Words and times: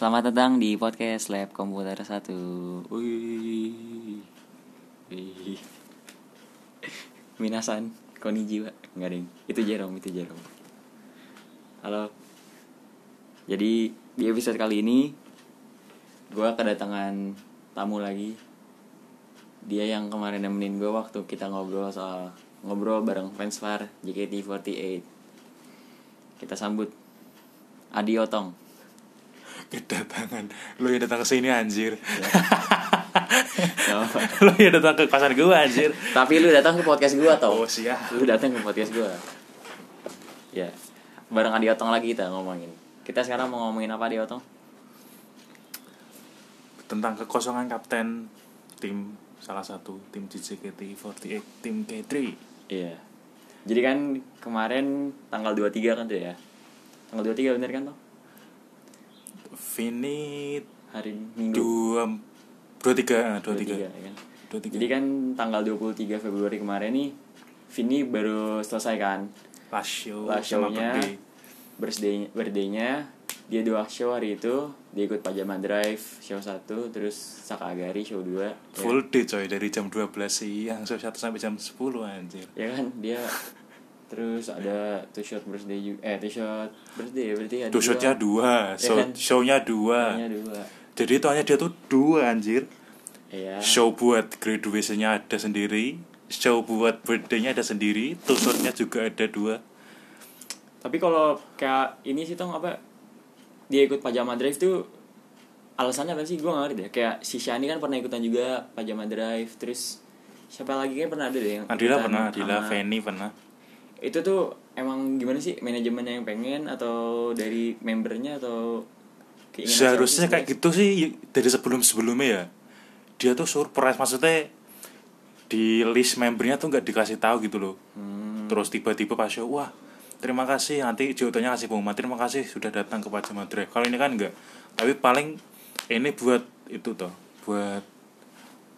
Selamat 0.00 0.32
datang 0.32 0.56
di 0.56 0.80
podcast 0.80 1.28
Lab 1.28 1.52
Komputer 1.52 1.92
1 1.92 2.32
Wih. 2.88 4.24
Wih 5.12 5.60
Minasan 7.36 7.92
Konnichiwa 8.16 8.72
Enggak 8.96 9.12
ding. 9.12 9.28
Itu 9.44 9.60
Jerome 9.60 10.00
Itu 10.00 10.08
Jerome. 10.08 10.40
Halo. 11.84 12.08
Jadi 13.44 13.92
di 13.92 14.24
episode 14.24 14.56
kali 14.56 14.80
ini 14.80 15.12
Gue 16.32 16.48
kedatangan 16.48 17.36
tamu 17.76 18.00
lagi. 18.00 18.40
Dia 19.68 19.84
yang 19.84 20.08
kemarin 20.08 20.48
nemenin 20.48 20.80
gue 20.80 20.88
waktu 20.88 21.28
kita 21.28 21.52
ngobrol 21.52 21.92
soal 21.92 22.32
Ngobrol 22.64 23.04
bareng 23.04 23.36
fansfar 23.36 23.92
JKT48 24.00 25.04
Kita 26.40 26.56
sambut. 26.56 26.88
Adi 27.92 28.16
Otong 28.16 28.69
kedatangan. 29.70 30.50
Lu 30.82 30.90
yang 30.90 31.02
datang 31.02 31.22
ke 31.22 31.26
sini 31.26 31.48
anjir. 31.48 31.96
Apa. 33.90 34.18
lu 34.46 34.52
yang 34.58 34.74
datang 34.78 34.94
ke 34.98 35.04
kosan 35.06 35.34
gue 35.34 35.46
anjir. 35.50 35.90
Tapi 36.14 36.42
lu 36.42 36.50
datang 36.50 36.78
ke 36.78 36.82
podcast 36.82 37.14
gua 37.18 37.38
tau 37.38 37.62
oh 37.62 37.68
siap. 37.68 38.14
Lu 38.14 38.22
datang 38.26 38.50
ke 38.54 38.60
podcast 38.62 38.90
gua. 38.94 39.10
Ya. 40.50 40.70
Bareng 41.30 41.54
Adi 41.54 41.70
Otong 41.70 41.94
lagi 41.94 42.10
kita 42.10 42.26
ngomongin. 42.30 42.70
Kita 43.06 43.22
sekarang 43.22 43.50
mau 43.50 43.70
ngomongin 43.70 43.94
apa 43.94 44.10
Adi 44.10 44.18
Otong? 44.18 44.42
tentang 46.90 47.14
kekosongan 47.14 47.70
kapten 47.70 48.26
tim 48.82 49.14
salah 49.38 49.62
satu 49.62 50.02
tim 50.10 50.26
JKT48 50.26 51.62
tim 51.62 51.86
K3 51.86 52.12
Iya. 52.66 52.98
Jadi 53.62 53.80
kan 53.82 53.98
kemarin 54.42 55.14
tanggal 55.30 55.54
23 55.54 55.94
kan 55.94 56.04
tuh 56.10 56.18
ya 56.18 56.34
Tanggal 57.14 57.30
23 57.30 57.54
bener 57.62 57.70
kan 57.70 57.82
tuh? 57.86 57.96
Vini 59.60 60.56
Hari 60.90 61.12
Minggu. 61.36 61.54
dua 61.54 62.02
dua 62.80 62.94
tiga 62.96 63.36
dua 63.38 63.52
23 63.54 63.60
tiga. 63.60 63.74
ya 63.76 63.90
kan? 63.92 64.14
Dua 64.48 64.58
tiga. 64.58 64.74
Jadi 64.74 64.86
kan 64.88 65.04
tanggal 65.36 65.60
23 65.62 66.16
Februari 66.18 66.56
kemarin 66.56 66.90
nih 66.90 67.10
Vini 67.70 68.02
baru 68.02 68.58
selesai 68.60 68.96
kan? 68.96 69.20
Last 69.70 69.92
show 70.08 70.26
Last 70.26 70.48
show-nya 70.48 70.96
birthday. 70.96 71.14
birthday 71.78 72.16
birthday-nya 72.32 72.88
dia 73.46 73.62
dua 73.62 73.82
show 73.86 74.10
hari 74.10 74.34
itu 74.34 74.70
dia 74.90 75.06
ikut 75.06 75.22
Pajama 75.22 75.58
Drive 75.58 76.18
show 76.18 76.38
1 76.38 76.66
terus 76.90 77.14
Sakagari 77.14 78.02
show 78.02 78.22
2 78.22 78.42
ya, 78.42 78.54
full 78.74 79.10
day 79.10 79.22
coy 79.22 79.46
dari 79.46 79.70
jam 79.70 79.86
12 79.86 80.06
siang 80.26 80.82
show 80.82 80.94
1 80.94 81.14
sampai 81.14 81.38
jam 81.38 81.54
10 81.54 81.74
anjir. 82.02 82.46
Ya 82.54 82.70
kan? 82.70 82.90
Dia 82.98 83.18
terus 84.10 84.50
ada 84.50 85.06
two 85.08 85.22
shot 85.22 85.40
birthday 85.44 85.78
juga 85.80 85.98
eh 86.02 86.18
two 86.18 86.28
shot 86.28 86.66
birthday 86.92 87.30
ya 87.30 87.34
berarti 87.34 87.56
ada 87.60 87.70
Two 87.70 87.78
shotnya 87.80 88.12
dua, 88.12 88.74
Ya 88.74 88.82
show, 88.82 88.96
kan? 88.98 89.08
show-nya 89.14 89.56
dua. 89.62 90.18
Dua 90.18 90.60
Jadi 90.92 91.12
itu 91.14 91.26
hanya 91.26 91.42
dia 91.42 91.56
tuh 91.56 91.70
dua 91.86 92.28
anjir. 92.28 92.66
iya 93.28 93.56
Show 93.56 93.94
buat 93.94 94.26
graduation-nya 94.36 95.16
ada 95.16 95.36
sendiri, 95.36 95.96
show 96.26 96.60
buat 96.60 97.00
birthday-nya 97.00 97.54
ada 97.54 97.62
sendiri, 97.62 98.18
two 98.20 98.34
shot-nya 98.34 98.70
juga 98.72 99.06
ada 99.06 99.24
dua. 99.24 99.62
tapi 100.78 100.96
kalau 100.96 101.38
kayak 101.54 102.02
ini 102.02 102.24
sih 102.24 102.34
tong 102.34 102.50
apa 102.50 102.80
dia 103.66 103.84
ikut 103.84 104.00
Pajama 104.00 104.34
Drive 104.34 104.56
tuh 104.56 104.82
alasannya 105.76 106.12
apa 106.12 106.24
sih 106.24 106.34
gue 106.34 106.44
gak 106.44 106.56
ngerti 106.62 106.74
deh 106.74 106.88
kayak 106.90 107.14
si 107.20 107.36
Shani 107.36 107.64
kan 107.64 107.78
pernah 107.78 107.96
ikutan 107.96 108.18
juga 108.18 108.64
Pajama 108.70 109.04
Drive 109.04 109.54
terus 109.54 110.00
siapa 110.46 110.74
lagi 110.74 110.96
kan 110.96 111.08
pernah 111.08 111.28
ada 111.28 111.36
deh 111.36 111.52
yang 111.54 111.64
Adila 111.66 111.96
pernah, 111.98 112.22
Adila, 112.28 112.56
sama- 112.58 112.66
Fanny 112.66 112.98
pernah. 112.98 113.30
Itu 114.00 114.18
tuh 114.24 114.56
emang 114.76 115.20
gimana 115.20 115.38
sih? 115.38 115.60
Manajemennya 115.60 116.20
yang 116.20 116.26
pengen 116.26 116.62
atau 116.66 117.30
dari 117.36 117.76
membernya 117.80 118.40
atau 118.40 118.84
Seharusnya 119.50 120.30
kayak 120.30 120.56
gitu 120.56 120.72
sih 120.72 121.20
dari 121.36 121.48
sebelum-sebelumnya 121.50 122.26
ya. 122.26 122.42
Dia 123.20 123.32
tuh 123.36 123.44
surprise 123.44 124.00
maksudnya 124.00 124.48
di 125.50 125.84
list 125.84 126.16
membernya 126.16 126.56
tuh 126.56 126.72
nggak 126.72 126.86
dikasih 126.86 127.20
tahu 127.20 127.44
gitu 127.44 127.60
loh. 127.60 127.74
Hmm, 127.92 128.48
Terus 128.48 128.72
tiba-tiba 128.72 129.18
pas 129.18 129.28
show, 129.28 129.50
wah 129.50 129.68
terima 130.22 130.48
kasih 130.48 130.84
nanti 130.84 131.12
jawabannya 131.16 131.56
kasih 131.56 131.66
pengumuman 131.72 131.96
terima 131.96 132.16
kasih 132.20 132.44
sudah 132.44 132.68
datang 132.68 133.00
ke 133.00 133.08
Pajama 133.08 133.48
Drive 133.48 133.72
kalau 133.72 133.88
ini 133.88 133.96
kan 133.96 134.12
enggak 134.12 134.36
tapi 134.76 134.92
paling 134.92 135.40
ini 135.88 136.12
buat 136.12 136.44
itu 136.68 136.92
toh 136.92 137.08
buat 137.48 137.80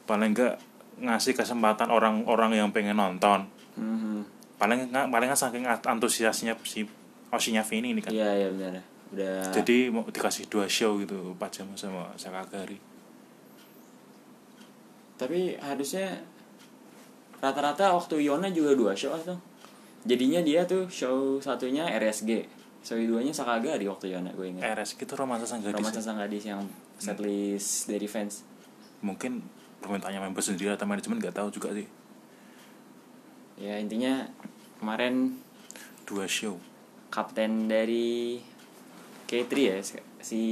paling 0.07 0.39
enggak 0.39 0.63
ngasih 1.03 1.35
kesempatan 1.35 1.91
orang-orang 1.91 2.63
yang 2.63 2.69
pengen 2.71 3.01
nonton. 3.01 3.49
Hmm, 3.75 4.23
paling 4.63 4.95
paling 4.95 5.27
enggak 5.27 5.43
saking 5.43 5.67
antusiasnya 5.67 6.55
si 6.63 6.87
Oshinya 7.35 7.67
Vini 7.67 7.99
ini 7.99 7.99
kan. 7.99 8.15
Iya 8.15 8.31
iya 8.31 8.49
benar. 8.55 8.79
Udah 9.11 9.51
jadi 9.51 9.91
mau 9.91 10.07
dikasih 10.07 10.47
dua 10.47 10.71
show 10.71 11.03
gitu 11.03 11.35
Pajama 11.35 11.75
sama 11.75 12.15
Sakagari. 12.15 12.79
Tapi 15.19 15.59
harusnya 15.59 16.23
rata-rata 17.43 17.91
waktu 17.99 18.23
Yona 18.23 18.55
juga 18.55 18.79
dua 18.79 18.95
show 18.95 19.11
tuh 19.19 19.35
jadinya 20.07 20.39
dia 20.39 20.63
tuh 20.63 20.87
show 20.87 21.43
satunya 21.43 21.91
RSG 21.99 22.47
show 22.87 22.99
duanya 23.03 23.35
Sakagari 23.35 23.91
waktu 23.91 24.15
Yona 24.15 24.31
gue 24.31 24.47
ingat. 24.47 24.79
RS 24.79 25.03
itu 25.03 25.15
romansa 25.19 25.43
sang 25.43 25.59
gadis 25.59 25.83
Romansa? 25.83 25.99
Sang 25.99 26.19
Gadis 26.23 26.47
yang 26.47 26.63
setlist 27.03 27.91
dari 27.91 28.07
fans. 28.07 28.47
Mungkin 29.03 29.43
permintaannya 29.83 30.23
member 30.23 30.43
sendiri 30.43 30.71
atau 30.79 30.87
manajemen 30.87 31.19
nggak 31.19 31.35
tahu 31.35 31.51
juga 31.51 31.75
sih. 31.75 31.87
Ya 33.59 33.79
intinya 33.79 34.27
kemarin 34.83 35.39
dua 36.03 36.27
show. 36.27 36.59
kapten 37.13 37.71
dari 37.71 38.41
K3 39.31 39.53
ya 39.55 39.79
si 40.19 40.43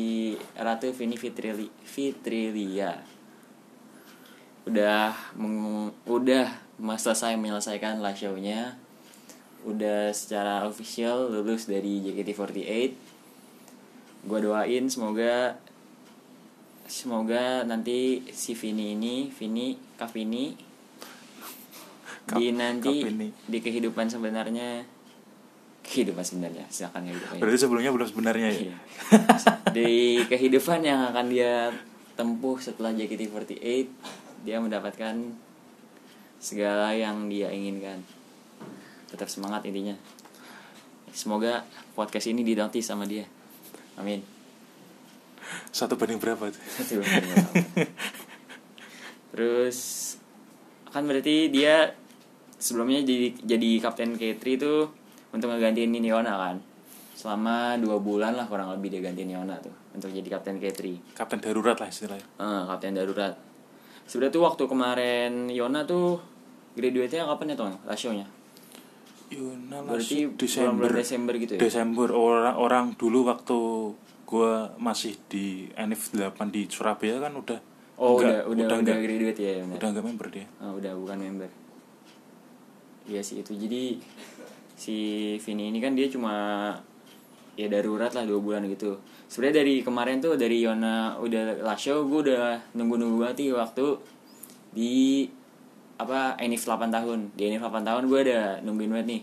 Ratu 0.54 0.92
Vini 0.94 1.16
Fitrili, 1.18 1.66
Fitrilia 1.82 2.94
udah 4.68 5.34
meng, 5.34 5.90
udah 6.04 6.46
mas 6.78 7.02
selesai 7.02 7.34
menyelesaikan 7.34 7.98
live 7.98 8.20
show-nya. 8.20 8.76
Udah 9.64 10.12
secara 10.16 10.64
official 10.64 11.28
lulus 11.28 11.68
dari 11.68 12.00
JKT48 12.00 12.92
gua 14.24 14.40
doain 14.40 14.84
semoga 14.88 15.56
semoga 16.84 17.64
nanti 17.64 18.24
si 18.32 18.52
Vini 18.52 18.96
ini 18.96 19.32
Vini 19.32 19.76
Kak 19.96 20.12
Vini 20.12 20.69
di 22.38 22.54
nanti 22.54 23.02
Vini. 23.02 23.28
di 23.48 23.58
kehidupan 23.58 24.06
sebenarnya 24.06 24.84
kehidupan 25.80 26.22
sebenarnya 26.22 26.68
silakan 26.70 27.08
ya 27.08 27.12
gitu 27.16 27.26
berarti 27.40 27.58
sebelumnya 27.58 27.90
belum 27.90 28.06
sebenarnya 28.06 28.48
ya? 28.52 28.60
Iya. 28.68 28.76
di 29.74 30.22
kehidupan 30.28 30.84
yang 30.84 31.08
akan 31.10 31.26
dia 31.32 31.72
tempuh 32.14 32.60
setelah 32.60 32.92
JKT48 32.92 33.88
dia 34.44 34.60
mendapatkan 34.60 35.16
segala 36.40 36.96
yang 36.96 37.28
dia 37.28 37.52
inginkan. 37.52 38.00
Tetap 39.12 39.28
semangat 39.28 39.68
intinya. 39.68 39.92
Semoga 41.12 41.68
podcast 41.92 42.32
ini 42.32 42.40
dinotis 42.40 42.88
sama 42.88 43.04
dia. 43.04 43.28
Amin. 44.00 44.24
Satu 45.68 46.00
banding 46.00 46.16
berapa 46.16 46.48
tuh? 46.48 46.62
Satu, 46.64 47.02
dua, 47.02 47.04
terus 49.34 49.78
kan 50.90 51.06
berarti 51.06 51.50
dia 51.50 51.94
sebelumnya 52.60 53.00
jadi 53.00 53.32
jadi 53.40 53.68
kapten 53.80 54.14
K3 54.14 54.36
itu 54.44 54.72
untuk 55.32 55.48
ngegantiin 55.48 55.90
Niona 55.90 56.36
kan. 56.36 56.56
Selama 57.16 57.76
dua 57.76 58.00
bulan 58.00 58.32
lah 58.32 58.44
kurang 58.44 58.70
lebih 58.70 58.92
dia 58.92 59.00
gantiin 59.00 59.32
Niona 59.32 59.56
tuh 59.58 59.72
untuk 59.90 60.08
jadi 60.08 60.28
kapten 60.30 60.60
K3 60.60 61.12
kapten 61.12 61.40
darurat 61.40 61.74
lah 61.74 61.88
istilahnya. 61.88 62.24
Eh, 62.38 62.62
kapten 62.68 62.94
darurat. 62.94 63.34
Sebenarnya 64.04 64.34
tuh 64.34 64.42
waktu 64.44 64.62
kemarin 64.66 65.32
Yona 65.48 65.82
tuh 65.82 66.20
graduate-nya 66.74 67.26
kapan 67.26 67.52
ya 67.52 67.56
tuh 67.56 67.66
rasionya? 67.82 68.26
Yuna 69.30 69.78
berarti 69.86 70.26
Desember 70.34 70.90
bulan 70.90 70.98
Desember. 70.98 71.34
Gitu 71.38 71.52
ya? 71.54 71.60
Desember. 71.62 72.08
Orang 72.10 72.54
orang 72.58 72.84
dulu 72.98 73.30
waktu 73.30 73.58
gua 74.26 74.74
masih 74.78 75.14
di 75.30 75.70
NF 75.74 76.14
8 76.14 76.50
di 76.50 76.66
Surabaya 76.66 77.22
kan 77.22 77.34
udah 77.34 77.58
oh 77.98 78.18
enggak- 78.18 78.46
udah 78.46 78.50
udah 78.50 78.64
udah, 78.66 78.76
enggak, 78.82 78.98
graduate 79.02 79.38
ya 79.38 79.52
benar. 79.62 79.76
udah 79.78 79.88
enggak 79.94 80.06
member 80.06 80.26
dia. 80.30 80.46
Oh, 80.58 80.72
udah 80.78 80.92
bukan 80.98 81.18
member. 81.18 81.48
Iya 83.10 83.20
sih 83.20 83.42
itu. 83.42 83.52
Jadi 83.58 83.98
si 84.78 84.96
Vini 85.42 85.74
ini 85.74 85.82
kan 85.82 85.98
dia 85.98 86.06
cuma 86.06 86.32
ya 87.58 87.66
darurat 87.66 88.14
lah 88.14 88.22
dua 88.22 88.38
bulan 88.38 88.62
gitu. 88.70 88.94
Sebenarnya 89.26 89.66
dari 89.66 89.74
kemarin 89.82 90.22
tuh 90.22 90.38
dari 90.38 90.62
Yona 90.62 91.18
udah 91.18 91.66
last 91.66 91.90
show 91.90 92.06
gue 92.06 92.30
udah 92.30 92.70
nunggu-nunggu 92.78 93.18
banget 93.18 93.50
waktu 93.50 93.98
di 94.70 95.26
apa 95.98 96.38
Enif 96.38 96.62
8 96.62 96.88
tahun. 96.88 97.34
Di 97.34 97.50
Enif 97.50 97.60
8 97.66 97.82
tahun 97.82 98.06
gue 98.06 98.20
ada 98.30 98.62
nungguin 98.62 98.94
banget 98.94 99.08
nih. 99.18 99.22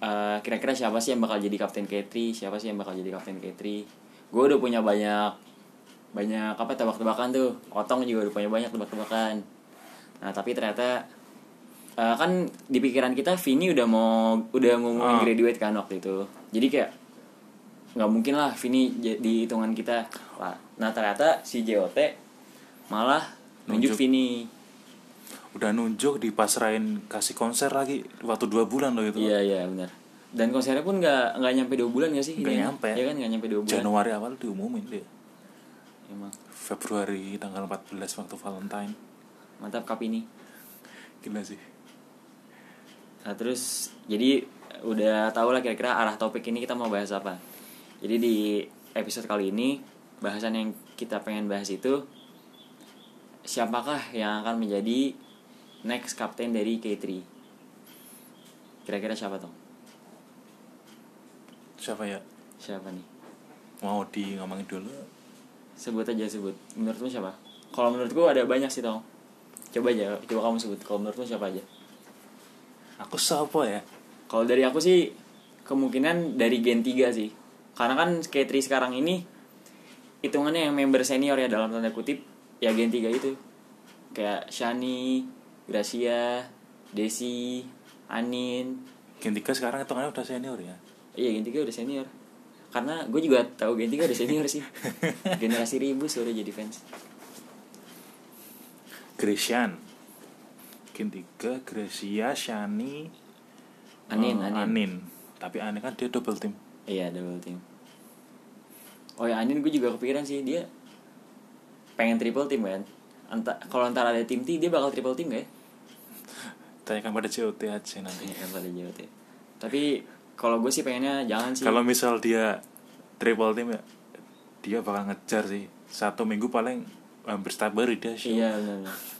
Eh, 0.00 0.38
kira-kira 0.40 0.72
siapa 0.72 0.96
sih 0.96 1.12
yang 1.12 1.20
bakal 1.20 1.36
jadi 1.36 1.60
kapten 1.60 1.84
K3 1.84 2.32
siapa 2.32 2.56
sih 2.56 2.72
yang 2.72 2.80
bakal 2.80 2.96
jadi 2.96 3.12
kapten 3.12 3.36
K3 3.36 3.84
gue 4.32 4.42
udah 4.48 4.56
punya 4.56 4.80
banyak 4.80 5.28
banyak 6.16 6.56
apa 6.56 6.72
tebak-tebakan 6.72 7.28
tuh 7.36 7.52
otong 7.68 8.08
juga 8.08 8.24
udah 8.24 8.32
punya 8.32 8.48
banyak 8.48 8.72
tebak-tebakan 8.72 9.44
nah 10.24 10.32
tapi 10.32 10.56
ternyata 10.56 11.04
eh, 11.92 12.14
kan 12.14 12.30
di 12.46 12.78
pikiran 12.78 13.12
kita 13.12 13.34
Vini 13.36 13.70
udah 13.70 13.86
mau 13.86 14.10
udah 14.46 14.72
ngomongin 14.76 15.16
Ah. 15.16 15.22
graduate 15.22 15.58
kan 15.58 15.74
waktu 15.74 15.98
itu. 15.98 16.24
Jadi 16.50 16.66
kayak 16.68 16.90
nggak 17.90 18.10
mungkin 18.10 18.34
lah 18.34 18.54
Vini 18.54 18.90
di 18.98 19.44
hitungan 19.44 19.72
kita. 19.72 20.06
Lah 20.38 20.54
nah 20.76 20.90
ternyata 20.90 21.42
si 21.42 21.60
JOT 21.60 21.98
malah 22.88 23.22
nunjuk 23.66 23.92
Nunjuk. 23.92 23.98
Vini. 23.98 24.28
Udah 25.50 25.74
nunjuk 25.74 26.18
dipasrahin 26.18 27.02
kasih 27.06 27.34
konser 27.34 27.70
lagi. 27.70 28.06
Waktu 28.20 28.46
dua 28.46 28.64
bulan 28.64 28.94
loh 28.94 29.02
itu. 29.02 29.18
Iya 29.18 29.38
iya 29.40 29.60
benar. 29.66 29.90
Dan 30.30 30.54
konsernya 30.54 30.80
pun 30.80 31.02
nggak 31.02 31.42
nggak 31.42 31.52
nyampe 31.52 31.74
dua 31.74 31.90
bulan 31.90 32.14
gak 32.14 32.22
sih? 32.22 32.38
Nggak 32.38 32.54
Ini? 32.54 32.62
nyampe. 32.62 32.88
ya 32.94 33.02
kan 33.02 33.14
nggak 33.18 33.30
nyampe 33.34 33.46
dua 33.50 33.60
bulan. 33.60 33.74
Januari 33.74 34.10
awal 34.10 34.32
diumumin 34.38 34.86
dia. 34.86 35.02
Emang. 36.06 36.30
Februari 36.50 37.34
tanggal 37.34 37.66
14 37.66 37.98
waktu 37.98 38.34
Valentine. 38.36 38.92
Mantap 39.58 39.82
kap 39.82 39.98
ini 39.98 40.22
gila 41.20 41.44
sih 41.44 41.58
Nah 43.24 43.34
terus 43.36 43.92
jadi 44.08 44.44
udah 44.80 45.28
tau 45.36 45.52
lah 45.52 45.60
kira-kira 45.60 45.96
arah 45.96 46.16
topik 46.16 46.44
ini 46.48 46.64
kita 46.64 46.72
mau 46.72 46.88
bahas 46.88 47.12
apa. 47.12 47.36
Jadi 48.00 48.16
di 48.16 48.36
episode 48.96 49.28
kali 49.28 49.52
ini 49.52 49.80
bahasan 50.24 50.56
yang 50.56 50.68
kita 50.96 51.20
pengen 51.20 51.48
bahas 51.48 51.68
itu 51.68 52.04
siapakah 53.44 54.12
yang 54.12 54.44
akan 54.44 54.60
menjadi 54.60 55.12
next 55.84 56.16
captain 56.16 56.52
dari 56.52 56.80
K3. 56.80 57.04
Kira-kira 58.84 59.16
siapa 59.16 59.36
Tom? 59.40 59.52
siapa 61.80 62.04
ya 62.04 62.20
Siapa 62.60 62.92
nih? 62.92 63.06
mau 63.80 64.04
di 64.12 64.36
ngomongin 64.36 64.68
dulu 64.68 64.92
Sebut 65.80 66.04
aja 66.04 66.28
sebut. 66.28 66.52
Menurutmu 66.76 67.08
siapa? 67.08 67.32
Kalau 67.72 67.88
menurutku 67.88 68.20
ada 68.28 68.44
banyak 68.44 68.68
sih 68.68 68.84
Tom. 68.84 69.00
Coba 69.72 69.88
aja, 69.88 70.12
coba 70.28 70.40
kamu 70.52 70.60
sebut. 70.60 70.80
Kalau 70.84 71.00
menurutmu 71.00 71.24
siapa 71.24 71.48
aja? 71.48 71.64
Aku 73.00 73.16
siapa 73.16 73.60
ya 73.64 73.80
Kalau 74.30 74.46
dari 74.46 74.62
aku 74.62 74.78
sih 74.78 75.10
kemungkinan 75.66 76.38
dari 76.38 76.62
Gen 76.62 76.82
3 76.82 77.10
sih. 77.10 77.30
Karena 77.74 77.94
kan 77.98 78.22
K3 78.22 78.50
sekarang 78.62 78.92
ini 78.94 79.22
hitungannya 80.22 80.70
yang 80.70 80.74
member 80.74 81.02
senior 81.02 81.34
ya 81.34 81.50
dalam 81.50 81.70
tanda 81.74 81.90
kutip 81.90 82.22
ya 82.62 82.70
Gen 82.70 82.94
3 82.94 83.10
itu. 83.10 83.34
Kayak 84.14 84.46
Shani, 84.50 85.26
Gracia, 85.66 86.46
Desi, 86.94 87.66
Anin. 88.06 88.86
Gen 89.18 89.34
3 89.34 89.42
sekarang 89.50 89.82
hitungannya 89.82 90.14
udah 90.14 90.26
senior 90.26 90.58
ya 90.58 90.74
Iya 91.18 91.34
Gen 91.34 91.46
3 91.46 91.66
udah 91.66 91.74
senior. 91.74 92.06
Karena 92.70 93.02
gue 93.10 93.20
juga 93.22 93.42
tahu 93.58 93.74
Gen 93.74 93.90
3 93.90 94.06
udah 94.06 94.18
senior 94.18 94.46
sih. 94.46 94.62
Generasi 95.42 95.82
ribus 95.82 96.22
udah 96.22 96.30
jadi 96.30 96.54
fans. 96.54 96.86
Gresian 99.18 99.89
Gen 101.00 101.08
3 101.08 101.64
Gresia 101.64 102.36
Shani 102.36 103.08
Anin, 104.12 104.36
eh, 104.36 104.52
Anin. 104.52 104.60
Anin 104.60 104.92
tapi 105.40 105.56
Anin 105.56 105.80
kan 105.80 105.96
dia 105.96 106.12
double 106.12 106.36
team 106.36 106.52
Iya 106.84 107.08
double 107.14 107.38
team. 107.40 107.56
Oh 109.16 109.24
ya 109.24 109.40
Anin 109.40 109.64
gue 109.64 109.72
juga 109.72 109.94
kepikiran 109.96 110.26
sih 110.26 110.44
dia 110.44 110.66
pengen 111.94 112.16
triple 112.16 112.48
team 112.48 112.64
kan. 112.64 112.82
Anta, 113.30 113.56
kalau 113.70 113.86
ntar 113.92 114.08
ada 114.10 114.18
tim 114.26 114.42
T 114.42 114.58
dia 114.58 114.72
bakal 114.72 114.90
triple 114.90 115.14
team 115.14 115.30
gak 115.30 115.44
ya? 115.44 115.46
tanyakan 116.88 117.14
pada 117.14 117.28
COT 117.30 117.62
aja 117.70 117.96
nanti 118.02 118.26
Iya 118.26 118.44
pada 118.50 118.68
JOT. 118.68 119.00
Tapi 119.62 120.02
kalau 120.34 120.58
gue 120.64 120.72
sih 120.72 120.82
pengennya 120.82 121.28
jangan 121.30 121.52
sih. 121.54 121.64
kalau 121.64 121.84
misal 121.84 122.18
dia 122.18 122.58
triple 123.22 123.54
team 123.54 123.70
ya 123.76 123.80
dia 124.60 124.78
bakal 124.84 125.08
ngejar 125.08 125.46
sih 125.46 125.68
satu 125.88 126.28
minggu 126.28 126.50
paling 126.50 126.84
hampir 127.24 127.52
setiap 127.54 127.76
hari 127.78 127.96
dia 128.02 128.18
show. 128.18 128.34
Iya 128.34 128.56
benar. 128.56 129.19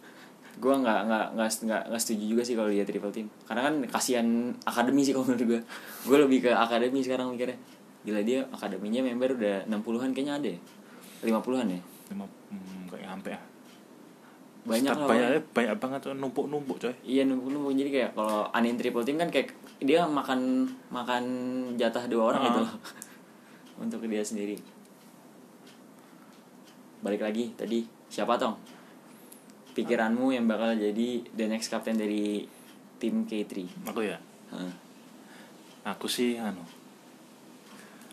Gue 0.61 0.75
nggak 0.77 1.01
nggak 1.03 1.27
nggak 1.35 1.49
nggak 1.89 1.99
setuju 1.99 2.25
juga 2.29 2.43
sih 2.43 2.53
kalau 2.53 2.69
dia 2.69 2.85
triple 2.85 3.09
team. 3.09 3.27
Karena 3.43 3.65
kan 3.65 3.75
kasihan 3.89 4.27
akademi 4.63 5.01
sih 5.01 5.11
kalau 5.11 5.27
menurut 5.27 5.47
gue. 5.49 5.61
Gue 6.05 6.19
lebih 6.21 6.39
ke 6.43 6.51
akademi 6.51 7.01
sekarang 7.01 7.33
mikirnya. 7.33 7.57
Gila 8.01 8.21
dia 8.21 8.45
akademinya 8.47 9.01
member 9.03 9.35
udah 9.35 9.65
60-an 9.67 10.11
kayaknya 10.11 10.35
ada 10.35 10.49
ya. 10.49 10.61
50-an 11.23 11.67
ya. 11.67 11.81
Lima, 12.09 12.25
hmm, 12.25 12.89
kayak 12.89 13.07
sampai 13.09 13.31
ya 13.31 13.41
Banyak 14.61 14.93
lah. 14.95 15.07
banyak 15.07 15.29
pokoknya. 15.31 15.53
banyak 15.53 15.77
banget 15.79 16.01
tuh 16.03 16.13
numpuk-numpuk 16.13 16.77
coy 16.79 16.93
Iya 17.01 17.25
numpuk-numpuk 17.25 17.73
jadi 17.73 17.91
kayak 17.91 18.11
kalau 18.13 18.45
anin 18.51 18.77
triple 18.77 19.01
team 19.01 19.17
kan 19.17 19.29
kayak 19.29 19.57
dia 19.79 20.05
makan 20.05 20.41
makan 20.91 21.25
jatah 21.75 22.05
dua 22.05 22.23
orang 22.29 22.43
Ah. 22.43 22.47
gitu 22.47 22.59
loh. 22.61 22.73
untuk 23.83 24.01
dia 24.03 24.21
sendiri. 24.21 24.61
Balik 27.01 27.23
lagi 27.23 27.53
tadi 27.55 27.81
siapa 28.07 28.37
tong? 28.37 28.53
Pikiranmu 29.81 30.29
yang 30.31 30.45
bakal 30.45 30.77
jadi 30.77 31.25
the 31.33 31.49
next 31.49 31.73
captain 31.73 31.97
dari 31.97 32.45
tim 33.01 33.25
K3. 33.25 33.65
aku 33.89 34.05
ya 34.05 34.21
Hah. 34.53 34.73
aku 35.97 36.05
sih 36.05 36.37
anu 36.37 36.61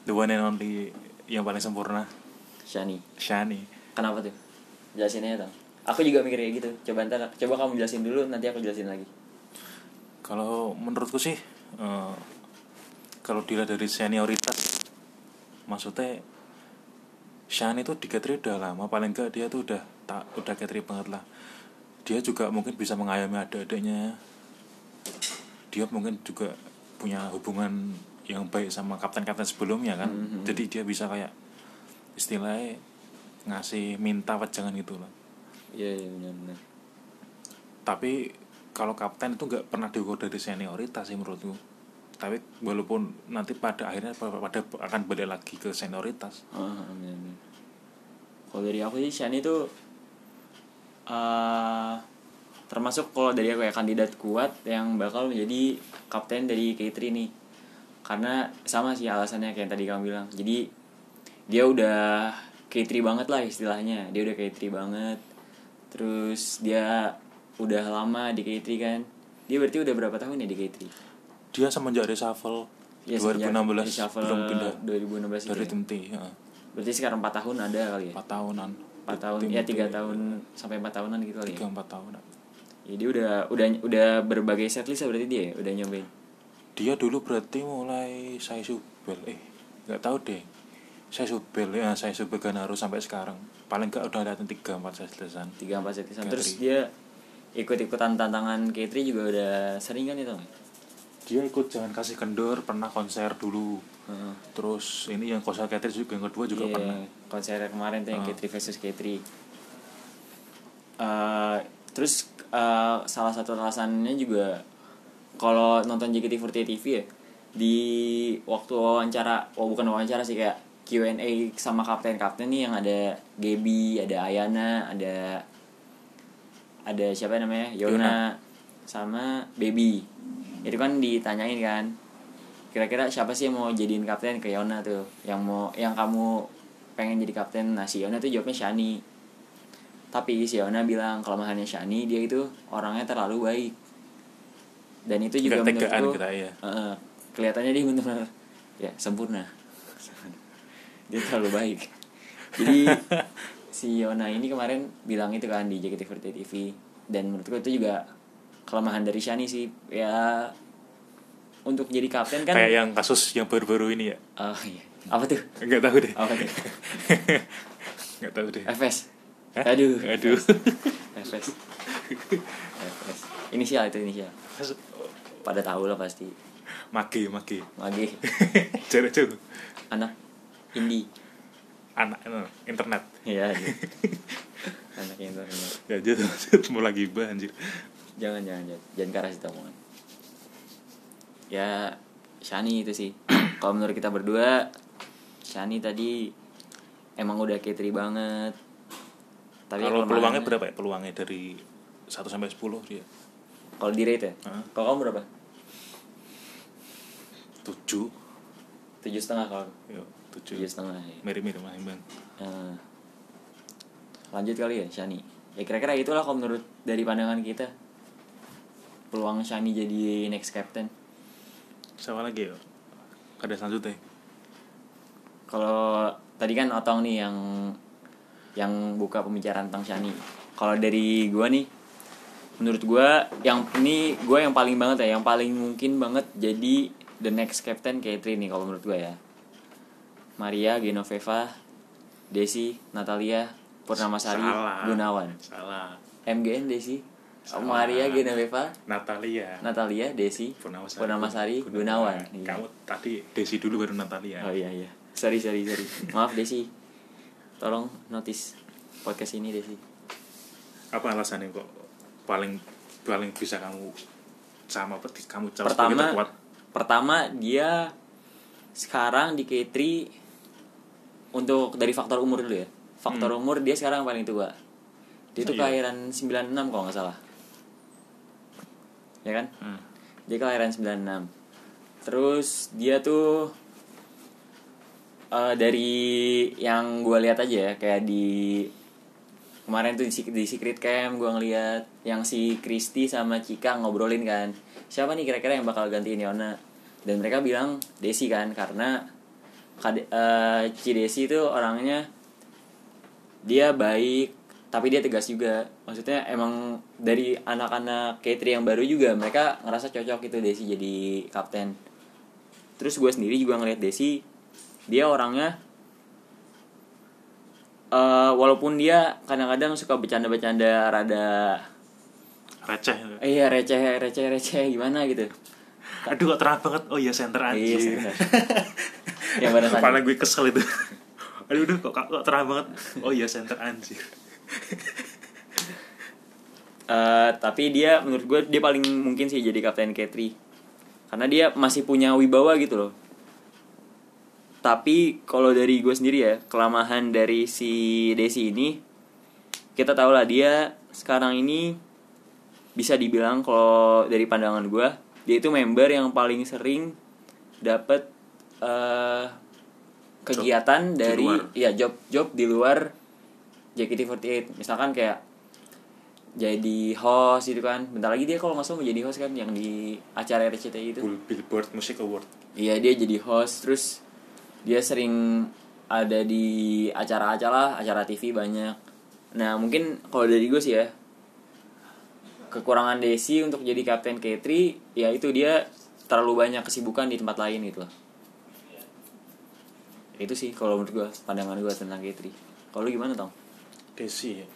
the 0.08 0.16
one 0.16 0.32
and 0.32 0.40
only 0.40 0.96
yang 1.28 1.44
paling 1.44 1.60
sempurna 1.60 2.08
Shani. 2.64 3.00
Shani 3.20 3.64
Kenapa 3.92 4.22
tuh? 4.22 4.32
Jelasin 4.94 5.26
aja 5.26 5.44
tong. 5.44 5.54
Aku 5.88 6.04
juga 6.04 6.20
mikir 6.20 6.36
kayak 6.38 6.54
gitu. 6.60 6.70
Coba 6.92 7.08
ntar 7.08 7.32
coba 7.32 7.54
kamu 7.58 7.80
jelasin 7.80 8.04
dulu 8.04 8.28
nanti 8.28 8.46
aku 8.46 8.60
jelasin 8.60 8.88
lagi. 8.88 9.08
kalau 10.22 10.76
menurutku 10.76 11.16
sih 11.16 11.40
eh, 11.80 12.14
kalau 13.24 13.42
dilihat 13.48 13.72
dari 13.72 13.88
senioritas 13.88 14.84
maksudnya 15.64 16.20
Shani 17.48 17.88
itu 17.88 17.96
di 17.96 18.12
Katri 18.12 18.36
udah 18.36 18.60
lama 18.60 18.92
paling 18.92 19.16
enggak 19.16 19.32
dia 19.32 19.48
tuh 19.48 19.64
udah 19.64 19.80
tak 20.04 20.28
udah 20.36 20.54
Katri 20.60 20.84
banget 20.84 21.16
lah 21.16 21.24
dia 22.08 22.20
juga 22.20 22.48
mungkin 22.48 22.72
bisa 22.74 22.96
mengayomi 22.96 23.36
adik-adiknya 23.36 24.16
dia 25.68 25.84
mungkin 25.92 26.16
juga 26.24 26.56
punya 26.96 27.28
hubungan 27.30 27.94
yang 28.26 28.48
baik 28.48 28.68
sama 28.68 28.96
kapten-kapten 28.96 29.44
sebelumnya 29.44 29.96
kan 29.96 30.08
Mhm. 30.08 30.44
jadi 30.44 30.64
dia 30.66 30.84
bisa 30.84 31.06
kayak 31.06 31.32
istilahnya 32.16 32.80
ngasih 33.46 33.96
minta 33.98 34.36
wejangan 34.36 34.72
gitu 34.74 34.96
lah 34.96 35.12
Iya 35.70 35.94
iya 35.96 36.08
benar-benar. 36.10 36.58
tapi 37.84 38.32
kalau 38.72 38.94
kapten 38.94 39.34
itu 39.34 39.44
nggak 39.46 39.68
pernah 39.68 39.88
diukur 39.88 40.16
dari 40.18 40.36
senioritas 40.38 41.06
sih 41.06 41.16
menurutku 41.16 41.54
tapi 42.18 42.36
walaupun 42.60 43.14
nanti 43.30 43.54
pada 43.54 43.88
akhirnya 43.88 44.12
pada 44.12 44.60
akan 44.64 45.02
balik 45.06 45.28
lagi 45.30 45.56
ke 45.56 45.70
senioritas 45.70 46.48
Ah, 46.50 46.66
ah, 46.66 46.88
benar-benar. 46.90 47.36
Kalau 48.48 48.64
dari 48.64 48.80
aku 48.80 48.96
sih 48.98 49.12
Shani 49.14 49.38
itu 49.38 49.68
eh 51.08 51.94
termasuk 52.68 53.16
kalau 53.16 53.32
dari 53.32 53.48
aku 53.56 53.64
ya 53.64 53.72
kandidat 53.72 54.20
kuat 54.20 54.52
yang 54.68 55.00
bakal 55.00 55.32
menjadi 55.32 55.80
kapten 56.12 56.52
dari 56.52 56.76
K3 56.76 57.00
nih. 57.16 57.30
Karena 58.04 58.48
sama 58.68 58.92
sih 58.96 59.08
alasannya 59.08 59.56
kayak 59.56 59.68
yang 59.68 59.72
tadi 59.72 59.84
kamu 59.88 60.02
bilang. 60.04 60.28
Jadi 60.32 60.68
dia 61.48 61.64
udah 61.64 62.32
K3 62.68 62.92
banget 63.00 63.28
lah 63.32 63.42
istilahnya. 63.44 64.12
Dia 64.12 64.28
udah 64.28 64.36
K3 64.36 64.60
banget. 64.68 65.20
Terus 65.96 66.60
dia 66.60 67.16
udah 67.56 67.84
lama 67.88 68.36
di 68.36 68.44
K3 68.44 68.68
kan. 68.76 69.00
Dia 69.48 69.58
berarti 69.64 69.80
udah 69.80 69.94
berapa 69.96 70.18
tahun 70.20 70.44
ya 70.44 70.48
di 70.48 70.58
K3? 70.60 71.08
dia 71.58 71.74
semenjak 71.74 72.06
reshuffle 72.06 72.70
Ya, 73.08 73.16
semenjak 73.24 73.56
2016 73.56 73.88
reshuffle 73.88 74.24
belum 74.28 74.42
pindah 74.52 74.74
2016 74.84 75.48
itu 75.48 75.52
dari 75.56 75.64
ya. 75.64 75.72
tim 75.72 75.82
T 75.88 75.92
ya. 76.12 76.20
Berarti 76.76 76.92
sekarang 76.92 77.18
4 77.24 77.40
tahun 77.40 77.56
ada 77.72 77.82
kali 77.96 78.06
ya? 78.12 78.14
4 78.20 78.28
tahunan 78.28 78.70
4 79.08 79.16
tahun 79.18 79.40
Tim 79.40 79.50
ya 79.50 79.64
tiga 79.64 79.86
tahun 79.88 80.18
sampai 80.54 80.84
4 80.84 80.92
tahunan 80.92 81.20
gitu 81.24 81.38
kali 81.40 81.52
ya. 81.56 81.64
3 81.64 81.72
4 81.72 81.88
tahun 81.88 82.12
Ya, 82.88 82.96
dia 82.96 83.08
udah 83.12 83.32
udah 83.52 83.68
udah 83.84 84.08
berbagai 84.24 84.72
setlist 84.72 85.04
ya 85.04 85.08
berarti 85.12 85.28
dia 85.28 85.42
ya? 85.48 85.54
udah 85.60 85.74
nyobain. 85.76 86.08
dia 86.72 86.94
dulu 86.96 87.20
berarti 87.20 87.60
mulai 87.60 88.38
saya 88.38 88.62
subel 88.62 89.18
eh 89.26 89.40
nggak 89.90 90.00
tahu 90.00 90.16
deh 90.24 90.40
saya 91.10 91.26
subel 91.26 91.68
ya 91.74 91.92
saya 91.98 92.14
subel 92.14 92.38
harus 92.38 92.78
sampai 92.78 93.02
sekarang 93.02 93.36
paling 93.66 93.90
nggak 93.90 94.08
udah 94.08 94.22
ada 94.24 94.40
tiga 94.40 94.78
empat 94.80 95.04
3 95.04 95.60
4 95.60 95.60
setlisan 95.92 96.24
K3. 96.24 96.32
terus 96.32 96.50
dia 96.56 96.88
ikut-ikutan 97.56 98.16
tantangan 98.16 98.72
K3 98.72 98.94
juga 99.04 99.22
udah 99.36 99.54
sering 99.82 100.08
kan 100.08 100.16
itu. 100.16 100.36
dia 101.28 101.42
ikut 101.44 101.66
jangan 101.68 101.92
kasih 101.92 102.16
kendor 102.16 102.64
pernah 102.64 102.88
konser 102.88 103.36
dulu 103.36 103.84
Heeh. 104.08 104.34
terus 104.56 105.12
ini 105.12 105.36
yang 105.36 105.44
konser 105.44 105.68
Catherine 105.68 105.92
juga 105.98 106.16
yang 106.16 106.24
kedua 106.32 106.46
juga 106.48 106.64
Iya, 106.64 106.76
pernah 106.78 106.98
konser 107.28 107.60
kemarin 107.68 108.04
tuh 108.04 108.16
yang 108.16 108.24
Ah. 108.24 108.32
K3 108.32 108.42
versus 108.48 108.78
K3. 108.80 109.02
Eh, 110.98 111.58
terus 111.94 112.26
eh, 112.50 112.98
salah 113.06 113.34
satu 113.34 113.54
alasannya 113.54 114.18
juga 114.18 114.58
kalau 115.38 115.86
nonton 115.86 116.10
JKT48 116.10 116.66
TV 116.66 116.86
ya 116.98 117.04
di 117.58 117.76
waktu 118.46 118.74
wawancara, 118.74 119.54
oh 119.58 119.70
bukan 119.70 119.86
wawancara 119.90 120.26
sih 120.26 120.34
kayak 120.38 120.58
Q&A 120.88 121.52
sama 121.60 121.84
kapten-kapten 121.84 122.48
nih 122.50 122.66
yang 122.70 122.74
ada 122.74 123.14
Gaby, 123.38 124.02
ada 124.02 124.26
Ayana, 124.26 124.88
ada 124.90 125.42
ada 126.88 127.06
siapa 127.12 127.36
namanya 127.38 127.76
Yona, 127.76 127.92
Yona. 127.92 128.16
sama 128.88 129.44
Baby 129.60 130.00
itu 130.64 130.78
kan 130.80 131.04
ditanyain 131.04 131.60
kan 131.60 131.86
kira-kira 132.72 133.12
siapa 133.12 133.36
sih 133.36 133.52
yang 133.52 133.60
mau 133.60 133.68
jadiin 133.76 134.08
kapten 134.08 134.40
ke 134.40 134.48
Yona 134.48 134.80
tuh 134.80 135.04
yang 135.28 135.44
mau 135.44 135.68
yang 135.76 135.92
kamu 135.92 136.48
pengen 136.98 137.22
jadi 137.22 137.34
kapten. 137.38 137.78
Nah 137.78 137.86
si 137.86 138.02
Yona 138.02 138.18
tuh 138.18 138.34
jawabnya 138.34 138.66
Shani. 138.66 138.98
Tapi 140.10 140.50
si 140.50 140.58
Yona 140.58 140.82
bilang 140.82 141.22
kelemahannya 141.22 141.64
Shani 141.64 142.10
dia 142.10 142.26
itu 142.26 142.42
orangnya 142.74 143.06
terlalu 143.06 143.38
baik. 143.46 143.74
Dan 145.08 145.24
itu 145.24 145.40
juga 145.40 145.64
tegaan 145.64 146.04
menurutku 146.04 146.20
kita, 146.20 146.28
iya. 146.36 146.52
eh, 146.52 146.94
kelihatannya 147.32 147.72
dia 147.72 147.84
benar-benar 147.88 148.28
ya 148.76 148.92
sempurna. 149.00 149.40
Dia 151.08 151.24
terlalu 151.24 151.50
baik. 151.56 151.80
Jadi 152.60 152.92
si 153.78 154.04
Yona 154.04 154.28
ini 154.28 154.52
kemarin 154.52 154.84
bilang 155.08 155.32
itu 155.32 155.48
kan 155.48 155.72
di 155.72 155.80
JKT48 155.80 156.44
TV 156.44 156.76
dan 157.08 157.32
menurut 157.32 157.48
gue 157.48 157.60
itu 157.64 157.80
juga 157.80 158.04
kelemahan 158.68 159.08
dari 159.08 159.24
Shani 159.24 159.48
sih. 159.48 159.72
Ya 159.88 160.52
untuk 161.64 161.88
jadi 161.88 162.12
kapten 162.12 162.44
kan 162.44 162.60
kayak 162.60 162.74
yang 162.76 162.90
kasus 162.92 163.32
yang 163.32 163.48
baru-baru 163.48 163.96
ini 163.96 164.12
ya? 164.12 164.18
Oh 164.44 164.60
iya 164.68 164.87
apa 165.08 165.24
tuh? 165.24 165.40
Nggak 165.64 165.82
tahu 165.84 165.98
deh. 166.04 166.14
Apa 166.14 166.34
tuh? 166.36 166.50
Nggak 168.20 168.34
tahu 168.34 168.48
deh. 168.50 168.64
FS 168.66 168.98
Hah? 169.58 169.64
aduh. 169.74 169.98
Aduh. 170.04 170.38
FS 171.18 171.48
FS 172.82 173.20
inisial 173.52 173.88
itu 173.88 173.98
inisial. 174.04 174.30
Pada 175.42 175.62
tahu 175.64 175.88
lah 175.88 175.96
pasti. 175.96 176.28
Maki 176.92 177.28
maki 177.28 177.60
lagi 177.80 178.12
jarak 178.92 179.12
jauh. 179.12 179.36
Anak 179.92 180.12
indie. 180.76 181.08
Anak 181.98 182.22
anak, 182.24 182.52
internet. 182.70 183.04
Iya, 183.26 183.52
iya. 183.52 183.74
anak 185.02 185.18
internet. 185.18 185.72
Ya 185.90 185.98
jadi 186.00 186.24
mau 186.72 186.84
lagi 186.84 187.08
bah 187.10 187.32
anjir. 187.32 187.52
Jangan 188.20 188.44
jangan 188.44 188.64
jangan. 188.72 188.84
Jangan 188.96 189.12
keras 189.14 189.36
itu 189.40 189.48
omongan. 189.52 189.76
Ya 191.48 191.70
Shani 192.44 192.86
itu 192.86 192.94
sih. 192.96 193.12
Kalau 193.58 193.74
menurut 193.74 193.98
kita 193.98 194.14
berdua 194.14 194.70
Shani 195.48 195.80
tadi 195.80 196.28
emang 197.16 197.40
udah 197.40 197.56
ketri 197.64 197.96
banget. 197.96 198.52
Tapi 199.72 199.80
kalau 199.88 200.04
peluangnya 200.04 200.44
berapa 200.44 200.64
ya? 200.68 200.74
Peluangnya 200.76 201.16
dari 201.16 201.56
1 202.04 202.12
sampai 202.28 202.52
10 202.52 202.60
dia. 202.84 203.04
Kalau 203.80 203.92
di 203.96 204.04
rate 204.04 204.28
ya? 204.28 204.34
Hah? 204.52 204.64
kalau 204.76 204.92
kamu 204.92 205.00
berapa? 205.08 205.22
7 207.64 208.12
tujuh 209.08 209.22
setengah 209.24 209.48
kalau 209.48 209.68
Yo, 209.88 210.04
tujuh. 210.36 210.60
7 210.60 210.68
setengah 210.68 211.00
ya. 211.00 211.16
mirip-mirip 211.24 211.64
lah 211.64 211.72
Bang. 211.80 212.02
Eh, 212.44 212.74
lanjut 214.36 214.56
kali 214.60 214.84
ya 214.84 214.88
Shani. 214.92 215.24
Ya 215.56 215.64
kira-kira 215.64 215.96
itulah 215.96 216.28
kalau 216.28 216.44
menurut 216.44 216.64
dari 216.84 217.08
pandangan 217.08 217.40
kita. 217.40 217.72
Peluang 219.16 219.40
Shani 219.48 219.72
jadi 219.72 220.28
next 220.28 220.52
captain. 220.52 220.92
Siapa 221.96 222.20
lagi 222.20 222.52
ya? 222.52 222.56
Ada 223.40 223.56
selanjutnya 223.56 224.07
Kalau 225.48 226.12
tadi 226.36 226.54
kan 226.54 226.70
Otong 226.76 227.02
nih 227.08 227.24
yang 227.24 227.36
yang 228.54 228.72
buka 229.00 229.24
pembicaraan 229.24 229.72
tentang 229.72 229.84
Shani. 229.86 230.12
Kalau 230.58 230.76
dari 230.76 231.32
gua 231.32 231.48
nih 231.48 231.66
menurut 232.58 232.82
gua 232.84 233.22
yang 233.46 233.64
ini 233.78 234.18
gua 234.26 234.44
yang 234.44 234.52
paling 234.52 234.76
banget 234.76 235.08
ya, 235.08 235.18
yang 235.18 235.24
paling 235.24 235.54
mungkin 235.54 236.02
banget 236.02 236.26
jadi 236.36 236.90
the 237.22 237.32
next 237.32 237.62
captain 237.64 238.04
K3 238.04 238.38
nih 238.38 238.50
kalau 238.50 238.68
menurut 238.68 238.84
gua 238.84 238.98
ya. 238.98 239.14
Maria, 240.38 240.78
Genoveva, 240.78 241.50
Desi, 242.30 242.78
Natalia, 242.94 243.50
Purnamasari, 243.90 244.44
Salah. 244.46 244.86
Gunawan. 244.86 245.30
salah 245.42 245.98
MGN 246.30 246.70
Desi, 246.70 247.02
Salah. 247.42 247.66
Maria, 247.66 248.06
Genoveva, 248.14 248.70
Natalia 248.86 249.58
Natalia, 249.66 250.14
Desi, 250.14 250.54
Purnamasari, 250.60 251.00
Purnamasari, 251.02 251.58
Gunawan. 251.66 252.20
Iya. 252.36 252.46
kamu 252.54 252.66
tadi 252.86 253.24
Desi 253.34 253.58
dulu 253.58 253.82
baru 253.82 253.98
Natalia 253.98 254.46
Oh 254.46 254.54
iya 254.54 254.70
iya. 254.70 254.90
Sorry 255.18 255.42
sorry 255.42 255.66
sorry. 255.66 255.86
Maaf 256.14 256.32
Desi. 256.38 256.70
Tolong 257.58 257.90
notice 258.08 258.54
podcast 259.02 259.34
ini 259.34 259.50
Desi. 259.50 259.74
apa 260.88 261.12
alasannya 261.12 261.52
kok 261.52 261.68
paling 262.24 262.56
paling 263.04 263.36
bisa 263.36 263.60
kamu 263.60 263.92
sama 264.72 264.96
apa 264.96 265.12
kamu 265.12 265.52
cawe 265.52 265.68
Pertama 265.68 266.16
kuat 266.16 266.30
pertama 266.72 267.16
dia 267.28 267.92
sekarang 268.72 269.36
di 269.36 269.44
K3 269.44 269.76
untuk 271.36 271.76
dari 271.76 271.92
faktor 271.92 272.24
umur 272.24 272.40
dulu 272.40 272.56
ya. 272.56 272.68
Faktor 272.98 273.36
umur 273.36 273.60
dia 273.60 273.76
sekarang 273.76 274.08
paling 274.08 274.24
tua. 274.24 274.48
Dia 275.36 275.44
tuh 275.44 275.54
Iya. 275.54 275.60
kelahiran 275.60 275.98
96 276.08 276.72
kalau 276.72 276.84
nggak 276.88 276.96
salah. 276.96 277.18
Ya 279.22 279.32
kan? 279.36 279.46
Hmm. 279.60 279.80
Dia 280.26 280.38
kelahiran 280.40 280.72
96 280.72 281.28
Terus 282.00 282.72
dia 282.72 283.04
tuh 283.04 283.52
eh, 285.32 285.54
Dari 285.56 285.92
yang 286.60 287.04
gue 287.04 287.18
lihat 287.24 287.38
aja 287.44 287.72
ya 287.72 287.74
Kayak 287.76 288.08
di 288.08 288.66
Kemarin 289.68 290.00
tuh 290.00 290.08
di, 290.08 290.12
di 290.32 290.44
Secret 290.48 290.80
Camp 290.80 291.20
gue 291.20 291.28
ngeliat 291.28 292.08
Yang 292.08 292.22
si 292.32 292.42
Kristi 292.64 293.12
sama 293.12 293.44
Cika 293.44 293.80
ngobrolin 293.80 294.24
kan 294.24 294.56
Siapa 294.88 295.12
nih 295.14 295.28
kira-kira 295.28 295.60
yang 295.60 295.68
bakal 295.68 295.92
gantiin 295.92 296.24
Yona? 296.24 296.56
Dan 297.04 297.20
mereka 297.20 297.44
bilang 297.44 297.80
Desi 298.00 298.32
kan 298.32 298.56
Karena 298.56 299.04
Kade, 299.78 300.10
eh, 300.10 300.64
Ci 300.74 300.96
Desi 300.96 301.28
itu 301.28 301.40
orangnya 301.44 302.08
Dia 303.44 303.76
baik 303.76 304.32
Tapi 304.68 304.88
dia 304.92 305.04
tegas 305.04 305.28
juga. 305.28 305.68
Maksudnya 305.84 306.24
emang 306.32 306.80
Dari 306.96 307.36
anak-anak 307.36 308.24
K3 308.24 308.60
yang 308.60 308.64
baru 308.64 308.84
juga 308.88 309.12
Mereka 309.20 309.68
ngerasa 309.68 309.92
cocok 309.92 310.32
itu 310.32 310.38
Desi 310.40 310.64
jadi 310.64 310.96
kapten. 311.28 311.76
Terus 312.78 312.96
gue 313.02 313.12
sendiri 313.12 313.36
juga 313.42 313.58
ngeliat 313.58 313.82
Desi 313.82 314.22
Dia 314.88 315.06
orangnya 315.08 315.60
eh 317.88 318.32
Walaupun 318.36 318.76
dia 318.76 319.20
kadang-kadang 319.28 319.76
suka 319.80 319.96
bercanda-bercanda 319.96 320.92
Rada 320.92 321.60
receh. 322.68 322.98
Eh 323.24 323.40
iya 323.40 323.48
receh, 323.48 323.80
receh, 324.00 324.28
receh 324.28 324.68
Gimana 324.68 325.08
gitu. 325.08 325.32
Aduh 326.08 326.36
kok 326.36 326.40
terang 326.40 326.60
banget. 326.60 326.84
Oh 326.92 327.00
iya 327.00 327.12
center 327.16 327.40
Iya, 327.40 327.56
anjir 327.56 327.80
center. 327.80 328.14
Pada 329.56 329.68
saat 329.72 329.80
Kepala 329.80 329.98
gue 330.04 330.16
kesel 330.20 330.52
itu. 330.52 330.60
Aduh 331.52 331.64
udah 331.64 331.78
kok, 331.80 331.94
kok 331.96 332.24
terang 332.28 332.46
banget. 332.48 332.68
Oh 333.00 333.12
iya 333.16 333.28
center 333.28 333.56
anjir 333.60 334.00
Eh, 336.88 337.32
tapi 337.44 337.68
dia 337.76 338.00
menurut 338.00 338.24
gue 338.24 338.40
dia 338.48 338.64
paling 338.64 338.80
mungkin 338.80 339.28
sih 339.28 339.44
jadi 339.44 339.60
kapten 339.60 339.92
K3 339.92 340.32
karena 341.12 341.26
dia 341.28 341.46
masih 341.52 341.84
punya 341.84 342.16
wibawa 342.16 342.56
gitu 342.56 342.80
loh 342.80 342.92
tapi 344.62 345.22
kalau 345.24 345.54
dari 345.54 345.80
gue 345.80 345.94
sendiri 345.94 346.18
ya 346.20 346.34
kelemahan 346.50 347.14
dari 347.14 347.46
si 347.46 348.12
Desi 348.18 348.50
ini 348.52 348.78
kita 349.78 349.94
tahu 349.94 350.12
lah 350.12 350.26
dia 350.26 350.74
sekarang 350.90 351.38
ini 351.38 351.78
bisa 352.74 352.98
dibilang 352.98 353.46
kalau 353.46 354.10
dari 354.10 354.26
pandangan 354.26 354.66
gue 354.66 354.88
dia 355.30 355.36
itu 355.38 355.50
member 355.54 355.90
yang 355.90 356.10
paling 356.14 356.46
sering 356.46 356.94
dapat 357.62 358.10
eh 358.58 359.26
kegiatan 360.28 360.92
di 360.92 361.00
dari 361.00 361.28
luar. 361.28 361.56
ya 361.56 361.70
job 361.72 361.94
job 362.12 362.28
di 362.36 362.44
luar 362.44 362.92
JKT48 363.78 364.60
misalkan 364.60 364.92
kayak 364.92 365.24
jadi 366.38 366.94
host 367.02 367.50
gitu 367.50 367.66
kan. 367.66 367.90
Bentar 367.90 368.14
lagi 368.14 368.30
dia 368.30 368.38
kalau 368.38 368.54
nggak 368.54 368.66
salah 368.70 368.80
mau 368.80 368.86
jadi 368.86 369.02
host 369.02 369.18
kan 369.18 369.34
yang 369.34 369.50
di 369.50 369.98
acara 370.14 370.46
RCTI 370.46 370.94
itu. 370.94 371.02
Billboard 371.02 371.74
Music 371.74 371.98
Award. 371.98 372.30
Iya 372.54 372.78
dia 372.78 372.94
jadi 372.94 373.18
host. 373.26 373.66
Terus 373.66 374.06
dia 374.68 374.84
sering 374.84 375.48
ada 375.88 376.28
di 376.28 376.88
acara-acara 376.92 377.80
acara 377.80 378.04
TV 378.04 378.36
banyak. 378.36 378.76
Nah 379.40 379.56
mungkin 379.56 380.04
kalau 380.12 380.28
dari 380.28 380.52
gue 380.52 380.60
sih 380.60 380.76
ya 380.76 380.92
kekurangan 382.52 383.00
Desi 383.00 383.40
untuk 383.40 383.64
jadi 383.64 383.80
kapten 383.88 384.20
K3 384.20 384.44
ya 384.92 385.08
itu 385.16 385.32
dia 385.32 385.72
terlalu 386.12 386.44
banyak 386.44 386.64
kesibukan 386.68 387.08
di 387.08 387.16
tempat 387.16 387.40
lain 387.40 387.64
gitu 387.72 387.88
loh. 387.88 387.92
Itu 390.20 390.36
sih 390.36 390.52
kalau 390.52 390.84
menurut 390.84 390.92
gue 390.92 391.08
pandangan 391.24 391.56
gue 391.56 391.72
tentang 391.72 392.04
K3 392.04 392.28
kalau 392.76 392.84
lu 392.84 392.92
gimana 392.92 393.16
tong? 393.16 393.32
Desi 393.96 394.44
ya. 394.44 394.48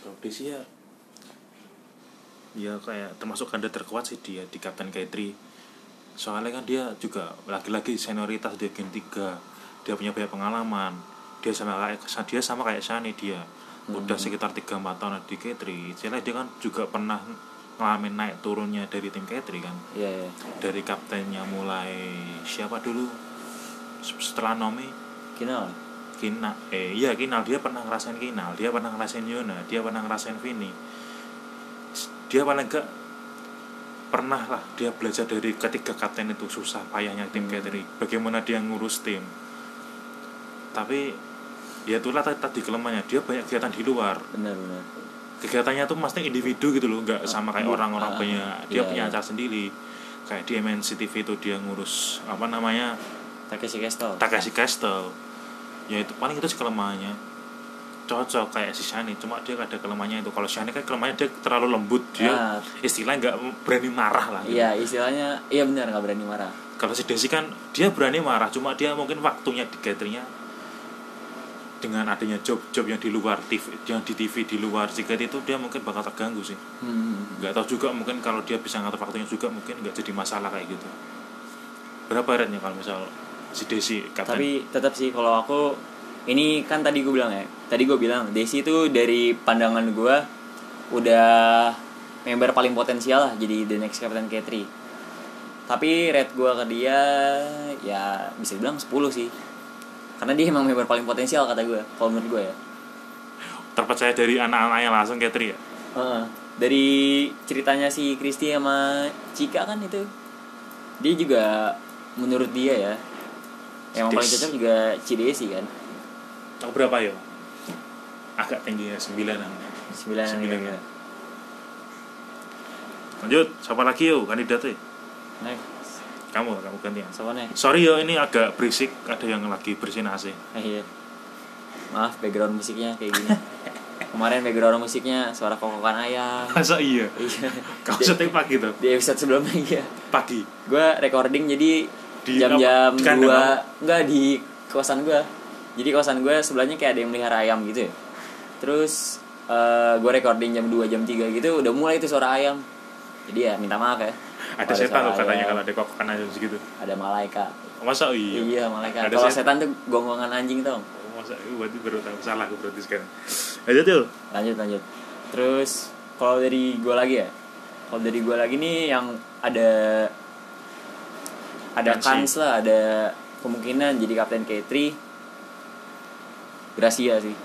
Kalau 0.00 0.16
Desi 0.24 0.48
ya 0.48 0.60
ya 2.52 2.76
kayak 2.80 3.16
termasuk 3.20 3.48
ganda 3.48 3.68
terkuat 3.68 4.08
sih 4.08 4.20
dia 4.20 4.44
di 4.48 4.56
Kapten 4.56 4.88
K3 4.88 5.51
soalnya 6.14 6.60
kan 6.60 6.64
dia 6.68 6.92
juga 7.00 7.32
lagi-lagi 7.48 7.96
senioritas 7.96 8.56
dia 8.60 8.70
gen 8.70 8.88
3 8.92 9.52
dia 9.82 9.94
punya 9.98 10.14
banyak 10.14 10.30
pengalaman. 10.30 10.94
Dia 11.42 11.50
sama 11.50 11.74
kayak 11.74 11.98
dia 12.30 12.40
sama 12.40 12.62
kayak 12.62 12.82
Shani 12.82 13.12
dia. 13.18 13.42
Udah 13.90 14.14
sekitar 14.14 14.54
3 14.54 14.78
4 14.78 15.00
tahun 15.02 15.18
di 15.26 15.34
K3 15.34 15.62
jadi 15.98 16.22
dia 16.22 16.34
kan 16.38 16.46
juga 16.62 16.86
pernah 16.86 17.18
ngalamin 17.82 18.14
naik 18.14 18.34
turunnya 18.38 18.86
dari 18.86 19.10
tim 19.10 19.26
K3 19.26 19.50
kan. 19.58 19.76
Iya 19.98 20.10
iya. 20.22 20.30
Dari 20.62 20.86
kaptennya 20.86 21.42
mulai 21.42 22.14
siapa 22.46 22.78
dulu? 22.78 23.10
Setelah 24.02 24.54
Nomi? 24.54 24.86
Kinal. 25.34 25.66
Kina 26.22 26.54
eh 26.70 26.94
iya 26.94 27.10
Kinal. 27.18 27.42
Dia 27.42 27.58
pernah 27.58 27.82
ngerasain 27.82 28.22
Kinal. 28.22 28.54
Dia 28.54 28.70
pernah 28.70 28.94
ngerasain 28.94 29.26
Yona 29.26 29.66
dia 29.66 29.82
pernah 29.82 30.06
ngerasain 30.06 30.38
Vini. 30.38 30.70
Dia 32.30 32.46
paling 32.46 32.70
enggak 32.70 32.86
pernah 34.12 34.44
lah 34.44 34.60
dia 34.76 34.92
belajar 34.92 35.24
dari 35.24 35.56
ketiga 35.56 35.96
kapten 35.96 36.28
itu 36.28 36.44
susah 36.44 36.84
payahnya 36.92 37.32
tim 37.32 37.48
Hmm. 37.48 37.56
K3 37.56 37.68
bagaimana 37.96 38.44
dia 38.44 38.60
ngurus 38.60 39.00
tim. 39.00 39.24
Tapi 40.76 41.16
ya 41.88 41.96
itulah 41.96 42.20
tadi, 42.20 42.60
kelemahannya 42.60 43.08
dia 43.08 43.24
banyak 43.24 43.48
kegiatan 43.48 43.72
di 43.72 43.82
luar. 43.82 44.20
Benar 44.36 44.52
benar. 44.52 44.84
Kegiatannya 45.40 45.84
tuh 45.90 45.96
pasti 45.98 46.22
individu 46.22 46.70
gitu 46.70 46.86
loh 46.86 47.02
nggak 47.02 47.24
sama 47.26 47.50
kayak 47.50 47.66
Bu- 47.66 47.74
orang-orang 47.74 48.12
ah, 48.14 48.18
punya 48.20 48.42
dia 48.68 48.80
iya, 48.80 48.82
punya 48.84 49.02
iya. 49.08 49.10
acara 49.10 49.24
sendiri. 49.24 49.72
Kayak 50.28 50.44
di 50.46 50.52
MNC 50.60 50.88
TV 51.00 51.14
itu 51.24 51.34
dia 51.40 51.56
ngurus 51.58 52.20
apa 52.28 52.46
namanya? 52.46 52.94
Takeshi 53.50 53.80
Castle. 53.80 54.20
Takashi 54.20 54.52
Castle. 54.54 55.10
Ya 55.90 55.98
itu 55.98 56.14
paling 56.20 56.38
itu 56.38 56.46
sih 56.46 56.56
kelemahannya 56.60 57.31
cocok 58.12 58.52
kayak 58.52 58.76
si 58.76 58.84
Shani. 58.84 59.16
Cuma 59.16 59.40
dia 59.40 59.56
ada 59.56 59.72
kelemahannya 59.72 60.20
itu. 60.20 60.28
Kalau 60.28 60.44
Shani 60.44 60.68
kan 60.68 60.84
kelemahannya 60.84 61.16
dia 61.16 61.28
terlalu 61.40 61.72
lembut. 61.72 62.04
Dia 62.12 62.28
Ah. 62.28 62.58
istilahnya 62.84 63.32
nggak 63.32 63.36
berani 63.64 63.88
marah 63.88 64.26
lah 64.28 64.40
gitu. 64.44 64.60
iya 64.60 64.76
istilahnya 64.76 65.40
iya 65.48 65.64
benar 65.64 65.88
nggak 65.88 66.04
berani 66.04 66.24
marah. 66.28 66.52
Kalau 66.76 66.92
si 66.92 67.08
Desi 67.08 67.32
kan 67.32 67.48
dia 67.72 67.88
berani 67.88 68.20
marah. 68.20 68.52
Cuma 68.52 68.76
dia 68.76 68.92
mungkin 68.92 69.24
waktunya 69.24 69.64
di 69.64 69.80
gathering-nya 69.80 70.24
dengan 71.82 72.06
adanya 72.06 72.38
job-job 72.38 72.86
yang 72.86 73.00
di 73.02 73.10
luar 73.10 73.42
TV 73.42 73.74
yang 73.90 74.06
di 74.06 74.14
TV 74.14 74.46
di 74.46 74.54
luar 74.54 74.86
jika 74.86 75.18
itu 75.18 75.42
dia 75.42 75.58
mungkin 75.58 75.82
bakal 75.82 76.06
terganggu 76.06 76.38
sih. 76.46 76.54
Hmm. 76.78 77.42
tahu 77.42 77.66
juga 77.74 77.90
mungkin 77.90 78.22
kalau 78.22 78.38
dia 78.46 78.54
bisa 78.62 78.78
ngatur 78.78 79.02
waktunya 79.02 79.26
juga 79.26 79.50
mungkin 79.50 79.82
nggak 79.82 79.90
jadi 79.98 80.12
masalah 80.14 80.46
kayak 80.54 80.70
gitu. 80.70 80.86
Berapa 82.06 82.38
rate 82.38 82.54
kalau 82.62 82.76
misal 82.78 83.02
si 83.50 83.66
Desi 83.66 83.98
kapten? 84.14 84.38
Tapi 84.38 84.50
tetap 84.70 84.94
sih 84.94 85.10
kalau 85.10 85.42
aku 85.42 85.74
ini 86.30 86.62
kan 86.62 86.84
tadi 86.84 87.02
gue 87.02 87.12
bilang 87.12 87.32
ya 87.34 87.42
tadi 87.66 87.82
gue 87.88 87.98
bilang 87.98 88.30
Desi 88.30 88.62
itu 88.62 88.90
dari 88.92 89.34
pandangan 89.34 89.86
gue 89.90 90.16
udah 90.92 91.28
member 92.22 92.50
paling 92.54 92.76
potensial 92.76 93.26
lah 93.26 93.32
jadi 93.34 93.66
the 93.66 93.76
next 93.80 93.98
Captain 93.98 94.28
K3 94.30 94.82
tapi 95.72 96.10
rate 96.10 96.34
gue 96.34 96.50
ke 96.52 96.64
dia 96.68 96.98
ya 97.80 98.28
bisa 98.36 98.58
dibilang 98.58 98.76
10 98.76 98.90
sih. 99.08 99.28
Karena 100.20 100.36
dia 100.36 100.52
emang 100.52 100.66
member 100.66 100.86
paling 100.86 101.06
potensial 101.06 101.46
kata 101.46 101.64
gue 101.64 101.80
kalau 101.98 102.12
menurut 102.12 102.28
gue 102.28 102.42
ya. 102.50 102.54
Terpercaya 103.72 104.12
dari 104.12 104.36
anak-anaknya 104.36 104.90
langsung 104.92 105.16
Katri 105.16 105.54
ya? 105.54 105.58
Heeh. 105.92 106.24
dari 106.52 106.88
ceritanya 107.48 107.88
si 107.88 108.20
Kristi 108.20 108.52
sama 108.52 109.08
Cika 109.32 109.64
kan 109.64 109.80
itu 109.80 110.04
dia 111.00 111.12
juga 111.16 111.72
menurut 112.20 112.52
dia 112.52 112.76
ya 112.76 112.94
yang 113.96 114.12
paling 114.12 114.28
cocok 114.28 114.50
juga 114.52 114.76
Cidesi 115.00 115.48
kan 115.48 115.64
oh, 116.62 116.70
berapa 116.70 116.96
ya 116.98 117.12
agak 118.34 118.62
tinggi 118.62 118.88
ya 118.88 118.96
sembilanan 118.96 119.50
sembilan 119.92 120.24
Sembilan, 120.24 120.58
ya. 120.62 120.78
lanjut 123.22 123.46
siapa 123.60 123.82
lagi 123.82 124.08
yo? 124.08 124.24
Kandidatnya 124.24 124.74
next. 125.42 126.00
Kamu 126.32 126.58
kamu 126.58 126.76
gantian. 126.80 127.10
Siapa 127.12 127.30
next? 127.32 127.54
Sorry 127.54 127.84
yo 127.84 127.94
ini 127.96 128.16
agak 128.16 128.56
berisik. 128.56 128.90
Ada 129.04 129.28
yang 129.28 129.44
lagi 129.46 129.76
bersihin 129.76 130.08
AC 130.08 130.32
Ah, 130.52 130.58
iya. 130.58 130.82
Maaf 131.92 132.16
background 132.18 132.56
musiknya 132.56 132.96
kayak 132.96 133.12
gini. 133.12 133.28
Kemarin 134.08 134.40
background 134.40 134.80
musiknya 134.80 135.30
suara 135.30 135.54
kokokan 135.54 135.94
ayam. 135.94 136.48
Masa 136.50 136.80
iya? 136.80 137.06
Iya. 137.14 137.48
Di- 137.84 138.02
syuting 138.02 138.32
pagi 138.32 138.56
tuh. 138.56 138.72
Di 138.80 138.88
episode 138.90 139.18
sebelumnya 139.18 139.54
iya. 139.54 139.84
Pagi? 140.08 140.40
Gue 140.66 140.86
recording 140.98 141.46
jadi 141.46 141.84
Di 142.22 142.32
jam-jam 142.38 142.96
dua. 142.96 143.60
enggak 143.78 144.06
di 144.06 144.40
kosan 144.66 145.04
gue 145.04 145.20
jadi 145.72 145.88
kosan 145.90 146.20
gue 146.20 146.34
sebelahnya 146.40 146.76
kayak 146.76 146.92
ada 146.94 147.00
yang 147.00 147.10
melihara 147.10 147.36
ayam 147.40 147.64
gitu 147.64 147.88
ya. 147.88 147.92
Terus 148.58 149.18
gue 149.98 150.10
recording 150.10 150.52
jam 150.52 150.66
2 150.66 150.86
jam 150.86 151.02
3 151.02 151.28
gitu 151.32 151.60
udah 151.60 151.72
mulai 151.72 151.96
itu 151.96 152.06
suara 152.06 152.36
ayam. 152.36 152.60
Jadi 153.28 153.40
ya 153.46 153.54
minta 153.56 153.76
maaf 153.76 153.98
ya. 153.98 154.12
Ada 154.58 154.72
setan 154.74 155.06
loh 155.06 155.14
katanya 155.14 155.44
ayam, 155.44 155.48
kalau 155.54 155.60
ada 155.64 155.72
kokokan 155.72 156.06
aja 156.10 156.24
segitu. 156.28 156.56
Ada 156.76 156.92
malaikat. 156.92 157.50
Masa? 157.82 158.14
Iya. 158.14 158.40
Iya, 158.42 158.64
malaikat. 158.68 159.10
Ada 159.10 159.16
kalau 159.16 159.30
set- 159.30 159.42
setan 159.42 159.56
tuh 159.58 159.70
gonggongan 159.88 160.30
anjing 160.30 160.62
tau 160.62 160.78
Oh, 160.78 161.18
masa? 161.18 161.34
Iya 161.34 161.54
berarti 161.56 161.76
baru 161.82 161.98
tahu. 161.98 162.16
Salah 162.20 162.44
aku 162.46 162.54
berarti 162.62 162.80
sekarang. 162.80 163.08
Lanjut 163.66 163.84
yuk 163.86 164.04
lanjut 164.30 164.56
lanjut. 164.58 164.82
Terus 165.32 165.70
kalau 166.16 166.38
dari 166.38 166.76
gue 166.78 166.94
lagi 166.94 167.14
ya? 167.22 167.28
Kalau 167.88 168.00
dari 168.00 168.18
gue 168.20 168.36
lagi 168.36 168.54
nih 168.56 168.76
yang 168.88 169.06
ada 169.40 169.70
ada 171.72 171.92
kans 171.98 172.36
lah 172.36 172.60
ada 172.60 173.10
kemungkinan 173.40 173.96
jadi 173.98 174.12
kapten 174.22 174.44
K3 174.44 174.92
Gracia 176.76 177.20
sih. 177.20 177.36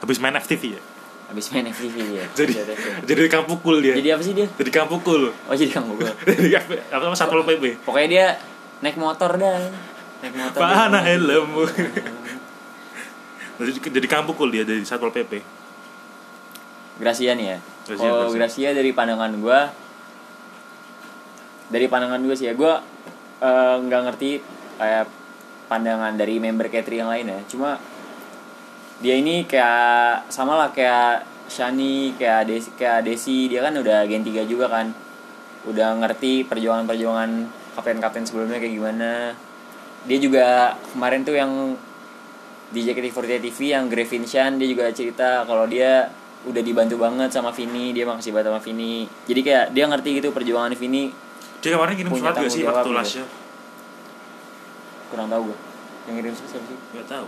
Habis 0.00 0.18
main 0.20 0.36
FTV 0.36 0.76
ya? 0.76 0.82
Habis 1.26 1.50
main 1.50 1.66
FTV 1.66 1.96
ya 2.22 2.24
jadi 2.38 2.54
jadi 3.02 3.20
kamu 3.26 3.46
pukul 3.58 3.82
dia? 3.82 3.98
Jadi 3.98 4.08
apa 4.14 4.22
sih 4.22 4.30
dia? 4.30 4.46
Jadi 4.46 4.70
kamu 4.70 4.88
pukul 4.98 5.34
oh 5.34 5.54
jadi 5.58 5.74
gue 5.74 6.10
jadi 6.38 6.62
apa 6.62 6.72
apa 6.94 7.16
satpol 7.18 7.42
pp 7.42 7.82
pokoknya 7.82 8.08
dia 8.08 8.26
naik 8.78 8.94
motor 8.94 9.34
dah. 9.34 9.58
Naik 10.22 10.34
motor. 10.38 10.58
Pana 10.62 11.02
helm. 11.02 11.66
jadi 13.58 13.70
jadi 13.90 14.06
kamu 14.06 14.24
pukul 14.30 14.54
dia 14.54 14.62
dari 14.62 14.86
satpol 14.86 15.10
pp. 15.10 15.42
Gracia 17.02 17.34
nih 17.34 17.46
ya. 17.50 17.58
Gracia, 17.90 18.06
oh 18.06 18.30
Gracia. 18.30 18.38
Gracia 18.38 18.68
dari 18.78 18.90
pandangan 18.94 19.32
gue 19.34 19.60
dari 21.66 21.90
pandangan 21.90 22.22
gue 22.22 22.36
sih 22.38 22.46
ya 22.46 22.54
gue 22.54 22.72
eh, 23.42 23.76
nggak 23.82 24.00
ngerti 24.06 24.30
kayak 24.78 25.06
pandangan 25.66 26.14
dari 26.14 26.38
member 26.38 26.70
K3 26.70 26.88
yang 26.94 27.10
lain 27.10 27.26
ya. 27.34 27.40
Cuma 27.50 27.82
dia 29.00 29.14
ini 29.16 29.44
kayak 29.44 30.32
sama 30.32 30.56
lah 30.56 30.70
kayak 30.72 31.26
Shani 31.46 32.16
kayak 32.18 32.50
Desi, 32.50 32.68
kayak 32.74 33.06
Desi 33.06 33.46
dia 33.46 33.62
kan 33.62 33.76
udah 33.76 34.08
Gen 34.08 34.24
3 34.24 34.48
juga 34.48 34.66
kan. 34.66 34.90
Udah 35.66 35.98
ngerti 35.98 36.46
perjuangan-perjuangan 36.46 37.30
kapten-kapten 37.78 38.24
sebelumnya 38.24 38.58
kayak 38.58 38.74
gimana. 38.74 39.34
Dia 40.06 40.18
juga 40.22 40.74
kemarin 40.94 41.26
tuh 41.26 41.36
yang 41.36 41.52
di 42.70 42.82
JKT48 42.82 43.42
TV 43.46 43.58
yang 43.70 43.86
Grevin 43.86 44.26
Shan 44.26 44.58
dia 44.58 44.66
juga 44.66 44.90
cerita 44.90 45.46
kalau 45.46 45.70
dia 45.70 46.10
udah 46.46 46.62
dibantu 46.62 46.98
banget 46.98 47.30
sama 47.34 47.50
Vini 47.50 47.90
dia 47.90 48.06
makasih 48.06 48.34
banget 48.34 48.50
sama 48.50 48.60
Vini. 48.62 49.06
Jadi 49.26 49.40
kayak 49.42 49.64
dia 49.74 49.84
ngerti 49.86 50.08
gitu 50.18 50.34
perjuangan 50.34 50.74
Vini. 50.74 51.10
Dia 51.62 51.74
kemarin 51.74 51.94
kirim 51.98 52.10
surat 52.14 52.34
gak 52.34 52.50
sih 52.50 52.62
waktu 52.62 52.90
jawab 52.90 52.98
lasnya? 53.02 53.26
kurang 55.06 55.30
tahu 55.30 55.42
gue 55.50 55.58
yang 56.06 56.14
ngirim 56.18 56.32
siapa 56.34 56.58
sih? 56.66 56.78
Gak 56.98 57.06
tahu. 57.06 57.26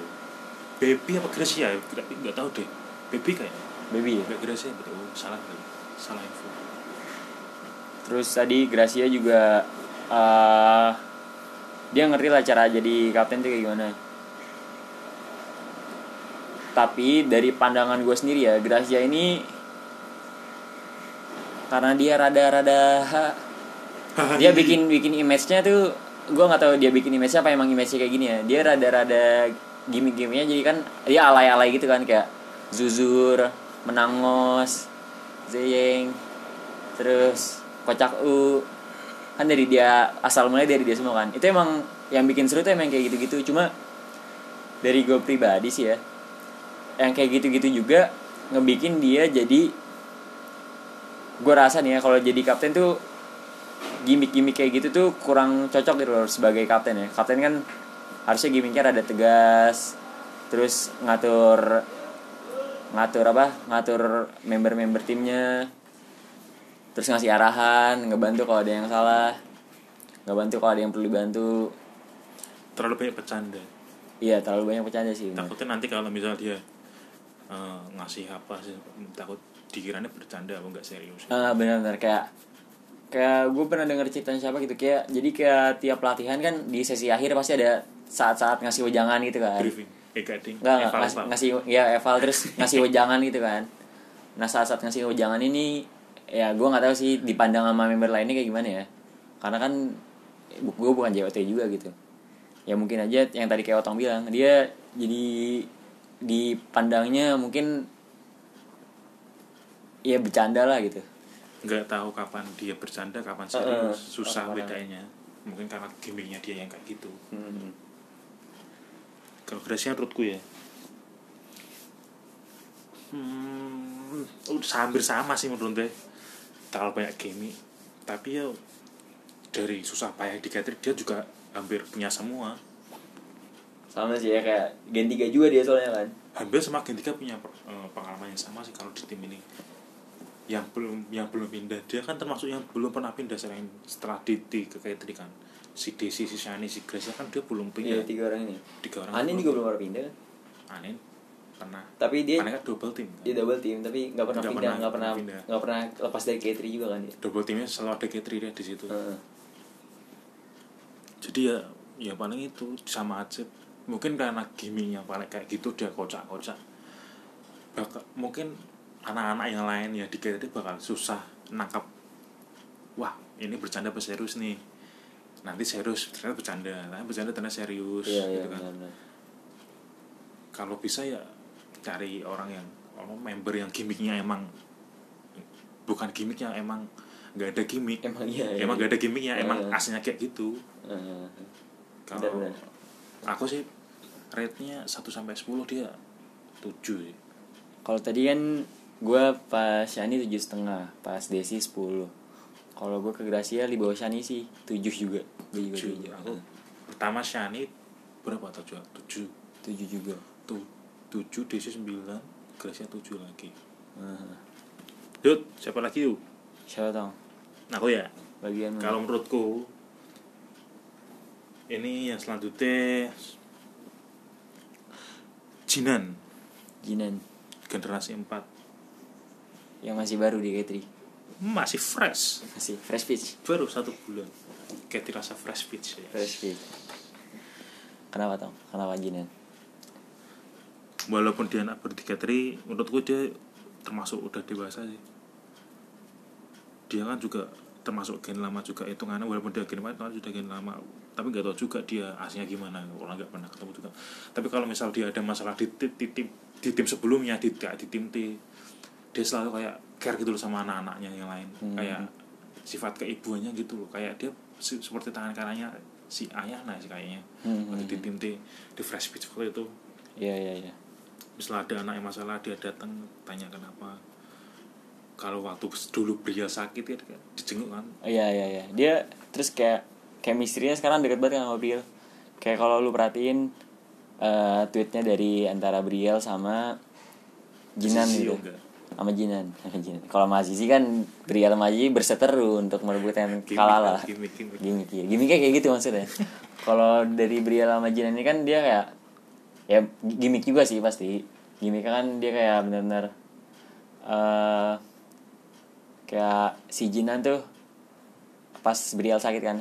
Baby 0.79 1.13
apa 1.19 1.29
Gracia 1.31 1.75
ya? 1.75 1.79
Gak, 1.95 2.07
gak 2.07 2.35
tahu 2.39 2.49
deh. 2.55 2.69
Baby 3.11 3.31
kayak 3.35 3.55
baby 3.89 4.21
ya 4.21 4.25
Gak 4.31 4.41
Gracia 4.47 4.71
betul. 4.75 4.95
Oh, 4.95 5.11
salah 5.13 5.39
kali. 5.39 5.63
Salah 5.99 6.23
info. 6.23 6.47
terus 8.09 8.33
tadi 8.33 8.65
Gracia 8.65 9.05
juga 9.05 9.69
eh 10.09 10.91
dia 11.93 12.05
ngerti 12.09 12.29
lah 12.33 12.41
cara 12.41 12.65
jadi 12.69 13.13
kapten 13.13 13.45
tuh 13.45 13.53
kayak 13.53 13.63
gimana 13.69 13.89
tapi 16.73 17.29
dari 17.29 17.53
pandangan 17.53 18.01
gue 18.01 18.17
sendiri 18.17 18.41
ya 18.49 18.55
Gracia 18.65 19.05
ini 19.05 19.45
karena 21.69 21.93
dia 22.01 22.17
rada-rada 22.17 22.81
dia 24.41 24.57
bikin 24.57 24.89
bikin 24.89 25.13
image-nya 25.21 25.61
tuh 25.61 25.93
gue 26.33 26.45
nggak 26.49 26.61
tahu 26.65 26.81
dia 26.81 26.89
bikin 26.89 27.13
image-nya 27.13 27.45
apa 27.45 27.53
emang 27.53 27.69
image-nya 27.69 27.99
kayak 28.01 28.13
gini 28.13 28.25
ya 28.25 28.39
dia 28.41 28.61
rada-rada 28.65 29.53
gimmick-gimmicknya 29.89 30.47
jadi 30.47 30.63
kan 30.63 30.77
dia 31.09 31.29
alay-alay 31.29 31.73
gitu 31.73 31.89
kan 31.89 32.05
kayak 32.05 32.29
zuzur 32.73 33.49
menangos 33.89 34.87
zeyeng 35.49 36.13
terus 37.01 37.65
kocak 37.89 38.21
u. 38.21 38.61
Kan 39.39 39.47
dari 39.47 39.71
dia 39.71 40.11
asal 40.19 40.51
mulai 40.51 40.67
dari 40.67 40.83
dia 40.83 40.99
semua 40.99 41.15
kan. 41.15 41.31
Itu 41.31 41.47
emang 41.47 41.87
yang 42.11 42.27
bikin 42.27 42.51
seru 42.51 42.67
tuh 42.67 42.75
emang 42.75 42.91
kayak 42.91 43.07
gitu-gitu. 43.09 43.53
Cuma 43.53 43.71
dari 44.83 45.03
gue 45.07 45.19
pribadi 45.23 45.71
sih 45.71 45.91
ya 45.91 45.97
yang 46.99 47.15
kayak 47.15 47.39
gitu-gitu 47.39 47.83
juga 47.83 48.11
ngebikin 48.51 48.99
dia 48.99 49.31
jadi 49.31 49.71
gue 51.39 51.55
rasa 51.55 51.79
nih 51.79 51.99
ya 51.99 51.99
kalau 52.03 52.19
jadi 52.19 52.41
kapten 52.43 52.75
tuh 52.75 52.99
gimmick-gimmick 54.03 54.59
kayak 54.59 54.83
gitu 54.83 54.89
tuh 54.91 55.07
kurang 55.23 55.71
cocok 55.71 55.95
gitu 56.03 56.11
loh 56.11 56.27
sebagai 56.27 56.67
kapten 56.67 56.99
ya. 56.99 57.07
Kapten 57.15 57.39
kan 57.39 57.55
harusnya 58.29 58.53
gimmicknya 58.53 58.93
rada 58.93 59.01
tegas 59.01 59.97
terus 60.53 60.93
ngatur 61.01 61.81
ngatur 62.93 63.25
apa 63.25 63.47
ngatur 63.73 64.29
member-member 64.45 65.01
timnya 65.01 65.65
terus 66.93 67.09
ngasih 67.09 67.33
arahan 67.33 68.05
ngebantu 68.05 68.45
kalau 68.45 68.61
ada 68.61 68.73
yang 68.73 68.85
salah 68.85 69.33
ngebantu 70.25 70.61
kalau 70.61 70.73
ada 70.77 70.83
yang 70.85 70.93
perlu 70.93 71.09
dibantu 71.09 71.73
Terlalu 72.77 72.95
banyak 72.95 73.15
bercanda. 73.17 73.63
iya 74.21 74.39
terlalu 74.39 74.71
banyak 74.71 74.85
bercanda 74.87 75.11
sih 75.11 75.33
bener. 75.33 75.49
Takutnya 75.49 75.67
nanti 75.75 75.87
kalau 75.89 76.13
misal 76.13 76.37
dia 76.37 76.55
eh, 77.49 77.81
ngasih 77.97 78.29
apa 78.29 78.61
sih 78.63 78.77
takut 79.17 79.41
dikiranya 79.69 80.07
bercanda 80.09 80.55
apa 80.55 80.67
enggak 80.69 80.87
serius. 80.87 81.27
Ah 81.27 81.51
benar-benar 81.57 81.99
kayak 81.99 82.31
kayak 83.09 83.51
gue 83.51 83.65
pernah 83.67 83.89
denger 83.89 84.09
cerita 84.13 84.37
siapa 84.37 84.61
gitu 84.61 84.77
kayak 84.77 85.09
jadi 85.09 85.29
kayak 85.33 85.69
tiap 85.81 85.99
pelatihan 85.99 86.39
kan 86.39 86.55
di 86.69 86.85
sesi 86.85 87.09
akhir 87.09 87.33
pasti 87.33 87.57
ada 87.57 87.81
saat-saat 88.09 88.59
ngasih 88.59 88.83
wejangan 88.85 89.21
gitu 89.23 89.39
kan. 89.39 89.61
Briefing. 89.61 89.89
Eh 90.17 90.25
enggak 90.25 90.91
Eval, 90.91 91.01
ngasih, 91.05 91.15
eval. 91.15 91.27
ngasih 91.31 91.49
ya 91.69 91.83
eval 91.95 92.17
terus 92.19 92.39
ngasih 92.59 92.79
wejangan 92.83 93.21
gitu 93.23 93.39
kan. 93.39 93.63
Nah 94.35 94.49
saat-saat 94.49 94.81
ngasih 94.81 95.07
wejangan 95.07 95.39
ini 95.39 95.85
ya 96.27 96.53
gue 96.53 96.67
nggak 96.67 96.85
tahu 96.85 96.95
sih 96.97 97.23
dipandang 97.23 97.65
sama 97.65 97.87
member 97.87 98.11
lainnya 98.11 98.35
kayak 98.35 98.49
gimana 98.49 98.69
ya. 98.69 98.85
Karena 99.39 99.59
kan 99.61 99.73
gue 100.59 100.91
bukan 100.91 101.13
JOT 101.15 101.37
juga 101.45 101.69
gitu. 101.71 101.93
Ya 102.67 102.75
mungkin 102.75 103.01
aja 103.01 103.25
yang 103.31 103.49
tadi 103.49 103.63
kayak 103.63 103.81
Otong 103.81 103.97
bilang 103.97 104.27
dia 104.29 104.69
jadi 104.93 105.25
dipandangnya 106.19 107.39
mungkin 107.39 107.87
ya 110.03 110.19
bercanda 110.19 110.67
lah 110.67 110.79
gitu. 110.83 110.99
Nggak 111.63 111.91
tahu 111.91 112.11
kapan 112.15 112.45
dia 112.55 112.75
bercanda 112.75 113.19
kapan 113.21 113.47
serius 113.47 113.99
susah 113.99 114.51
Kapan- 114.51 114.57
bedanya. 114.67 115.03
Mungkin 115.47 115.65
karena 115.65 115.89
gimmicknya 116.03 116.39
dia 116.43 116.55
yang 116.61 116.69
kayak 116.69 116.85
gitu. 116.87 117.11
Hmm. 117.33 117.73
Kalau 119.49 119.65
Gracia 119.65 119.97
menurutku 119.97 120.29
ya. 120.29 120.37
Hmm, 123.09 124.29
udah 124.53 124.69
hampir 124.85 125.01
sama 125.01 125.33
sih 125.33 125.49
menurut 125.49 125.73
gue 125.73 125.89
terlalu 126.69 127.01
banyak 127.01 127.17
gimmick 127.17 127.57
tapi 128.05 128.37
ya 128.37 128.45
dari 129.49 129.81
susah 129.81 130.13
payah 130.13 130.37
di 130.37 130.53
Katri 130.53 130.77
dia 130.77 130.93
juga 130.93 131.25
hampir 131.57 131.81
punya 131.89 132.13
semua. 132.13 132.53
Sama 133.89 134.13
sih 134.21 134.37
ya 134.37 134.45
kayak 134.45 134.93
Gen 134.93 135.09
3 135.09 135.33
juga 135.33 135.49
dia 135.49 135.65
soalnya 135.65 135.97
kan. 135.97 136.09
Hampir 136.37 136.61
sama 136.61 136.85
Gen 136.85 137.01
3 137.01 137.17
punya 137.17 137.41
eh, 137.41 137.89
pengalaman 137.97 138.29
yang 138.29 138.37
sama 138.37 138.61
sih 138.61 138.77
kalau 138.77 138.93
di 138.93 139.01
tim 139.09 139.21
ini. 139.25 139.41
Yang 140.45 140.69
belum 140.77 141.09
yang 141.09 141.33
belum 141.33 141.49
pindah 141.49 141.81
dia 141.89 142.05
kan 142.05 142.21
termasuk 142.21 142.53
yang 142.53 142.61
belum 142.77 142.93
pernah 142.93 143.17
pindah 143.17 143.41
selain 143.41 143.65
setelah 143.89 144.21
ke 144.69 144.77
Katri 144.77 145.17
kan 145.17 145.33
si 145.79 145.95
Desi 145.95 146.27
si 146.27 146.35
Shani 146.35 146.67
si 146.67 146.83
Gracia 146.83 147.15
kan 147.15 147.31
dia 147.31 147.39
belum 147.39 147.71
iya 147.79 148.03
pindah 148.03 148.03
tiga 148.03 148.23
orang 148.27 148.51
ini. 148.51 148.57
Tiga 148.83 149.07
orang 149.07 149.15
Anin 149.15 149.39
juga 149.39 149.51
belum 149.55 149.65
pernah 149.71 149.83
pindah. 149.87 150.03
Kan 150.03 150.75
Anin 150.83 150.97
pernah. 151.55 151.83
Tapi 151.95 152.17
dia 152.27 152.43
Anin 152.43 152.53
kan 152.59 152.63
double 152.67 152.91
team 152.91 153.07
kan? 153.07 153.23
dia 153.23 153.35
double 153.39 153.61
team 153.63 153.79
tapi 153.79 154.01
nggak 154.11 154.27
pernah 154.27 154.43
Nggak 154.43 154.55
pindah 154.59 154.75
nggak 154.83 154.93
pernah 154.93 155.11
nggak 155.15 155.31
pernah 155.47 155.59
pernah 155.63 155.79
lepas 156.11 156.23
dari 156.27 156.39
K3 156.43 156.61
juga 156.67 156.87
kan 156.91 156.99
dia? 157.07 157.15
Double 157.23 157.45
teamnya 157.47 157.67
selalu 157.71 157.91
ada 157.95 158.07
Katri 158.11 158.37
dia 158.43 158.51
di 158.51 158.65
situ. 158.67 158.85
Heeh. 158.91 159.17
jadi 161.19 161.41
ya 161.55 161.59
ya 162.11 162.13
paling 162.19 162.43
itu 162.43 162.75
sama 162.83 163.23
aja. 163.23 163.47
Mungkin 163.87 164.19
karena 164.19 164.43
gimmicknya 164.59 165.01
paling 165.07 165.31
kayak 165.31 165.47
gitu 165.47 165.71
dia 165.79 165.87
kocak-kocak. 165.95 166.59
Bakal 167.79 168.03
mungkin 168.19 168.59
anak-anak 169.07 169.47
yang 169.47 169.63
lain 169.63 169.91
ya 169.95 170.07
di 170.11 170.19
Katri 170.19 170.51
bakal 170.51 170.75
susah 170.83 171.23
nangkap 171.55 171.87
wah 172.99 173.15
ini 173.39 173.55
bercanda 173.55 173.95
apa 173.95 174.03
serius 174.03 174.37
nih 174.37 174.59
nanti 175.47 175.63
serius 175.63 176.11
ternyata 176.11 176.35
bercanda. 176.39 176.75
Nah, 176.91 177.03
bercanda 177.07 177.31
ternyata 177.31 177.55
serius 177.63 178.07
iya 178.07 178.25
iya 178.27 178.35
gitu 178.43 178.49
kan. 178.51 178.61
benar-benar. 178.63 178.93
Kalau 180.51 180.75
bisa 180.79 181.07
ya 181.07 181.21
cari 181.79 182.27
orang 182.27 182.51
yang 182.51 182.67
orang 182.99 183.15
member 183.23 183.55
yang 183.55 183.71
gimmicknya 183.71 184.19
emang 184.19 184.43
bukan 185.87 186.11
gimmick 186.11 186.43
yang 186.43 186.53
emang 186.53 186.85
nggak 187.39 187.55
ada 187.55 187.63
gimmick. 187.65 188.03
Emang 188.03 188.27
iya, 188.27 188.47
iya. 188.51 188.67
Emang 188.67 188.75
nggak 188.75 188.91
ada 188.91 188.99
gimmicknya 188.99 189.35
emang 189.39 189.59
Iya. 189.63 189.77
aslinya 189.79 190.01
kayak 190.03 190.19
gitu. 190.19 190.59
Heeh. 190.89 191.27
kalau 192.09 192.49
aku 193.29 193.45
sih 193.45 193.61
rate-nya 194.33 194.89
1 194.89 195.13
sampai 195.13 195.37
10 195.37 195.69
dia 195.69 195.93
7 196.65 196.73
sih. 197.05 197.17
Kalau 197.85 198.01
tadi 198.01 198.25
kan 198.25 198.65
gue 198.99 199.25
pas 199.53 199.85
Shani 199.85 200.17
tujuh 200.25 200.41
setengah, 200.41 200.89
pas 201.05 201.21
Desi 201.21 201.61
10 201.61 202.09
Kalau 202.79 203.03
gue 203.03 203.11
ke 203.11 203.27
Gracia 203.27 203.67
di 203.67 203.75
bawah 203.75 203.91
Shani 203.91 204.23
sih 204.23 204.47
7 204.63 204.79
juga. 204.87 205.19
Gue 205.51 205.67
juga 205.67 205.83
7. 205.83 206.15
7. 206.15 206.15
Aku 206.23 206.39
pertama 206.87 207.19
Shani 207.19 207.67
berapa 208.23 208.47
tuh? 208.55 208.79
7. 209.03 209.27
7 209.67 209.75
juga. 209.83 210.15
Tuh 210.47 210.63
7 211.11 211.51
DC 211.51 211.83
9, 211.83 212.07
Gracia 212.55 212.87
7 212.87 213.19
lagi. 213.19 213.51
Yuk, 215.27 215.51
siapa 215.59 215.83
lagi 215.83 216.07
yuk? 216.07 216.23
Siapa 216.71 216.95
tau? 216.95 217.11
Aku 217.75 217.91
ya. 217.91 218.07
Bagian? 218.39 218.79
Kalau 218.79 219.03
menurutku 219.03 219.67
ini 221.67 222.15
yang 222.15 222.23
selanjutnya 222.23 223.11
Jinan 225.67 226.15
Jinan 226.87 227.19
generasi 227.67 228.15
4 228.15 229.85
yang 229.85 229.99
masih 229.99 230.17
baru 230.17 230.39
di 230.39 230.55
K3 230.55 230.98
masih 231.37 231.79
fresh. 231.79 232.43
Masih 232.57 232.81
fresh 232.81 233.05
pitch 233.05 233.39
baru 233.45 233.69
satu 233.69 233.93
bulan. 234.09 234.27
Kayak 234.89 235.13
dirasa 235.13 235.37
fresh 235.37 235.69
pitch 235.69 236.01
ya. 236.01 236.09
fresh 236.13 236.41
pitch 236.41 236.63
kenapa 238.09 238.41
tau 238.41 238.53
kenapa 238.73 238.97
Jinan 238.97 239.29
walaupun 241.09 241.49
dia 241.49 241.65
anak 241.65 241.81
berdikatri 241.81 242.61
menurutku 242.69 243.01
dia 243.01 243.33
termasuk 243.81 244.21
udah 244.21 244.45
dewasa 244.45 244.85
sih. 244.85 245.01
Dia 246.93 247.09
kan 247.09 247.17
juga 247.17 247.49
termasuk 247.81 248.21
gen 248.21 248.45
lama 248.45 248.61
juga 248.61 248.85
hitungannya. 248.85 249.25
Walaupun 249.25 249.49
dia 249.49 249.65
gen 249.65 249.81
lama 249.81 249.97
itu 249.97 250.03
kan 250.05 250.13
sudah 250.13 250.33
gen 250.37 250.49
lama. 250.53 250.73
Tapi 251.17 251.33
nggak 251.33 251.45
tahu 251.49 251.57
juga 251.57 251.79
dia 251.89 252.13
aslinya 252.21 252.45
gimana. 252.45 252.85
Orang 253.01 253.17
nggak 253.17 253.33
pernah 253.33 253.49
ketemu 253.49 253.73
juga. 253.73 253.91
Tapi 254.37 254.47
kalau 254.53 254.69
misal 254.69 254.93
dia 254.93 255.09
ada 255.09 255.25
masalah 255.25 255.57
di, 255.57 255.65
di, 255.81 255.89
di 255.97 256.07
tim 256.13 256.29
di 256.61 256.71
tim 256.77 256.85
sebelumnya 256.85 257.41
di 257.41 257.49
di 257.57 257.87
tim 257.89 258.13
T 258.13 258.17
dia 259.17 259.25
selalu 259.25 259.63
kayak 259.63 259.77
care 259.99 260.17
gitu 260.17 260.31
loh 260.31 260.39
sama 260.39 260.63
anak-anaknya 260.63 261.11
yang 261.13 261.27
lain. 261.27 261.49
Hmm. 261.59 261.75
kayak 261.75 262.01
sifat 262.63 262.93
keibuannya 262.97 263.51
gitu 263.53 263.75
loh. 263.75 263.89
Kayak 263.91 264.17
dia 264.17 264.31
si- 264.57 264.79
seperti 264.79 265.11
tangan 265.11 265.33
kanannya 265.33 265.69
si 266.07 266.25
ayahnya 266.31 266.75
sih 266.79 266.89
kayaknya. 266.89 267.21
Hmm, 267.43 267.69
waktu 267.69 267.85
di 267.85 267.97
tim 267.99 268.17
T 268.17 268.25
di 268.73 268.83
fresh 268.83 269.11
pitch 269.11 269.29
waktu 269.31 269.51
itu. 269.51 269.65
Iya 270.17 270.35
iya 270.35 270.55
iya. 270.67 270.73
Misalnya 271.37 271.63
ada 271.65 271.75
anak 271.83 271.95
yang 271.97 272.07
masalah 272.07 272.37
dia 272.41 272.57
datang 272.57 272.91
tanya 273.23 273.47
kenapa. 273.49 273.95
Kalau 275.15 275.43
waktu 275.43 275.67
dulu 275.91 276.23
beliau 276.23 276.47
sakit 276.47 276.85
ya 276.85 276.97
dijenguk 277.35 277.69
kan. 277.69 277.85
Iya 278.03 278.27
iya 278.29 278.47
iya. 278.49 278.65
Dia 278.71 278.93
terus 279.31 279.51
kayak 279.51 279.83
chemistry-nya 280.23 280.75
sekarang 280.75 281.03
deket 281.03 281.19
banget 281.19 281.39
kan 281.39 281.47
sama 281.47 281.59
Briel 281.59 281.83
kayak 282.39 282.59
kalau 282.59 282.79
lu 282.79 282.91
perhatiin 282.91 283.51
eh, 284.19 284.63
tweetnya 284.71 285.03
dari 285.03 285.47
antara 285.47 285.83
Briel 285.83 286.19
sama 286.19 286.79
Jinan 287.75 288.07
Sisi 288.07 288.27
gitu. 288.27 288.35
enggak. 288.35 288.59
Sama 288.89 289.11
Jinan 289.11 289.53
sama 289.57 289.77
Jinan. 289.77 290.03
Kalau 290.05 290.25
sama 290.25 290.37
Azizi 290.39 290.65
kan 290.65 290.83
Briel 291.25 291.51
sama 291.51 291.67
Azizi 291.67 291.89
berseteru 291.89 292.57
untuk 292.57 292.81
merebutkan 292.81 293.43
Gimik 293.43 293.55
kalah 293.55 293.79
lah, 293.79 293.93
lah. 293.95 294.03
gimik, 294.03 294.33
gimik. 294.33 294.59
gimmick 294.59 294.89
ya 294.89 295.05
gimmicknya 295.05 295.39
kayak 295.39 295.55
gitu 295.57 295.69
maksudnya. 295.69 296.07
Kalau 296.67 297.05
dari 297.05 297.39
Briel 297.39 297.67
sama 297.67 297.89
Jinan 297.89 298.13
ini 298.13 298.23
kan 298.23 298.43
dia 298.43 298.59
kayak 298.59 298.87
ya 299.67 299.79
gimmick 300.03 300.43
juga 300.43 300.63
sih 300.63 300.79
pasti. 300.79 301.23
Gimmicknya 301.59 301.93
kan 301.93 302.07
dia 302.17 302.31
kayak 302.31 302.59
benar-benar 302.65 303.05
eh 304.05 304.75
kayak 306.05 306.57
si 306.67 306.89
Jinan 306.89 307.21
tuh 307.21 307.45
pas 308.59 308.77
Briel 308.95 309.19
sakit 309.19 309.43
kan. 309.43 309.59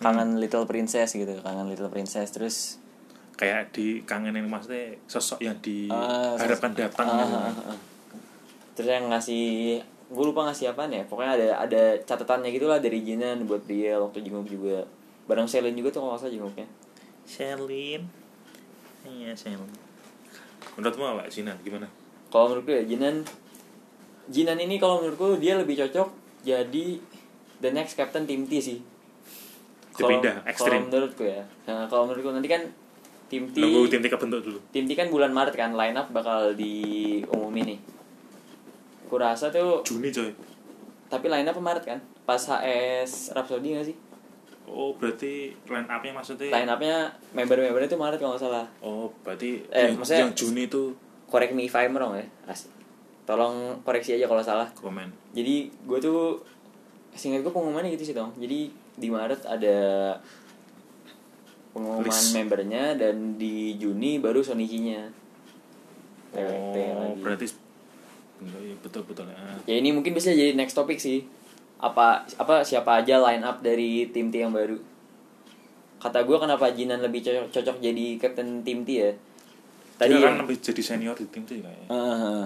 Kangen 0.00 0.40
Little 0.40 0.64
Princess 0.64 1.12
gitu 1.12 1.38
kangen 1.38 1.68
Little 1.68 1.88
Princess. 1.88 2.30
Terus 2.30 2.80
kayak 3.36 3.68
dikangenin 3.70 4.44
maksudnya 4.46 4.96
sosok 5.04 5.40
yang 5.40 5.56
Ah, 5.88 6.36
diharapkan 6.36 6.72
sos- 6.72 6.80
datang 6.80 7.06
gitu. 7.06 7.36
ah, 7.36 7.44
ah, 7.46 7.68
ah. 7.68 7.78
Terus 8.80 8.96
yang 8.96 9.12
ngasih 9.12 9.76
gue 10.08 10.24
lupa 10.24 10.48
ngasih 10.48 10.72
apa 10.72 10.88
ya 10.88 11.04
pokoknya 11.04 11.32
ada 11.36 11.48
ada 11.68 11.82
catatannya 12.08 12.48
gitulah 12.48 12.80
dari 12.80 13.04
Jinan 13.04 13.44
buat 13.44 13.60
Briel 13.68 14.00
waktu 14.00 14.24
jenguk 14.24 14.48
juga. 14.48 14.88
Bareng 15.28 15.44
Selin 15.44 15.76
juga 15.76 15.92
tuh 15.92 16.00
kalau 16.00 16.16
nggak 16.16 16.24
salah 16.24 16.32
jenguknya. 16.32 16.66
Shelin 17.28 18.08
iya 19.04 19.36
Shelin 19.36 19.68
menurutmu 20.80 21.04
apa 21.04 21.28
Sinan 21.28 21.60
gimana? 21.60 21.84
Kalau 22.32 22.48
menurutku 22.48 22.72
ya 22.72 22.82
Jinan 22.88 23.20
Jinan 24.32 24.56
ini 24.64 24.80
kalau 24.80 25.04
menurutku 25.04 25.36
dia 25.36 25.60
lebih 25.60 25.76
cocok 25.76 26.08
jadi 26.40 26.96
the 27.60 27.68
next 27.68 28.00
captain 28.00 28.24
tim 28.24 28.48
T 28.48 28.56
sih. 28.64 28.80
Dia 30.00 30.08
kalau 30.08 30.40
ekstrim. 30.48 30.88
menurutku 30.88 31.28
ya. 31.28 31.44
Nah, 31.68 31.84
kalau 31.84 32.08
menurutku 32.08 32.32
nanti 32.32 32.48
kan 32.48 32.64
tim 33.28 33.44
T 33.52 33.60
nunggu 33.60 33.92
tim 33.92 34.00
tiga 34.00 34.16
bentuk 34.16 34.40
dulu. 34.40 34.58
Tim 34.72 34.88
T 34.88 34.96
kan 34.96 35.12
bulan 35.12 35.36
Maret 35.36 35.52
kan 35.52 35.76
line 35.76 36.00
up 36.00 36.08
bakal 36.08 36.56
diumumin 36.56 37.76
nih 37.76 37.99
kurasa 39.10 39.50
tuh 39.50 39.82
Juni 39.82 40.08
coy. 40.08 40.30
Tapi 41.06 41.26
line 41.26 41.44
up 41.44 41.58
Maret 41.58 41.82
kan? 41.84 41.98
Pas 42.22 42.38
HS 42.38 43.34
Rhapsody 43.34 43.74
gak 43.74 43.84
sih? 43.84 43.96
Oh 44.64 44.94
berarti 44.94 45.50
line 45.66 45.84
up 45.84 45.98
nya 45.98 46.12
maksudnya 46.12 46.46
line 46.48 46.70
upnya 46.70 46.96
member-membernya 47.32 47.88
tuh 47.88 47.98
Maret 47.98 48.16
kalau 48.16 48.32
nggak 48.32 48.44
salah. 48.44 48.66
Oh 48.80 49.10
berarti 49.20 49.66
Eh, 49.68 49.90
yang, 49.90 49.98
maksudnya- 49.98 50.22
yang 50.22 50.32
Juni 50.32 50.62
itu 50.64 50.94
correct 51.26 51.50
me 51.50 51.66
if 51.66 51.74
I'm 51.74 51.90
wrong 51.92 52.14
ya 52.14 52.22
Asik. 52.44 52.70
tolong 53.22 53.78
koreksi 53.80 54.14
aja 54.14 54.24
kalau 54.24 54.38
salah. 54.40 54.70
Komen. 54.72 55.10
Jadi 55.30 55.66
gue 55.84 55.98
tuh 55.98 56.38
singkat 57.10 57.42
gue 57.42 57.50
pengumumannya 57.50 57.90
gitu 57.90 58.04
sih 58.04 58.14
dong 58.14 58.30
jadi 58.36 58.70
di 58.70 59.08
Maret 59.08 59.42
ada 59.44 59.78
pengumuman 61.70 62.06
List. 62.06 62.30
membernya 62.32 62.94
dan 62.94 63.34
di 63.34 63.74
Juni 63.74 64.18
baru 64.18 64.38
Sonichi-nya 64.40 65.10
TWT 66.30 66.76
oh 66.76 66.94
lagi. 66.96 67.20
berarti 67.20 67.46
betul 68.80 69.02
betul 69.04 69.26
ya. 69.28 69.36
ya 69.68 69.74
ini 69.78 69.92
mungkin 69.92 70.16
bisa 70.16 70.32
jadi 70.32 70.56
next 70.56 70.72
topic 70.74 70.96
sih. 70.96 71.24
Apa 71.80 72.24
apa 72.36 72.64
siapa 72.64 73.00
aja 73.00 73.20
line 73.20 73.44
up 73.44 73.60
dari 73.64 74.08
tim 74.12 74.28
T 74.32 74.40
yang 74.40 74.52
baru? 74.52 74.76
Kata 76.00 76.24
gue 76.24 76.36
kenapa 76.40 76.72
Jinan 76.72 77.04
lebih 77.04 77.20
cocok, 77.20 77.52
cocok 77.52 77.76
jadi 77.84 78.16
captain 78.16 78.64
tim 78.64 78.84
T 78.84 78.90
ya? 78.96 79.12
Tadi 80.00 80.16
tadi 80.16 80.24
kan 80.24 80.32
yang- 80.32 80.40
lebih 80.44 80.56
jadi 80.60 80.82
senior 80.82 81.16
di 81.16 81.28
tim 81.28 81.44
ya. 81.44 81.60
Kayaknya 81.60 81.86
Heeh. 81.92 82.42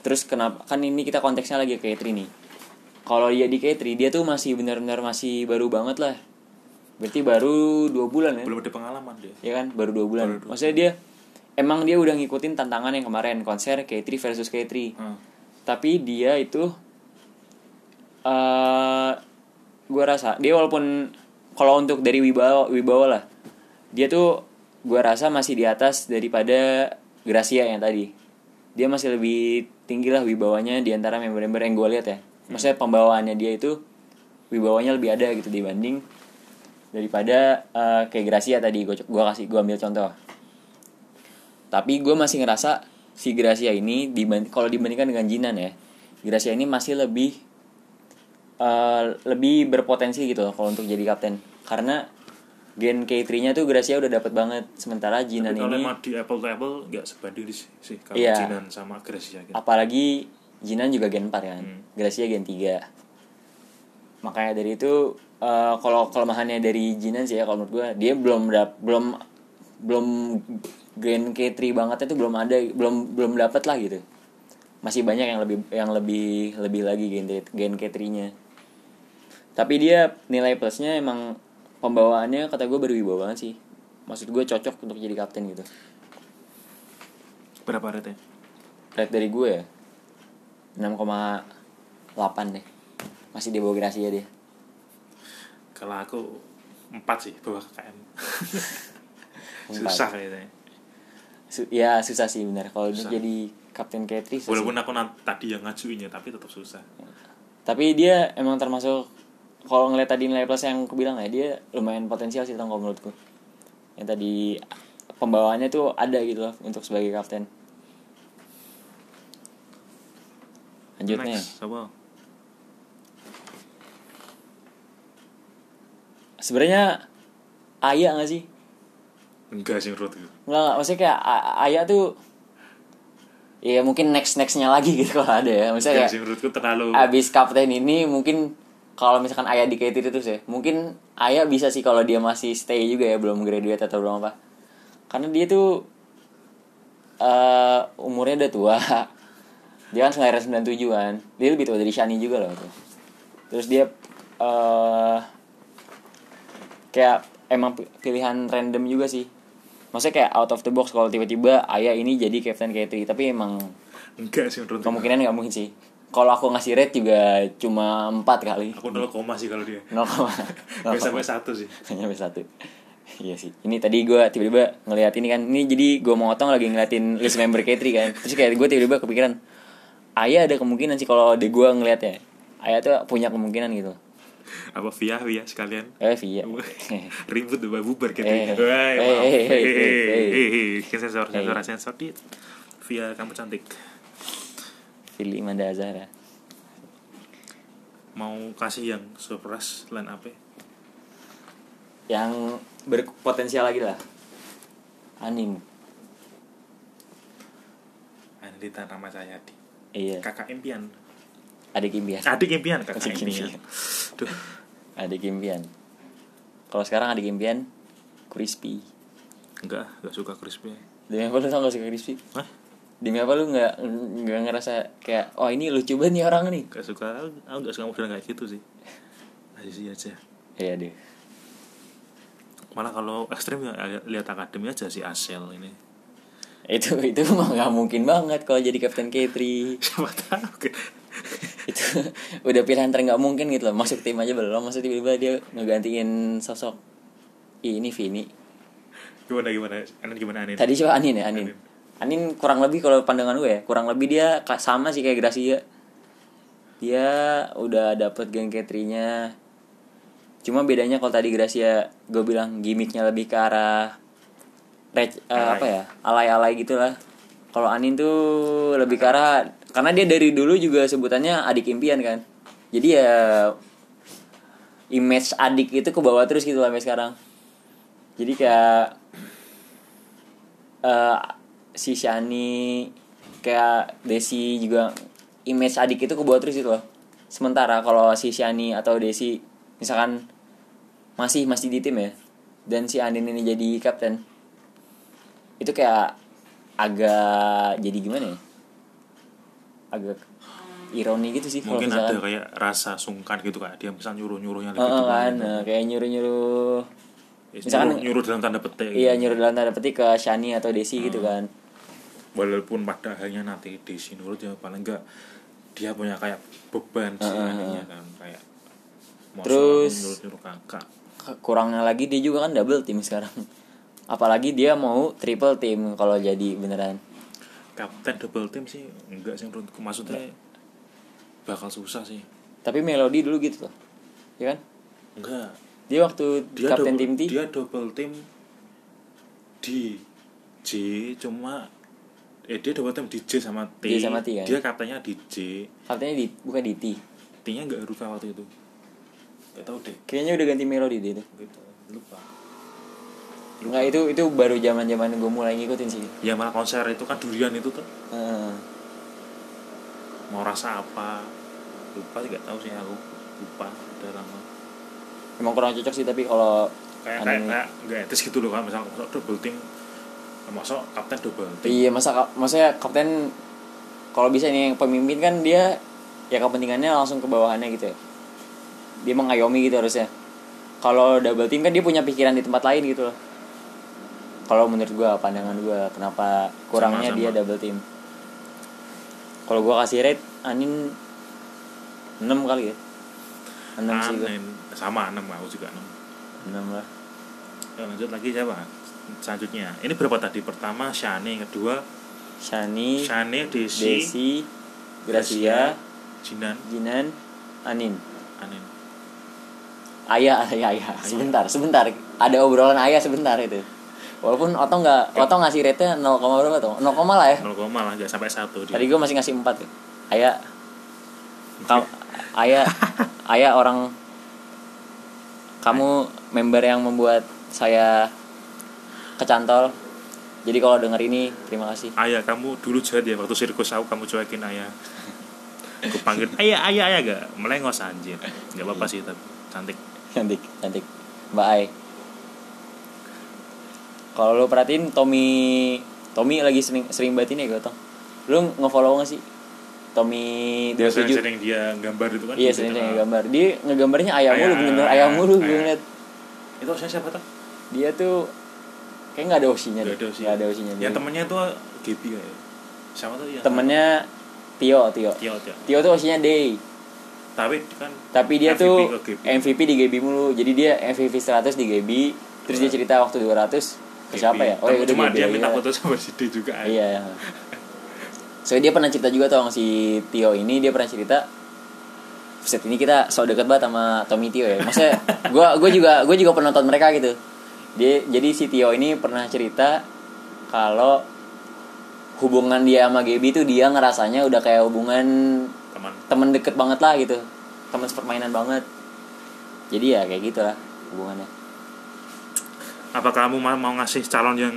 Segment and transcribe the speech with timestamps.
[0.00, 2.28] terus kenapa kan ini kita konteksnya lagi ke K3 nih.
[3.02, 6.14] Kalau dia di K3 dia tuh masih benar-benar masih baru banget lah.
[7.02, 8.44] Berarti baru dua bulan ya?
[8.46, 9.34] Belum ada pengalaman dia.
[9.42, 9.74] Ya kan?
[9.74, 10.26] Baru dua bulan.
[10.30, 10.90] Baru dua maksudnya dia
[11.60, 15.16] emang dia udah ngikutin tantangan yang kemarin konser K3 versus K3 Hmm.
[15.68, 16.72] tapi dia itu
[18.24, 19.12] eh
[19.90, 21.12] gue rasa dia walaupun
[21.54, 23.22] kalau untuk dari wibawa wibawa lah
[23.90, 24.46] dia tuh
[24.80, 28.16] gua rasa masih di atas daripada Gracia yang tadi.
[28.72, 32.18] Dia masih lebih tinggi lah wibawanya di antara member-member yang gue lihat ya.
[32.48, 33.82] Maksudnya pembawaannya dia itu
[34.48, 36.00] wibawanya lebih ada gitu dibanding
[36.96, 38.88] daripada eh, kayak Gracia tadi.
[38.88, 40.08] Gue gua kasih gua ambil contoh
[41.70, 45.70] tapi gue masih ngerasa si Gracia ini diban- kalau dibandingkan dengan Jinan ya
[46.20, 47.32] Gracia ini masih lebih
[48.58, 52.04] eh, lebih berpotensi gitu loh kalau untuk jadi kapten karena
[52.74, 56.38] gen K3 nya tuh Gracia udah dapat banget sementara Jinan Tapi kalau ini di apple
[56.38, 58.36] to apple nggak sebanding sih, kalau Iya.
[58.36, 59.52] Jinan sama Gracia gitu.
[59.52, 60.28] apalagi
[60.60, 61.80] Jinan juga gen 4 kan Hmm.
[61.92, 62.84] Gracia gen 3
[64.20, 64.92] makanya dari itu
[65.40, 69.04] eh, kalau kelemahannya dari Jinan sih ya kalau menurut gue dia belum belum
[69.80, 70.06] belum
[71.00, 73.98] gen K3 bangetnya tuh belum ada belum belum dapat lah gitu.
[74.84, 78.28] Masih banyak yang lebih yang lebih lebih lagi gen gen K3 nya.
[79.56, 81.40] Tapi dia nilai plusnya emang
[81.80, 83.52] pembawaannya kata gue berwibawa banget sih.
[84.06, 85.64] Maksud gue cocok untuk jadi kapten gitu.
[87.64, 88.14] Berapa rate
[88.94, 89.64] rate dari gue ya
[90.76, 92.64] 6,8 deh.
[93.32, 94.26] Masih di bawah Gracia dia.
[95.74, 96.20] Kalau aku
[96.90, 97.96] empat sih bawah KKM.
[99.70, 99.94] Empat.
[99.94, 100.59] Susah kayaknya.
[101.50, 102.70] Su- ya susah sih benar.
[102.70, 104.82] Kalau jadi kapten K3 susah Walaupun sih.
[104.86, 104.90] aku
[105.26, 106.82] tadi yang ngajuinnya tapi tetap susah.
[107.60, 109.06] tapi dia emang termasuk
[109.68, 113.10] kalau ngeliat tadi nilai plus yang aku bilang ya dia lumayan potensial sih kalau menurutku.
[113.98, 114.34] Yang tadi
[115.20, 117.44] pembawaannya tuh ada gitu loh untuk sebagai kapten.
[120.96, 121.36] Lanjutnya.
[121.36, 121.60] Next,
[126.40, 127.04] sebenarnya
[127.80, 128.44] Aya gak sih
[129.50, 130.18] Enggak sih menurutku.
[130.18, 130.74] Enggak, enggak.
[130.74, 132.14] maksudnya kayak A- Aya tuh
[133.60, 135.66] ya mungkin next nextnya lagi gitu kalau ada ya.
[135.70, 138.54] Maksudnya Enggak kayak sih menurutku terlalu abis kapten ini mungkin
[138.94, 142.86] kalau misalkan Aya di K3 terus ya mungkin Aya bisa sih kalau dia masih stay
[142.86, 144.36] juga ya belum graduate atau belum apa.
[145.06, 145.82] Karena dia tuh
[147.18, 148.76] eh umurnya udah tua.
[149.90, 152.70] Dia kan 97 kan dia lebih tua dari Shani juga loh tuh
[153.50, 153.90] terus dia
[154.38, 155.18] eh
[156.90, 157.18] kayak
[157.50, 159.26] emang pi- pilihan random juga sih
[159.90, 163.58] maksudnya kayak out of the box kalau tiba-tiba Aya ini jadi captain K3 tapi emang
[164.18, 164.86] enggak sih menurutku.
[164.86, 165.68] kemungkinan nggak mungkin sih.
[166.10, 168.68] Kalau aku ngasih rate juga cuma 4 kali.
[168.74, 169.78] Aku 0 koma sih kalau dia.
[169.94, 170.02] 0,
[170.82, 171.70] Nggak sampai satu sih.
[171.86, 172.42] sampai satu.
[173.22, 173.54] Iya sih.
[173.62, 175.40] Ini tadi gue tiba-tiba ngeliat ini kan.
[175.46, 178.08] Ini jadi gue mau otong lagi ngeliatin list member K3 kan.
[178.18, 179.38] Terus kayak gue tiba-tiba kepikiran
[180.18, 182.18] Ayah ada kemungkinan sih kalau de gue ngeliatnya.
[182.60, 183.94] Ayah tuh punya kemungkinan gitu
[184.70, 185.86] Apa via via sekalian.
[185.98, 186.44] eh via
[187.32, 188.24] Ribut udah bubar gitu.
[188.24, 190.28] Eh, Wah, eh, eh, eh, eh, Eh, eh.
[190.30, 190.98] eh, eh, eh.
[190.98, 191.64] sensor sensor Eh.
[191.64, 192.16] sensor dit.
[192.84, 193.62] Via kamu cantik.
[195.14, 196.08] Fili Manda Azhara
[198.12, 200.32] Mau kasih yang surprise line apa?
[202.10, 203.94] yang berpotensial lagi lah
[205.22, 205.62] Anim
[208.42, 209.54] Anita nama saya di
[209.94, 210.90] iya kakak impian.
[211.70, 213.48] Adik impian Adik impian kakak Adik impian.
[213.48, 213.60] impian.
[214.16, 214.30] Duh,
[214.94, 215.62] adik impian
[216.66, 217.66] kalau sekarang adik impian
[218.26, 218.78] crispy
[219.60, 220.70] enggak, enggak suka crispy.
[221.06, 222.46] demi apa lu tau gak suka crispy Hah?
[222.96, 223.72] demi apa lu nggak
[224.22, 227.06] nggak ngerasa kayak oh ini lucu banget nih orang nih Enggak suka,
[227.44, 228.60] aku enggak suka model kayak gitu sih.
[229.62, 230.12] Sih aja.
[230.56, 230.94] iya deh
[232.70, 235.68] Malah kalau ekstrim ya lihat akademi aja si Asel ini.
[236.64, 239.36] itu itu mah nggak mungkin banget kalau jadi kapten K3
[239.82, 240.70] Siapa tahu.
[241.62, 241.84] Itu
[242.48, 246.08] udah pilihan ter nggak mungkin gitu loh masuk tim aja belum maksudnya tiba-tiba dia ngegantiin
[246.38, 246.76] sosok
[247.60, 248.24] Ih, ini Vini
[249.26, 249.76] Gimana gimana?
[250.00, 250.56] Anin gimana Anin?
[250.56, 251.56] tadi siapa Anin ya Anin Anin.
[252.00, 255.60] Anin kurang lebih kalau pandangan gue ya kurang lebih dia sama sih kayak Gracia
[256.78, 257.08] dia
[257.54, 259.08] udah dapet geng K3 nya
[260.40, 264.00] cuma bedanya kalau tadi Gracia gue bilang gimmicknya lebih ke arah
[264.90, 265.52] rec- Alay.
[265.52, 266.96] apa ya alay-alay gitulah
[267.50, 268.16] kalau Anin tuh
[268.74, 272.18] lebih ke arah karena dia dari dulu juga sebutannya adik impian kan.
[272.70, 273.10] Jadi ya
[274.90, 277.12] image adik itu ke bawah terus gitu sampai sekarang.
[278.18, 278.98] Jadi kayak
[280.80, 281.18] eh
[281.74, 282.90] si Shani
[283.40, 284.92] kayak Desi juga
[285.46, 286.82] image adik itu ke bawah terus gitu loh.
[287.30, 289.38] Sementara kalau si Shani atau Desi
[289.80, 290.26] misalkan
[291.20, 292.10] masih masih di tim ya
[292.64, 294.24] dan si Andin ini jadi kapten
[295.60, 296.16] itu kayak
[296.80, 298.38] agak jadi gimana ya
[299.90, 300.18] agak
[300.90, 302.10] ironi gitu sih kalau Mungkin misalkan.
[302.10, 305.32] ada kayak rasa sungkan gitu kayak dia misal nyuruh-nyuruhnya Eh, lebih dulu kan.
[305.32, 305.46] gitu.
[305.46, 306.80] eh, kayak nyuruh nyuruh
[307.50, 309.20] Ya, misalkan- nyuruh, nyuruh dalam tanda petik iya gitu.
[309.20, 311.50] nyuruh dalam tanda petik ke Shani atau Desi gitu kan.
[312.30, 315.02] Walaupun pada akhirnya nanti di nurut ya paling enggak
[315.72, 316.38] dia punya kayak
[316.70, 318.42] beban sih aninya kan kayak
[319.40, 320.84] Terus- nyuruh nyuruh kakak.
[321.38, 323.30] kurangnya lagi dia juga kan double team sekarang.
[324.06, 326.98] Apalagi dia mau triple team kalau jadi beneran
[327.80, 329.80] kapten double team sih enggak sih menurutku.
[329.80, 330.28] Maksudnya
[331.48, 332.20] bakal susah sih.
[332.60, 333.72] Tapi melodi dulu gitu loh
[334.36, 334.58] ya kan?
[335.16, 335.50] Enggak.
[335.88, 337.20] Dia waktu dia kapten double, tim T?
[337.26, 338.10] dia double team
[339.60, 339.80] di
[340.60, 340.70] J
[341.16, 341.68] cuma
[342.44, 343.84] eh dia double team di J sama T.
[343.88, 344.44] J sama T, kan?
[344.44, 345.64] dia kaptennya di J.
[345.88, 346.84] Kaptennya di bukan di T.
[347.40, 348.44] T nya enggak Rufa waktu itu.
[349.56, 349.96] Gak tau deh.
[350.04, 352.18] Kayaknya udah ganti melodi dia tuh gitu lupa
[353.60, 356.04] Enggak itu itu baru zaman zaman gue mulai ngikutin sih.
[356.24, 357.84] Ya malah konser itu kan durian itu tuh.
[358.12, 358.52] Heeh.
[360.30, 361.26] mau rasa apa?
[361.98, 362.94] Lupa nggak tahu sih aku.
[363.44, 364.38] Lupa udah lama.
[365.42, 366.72] Emang kurang cocok sih tapi kalau
[367.04, 369.56] kayak Anu kayak kayak nggak etis gitu loh kan misal double team
[370.50, 371.70] masuk kapten double team?
[371.70, 373.30] Iya masa maksudnya kapten
[374.10, 375.78] kalau bisa nih yang pemimpin kan dia
[376.26, 377.96] ya kepentingannya langsung ke bawahannya gitu ya.
[379.04, 380.08] Dia mengayomi gitu harusnya.
[380.80, 383.29] Kalau double team kan dia punya pikiran di tempat lain gitu loh
[384.50, 387.38] kalau menurut gua pandangan gua kenapa kurangnya Sama, dia sama.
[387.38, 387.76] double team?
[389.46, 390.90] Kalau gua kasih rate anin
[392.18, 392.76] 6 kali ya?
[393.78, 394.26] 6 sih gua.
[394.26, 394.44] Anin.
[394.74, 395.22] sama enam.
[395.38, 395.86] Aku juga enam.
[396.50, 396.86] 6 lah.
[397.78, 398.66] Ya, lanjut lagi siapa?
[399.22, 399.70] Selanjutnya.
[399.86, 400.42] Ini berapa tadi?
[400.42, 401.78] Pertama Shani kedua
[402.42, 404.30] Shani Shani Desi, Desi
[405.06, 405.78] Gracia
[406.26, 406.58] Jinan.
[406.66, 407.06] Jinan
[407.62, 407.94] Anin.
[408.42, 408.62] Anin.
[410.10, 410.98] Ayah, ayah, ayah.
[411.06, 411.86] Sebentar, sebentar.
[412.18, 413.62] Ada obrolan ayah sebentar itu.
[414.20, 416.76] Walaupun Oto nggak, Oto ngasih rate-nya 0, berapa tuh?
[416.76, 417.38] 0, lah ya.
[417.40, 419.68] 0, lah nggak sampai satu dia Tadi gue masih ngasih 4 tuh.
[420.12, 420.36] Ayah,
[421.64, 421.84] kamu,
[422.36, 422.66] ayah,
[423.32, 423.88] ayah orang,
[425.60, 425.88] kamu
[426.32, 428.12] member yang membuat saya
[429.16, 429.72] kecantol.
[430.40, 431.92] Jadi kalau denger ini, terima kasih.
[432.00, 434.68] ayah kamu dulu jahat ya waktu sirkus aku kamu cuekin ayah
[435.84, 438.16] aku panggil ayah ayah ayah gak melengos anjir
[438.56, 439.20] nggak apa apa sih tapi
[439.52, 439.76] cantik
[440.10, 440.84] Cantik, cantik.
[441.30, 441.64] Mbak Ai.
[444.12, 445.26] Kalau lo perhatiin Tommy
[446.10, 447.76] Tommy lagi sering sering banget ini ya Gotong.
[448.26, 449.20] Lu nge-follow gak sih?
[449.90, 450.24] Tommy
[450.72, 453.22] dia 27 sering-sering dia gambar itu kan Iya sering sering gambar.
[453.26, 455.80] Dia ngegambarnya ayam mulu bener-bener ayam, mulu gue ngeliat.
[456.60, 457.22] itu saya siapa tuh
[457.70, 458.28] Dia tuh
[459.12, 459.96] kayak nggak ada osinya Gak deh.
[459.98, 460.72] ada sih Nggak ada osinya.
[460.78, 461.38] yang temennya tuh
[461.82, 462.34] Gaby kayak
[462.92, 463.86] siapa tuh ya Temennya
[464.58, 465.10] Tio, Tio.
[465.16, 466.54] Tio Tio Tio tuh osinya Day.
[467.32, 468.78] tapi kan Tapi dia MVP tuh.
[469.24, 470.30] MVP di GB mulu.
[470.30, 471.90] Jadi dia MVP 100 di GB.
[472.44, 474.56] Terus dia cerita waktu 200 ke siapa ya?
[474.58, 474.74] Gaby.
[474.74, 476.90] iya, cuma Gaby dia minta foto sama si D juga ya.
[476.90, 477.02] Iya.
[478.42, 481.40] So dia pernah cerita juga tuh sama si Tio ini dia pernah cerita
[482.40, 484.58] Set ini kita so deket banget sama Tommy Tio ya.
[484.64, 484.96] Maksudnya
[485.34, 487.12] gua gua juga gua juga penonton mereka gitu.
[487.76, 489.84] Dia jadi si Tio ini pernah cerita
[490.48, 491.04] kalau
[492.24, 495.04] hubungan dia sama Gaby tuh dia ngerasanya udah kayak hubungan
[495.76, 497.20] teman temen deket banget lah gitu.
[497.70, 498.64] Temen sepermainan banget.
[499.68, 500.56] Jadi ya kayak gitulah
[500.96, 501.39] hubungannya.
[502.90, 504.56] Apa kamu mau ngasih calon yang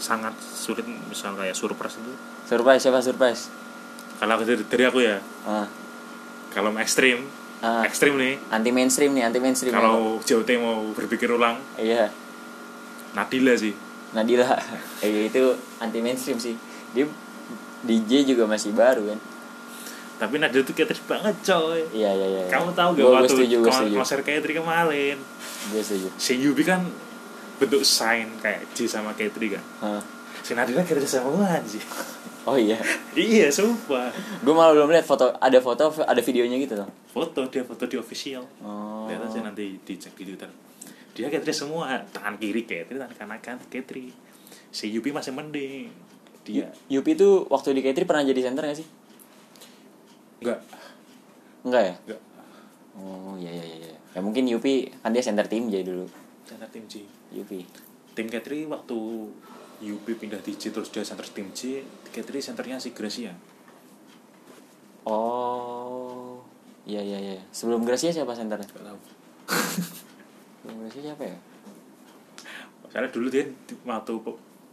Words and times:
sangat 0.00 0.32
sulit 0.40 0.84
misal 1.08 1.36
kayak 1.36 1.56
surprise 1.56 1.96
itu? 1.96 2.12
Surprise 2.48 2.82
siapa 2.84 3.00
surprise? 3.00 3.60
kalau 4.20 4.36
dari, 4.44 4.60
dari 4.68 4.84
aku 4.84 5.00
ya. 5.00 5.16
Ah, 5.48 5.64
kalau 6.52 6.76
ekstrim 6.76 7.24
ah, 7.64 7.80
ekstrim 7.88 8.20
nih. 8.20 8.36
Anti 8.52 8.68
mainstream 8.68 9.16
nih, 9.16 9.24
anti 9.24 9.40
mainstream. 9.40 9.72
kalau 9.72 10.20
JOT 10.20 10.48
mau 10.60 10.84
berpikir 10.92 11.32
ulang 11.32 11.56
Iya. 11.80 12.12
Nadila 13.16 13.56
sih. 13.56 13.72
Nadila. 14.12 14.44
Eh, 15.04 15.32
itu 15.32 15.56
anti 15.80 16.04
mainstream 16.04 16.36
sih. 16.36 16.52
Dia 16.92 17.08
DJ 17.80 18.28
juga 18.28 18.44
masih 18.44 18.76
baru 18.76 19.08
kan? 19.08 19.18
Tapi 20.20 20.36
Nadila 20.36 20.68
tuh 20.68 20.76
kayak 20.76 21.00
banget 21.08 21.36
coy. 21.40 21.80
Iya 21.96 22.12
iya 22.12 22.26
iya 22.28 22.42
kamu 22.52 22.76
tahu 22.76 23.00
gak 23.00 23.24
waktu 23.24 23.56
konser 23.96 24.20
Katri 24.20 24.52
kemarin? 24.52 25.16
Gue 25.72 25.80
setuju. 25.80 26.12
Si 26.20 26.36
Yubi 26.36 26.60
kan 26.60 26.84
bentuk 27.60 27.84
sign 27.84 28.26
kayak 28.40 28.64
J 28.72 28.88
sama 28.88 29.12
Katri 29.12 29.52
kan. 29.52 29.64
Hah. 29.84 30.02
si 30.40 30.56
Nadila 30.56 30.80
kira 30.80 31.04
sama 31.04 31.36
gue 31.36 31.44
anjir 31.44 31.84
oh 32.48 32.56
iya. 32.56 32.80
Iya 33.12 33.52
sumpah. 33.52 34.08
Gue 34.40 34.54
malah 34.56 34.72
belum 34.72 34.88
lihat 34.88 35.04
foto 35.04 35.28
ada 35.36 35.60
foto 35.60 35.92
ada 36.00 36.22
videonya 36.24 36.56
gitu 36.56 36.80
loh 36.80 36.88
foto 37.12 37.44
dia 37.52 37.60
foto 37.60 37.84
di 37.84 38.00
official. 38.00 38.46
Oh. 38.64 39.04
Lihat 39.04 39.28
aja 39.28 39.44
nanti 39.44 39.76
dicek 39.84 40.16
di 40.16 40.32
twitter. 40.32 40.48
Dia 41.12 41.28
Katri 41.28 41.52
semua 41.52 42.00
tangan 42.08 42.40
kiri 42.40 42.64
Katri 42.64 42.96
tangan 42.96 43.14
kanan 43.18 43.38
kan 43.44 43.56
Katri 43.68 44.08
si 44.72 44.88
Yubi 44.88 45.12
masih 45.12 45.36
mending. 45.36 45.92
Dia 46.48 46.72
Yupi 46.88 47.12
tuh 47.18 47.44
waktu 47.52 47.76
di 47.76 47.84
K3 47.84 48.08
pernah 48.08 48.24
jadi 48.24 48.40
center 48.48 48.64
gak 48.64 48.78
sih? 48.80 48.88
Enggak 50.40 50.58
enggak 51.60 51.82
ya? 51.84 51.94
Enggak 52.08 52.20
oh 52.98 53.34
iya 53.38 53.50
iya 53.52 53.64
iya. 53.64 53.76
Iya. 53.90 53.94
ya 54.16 54.20
mungkin 54.22 54.44
Yupi 54.48 54.90
kan 55.02 55.14
dia 55.14 55.22
center 55.22 55.46
tim 55.46 55.70
jadi 55.70 55.86
dulu 55.86 56.06
center 56.50 56.66
tim 56.66 56.84
J. 56.90 57.06
Yupi. 57.30 57.62
Tim 58.18 58.26
Katri 58.26 58.66
waktu 58.66 58.98
Yubi 59.80 60.12
pindah 60.18 60.42
di 60.42 60.58
J 60.58 60.74
terus 60.74 60.90
dia 60.90 61.06
center 61.06 61.24
tim 61.30 61.46
J 61.54 61.86
Katri 62.10 62.42
centernya 62.42 62.82
si 62.82 62.90
Gracia. 62.90 63.30
Oh. 65.06 66.42
Iya 66.84 67.00
iya 67.00 67.18
iya. 67.22 67.42
Sebelum 67.54 67.86
Gracia 67.86 68.10
siapa 68.10 68.34
centernya? 68.34 68.66
Enggak 68.66 68.84
tahu. 68.90 68.98
Sebelum 70.60 70.76
Gracia 70.84 71.02
siapa 71.06 71.22
ya? 71.22 71.38
Soalnya 72.90 73.10
dulu 73.14 73.30
dia 73.30 73.46
di- 73.46 73.78
waktu 73.86 74.12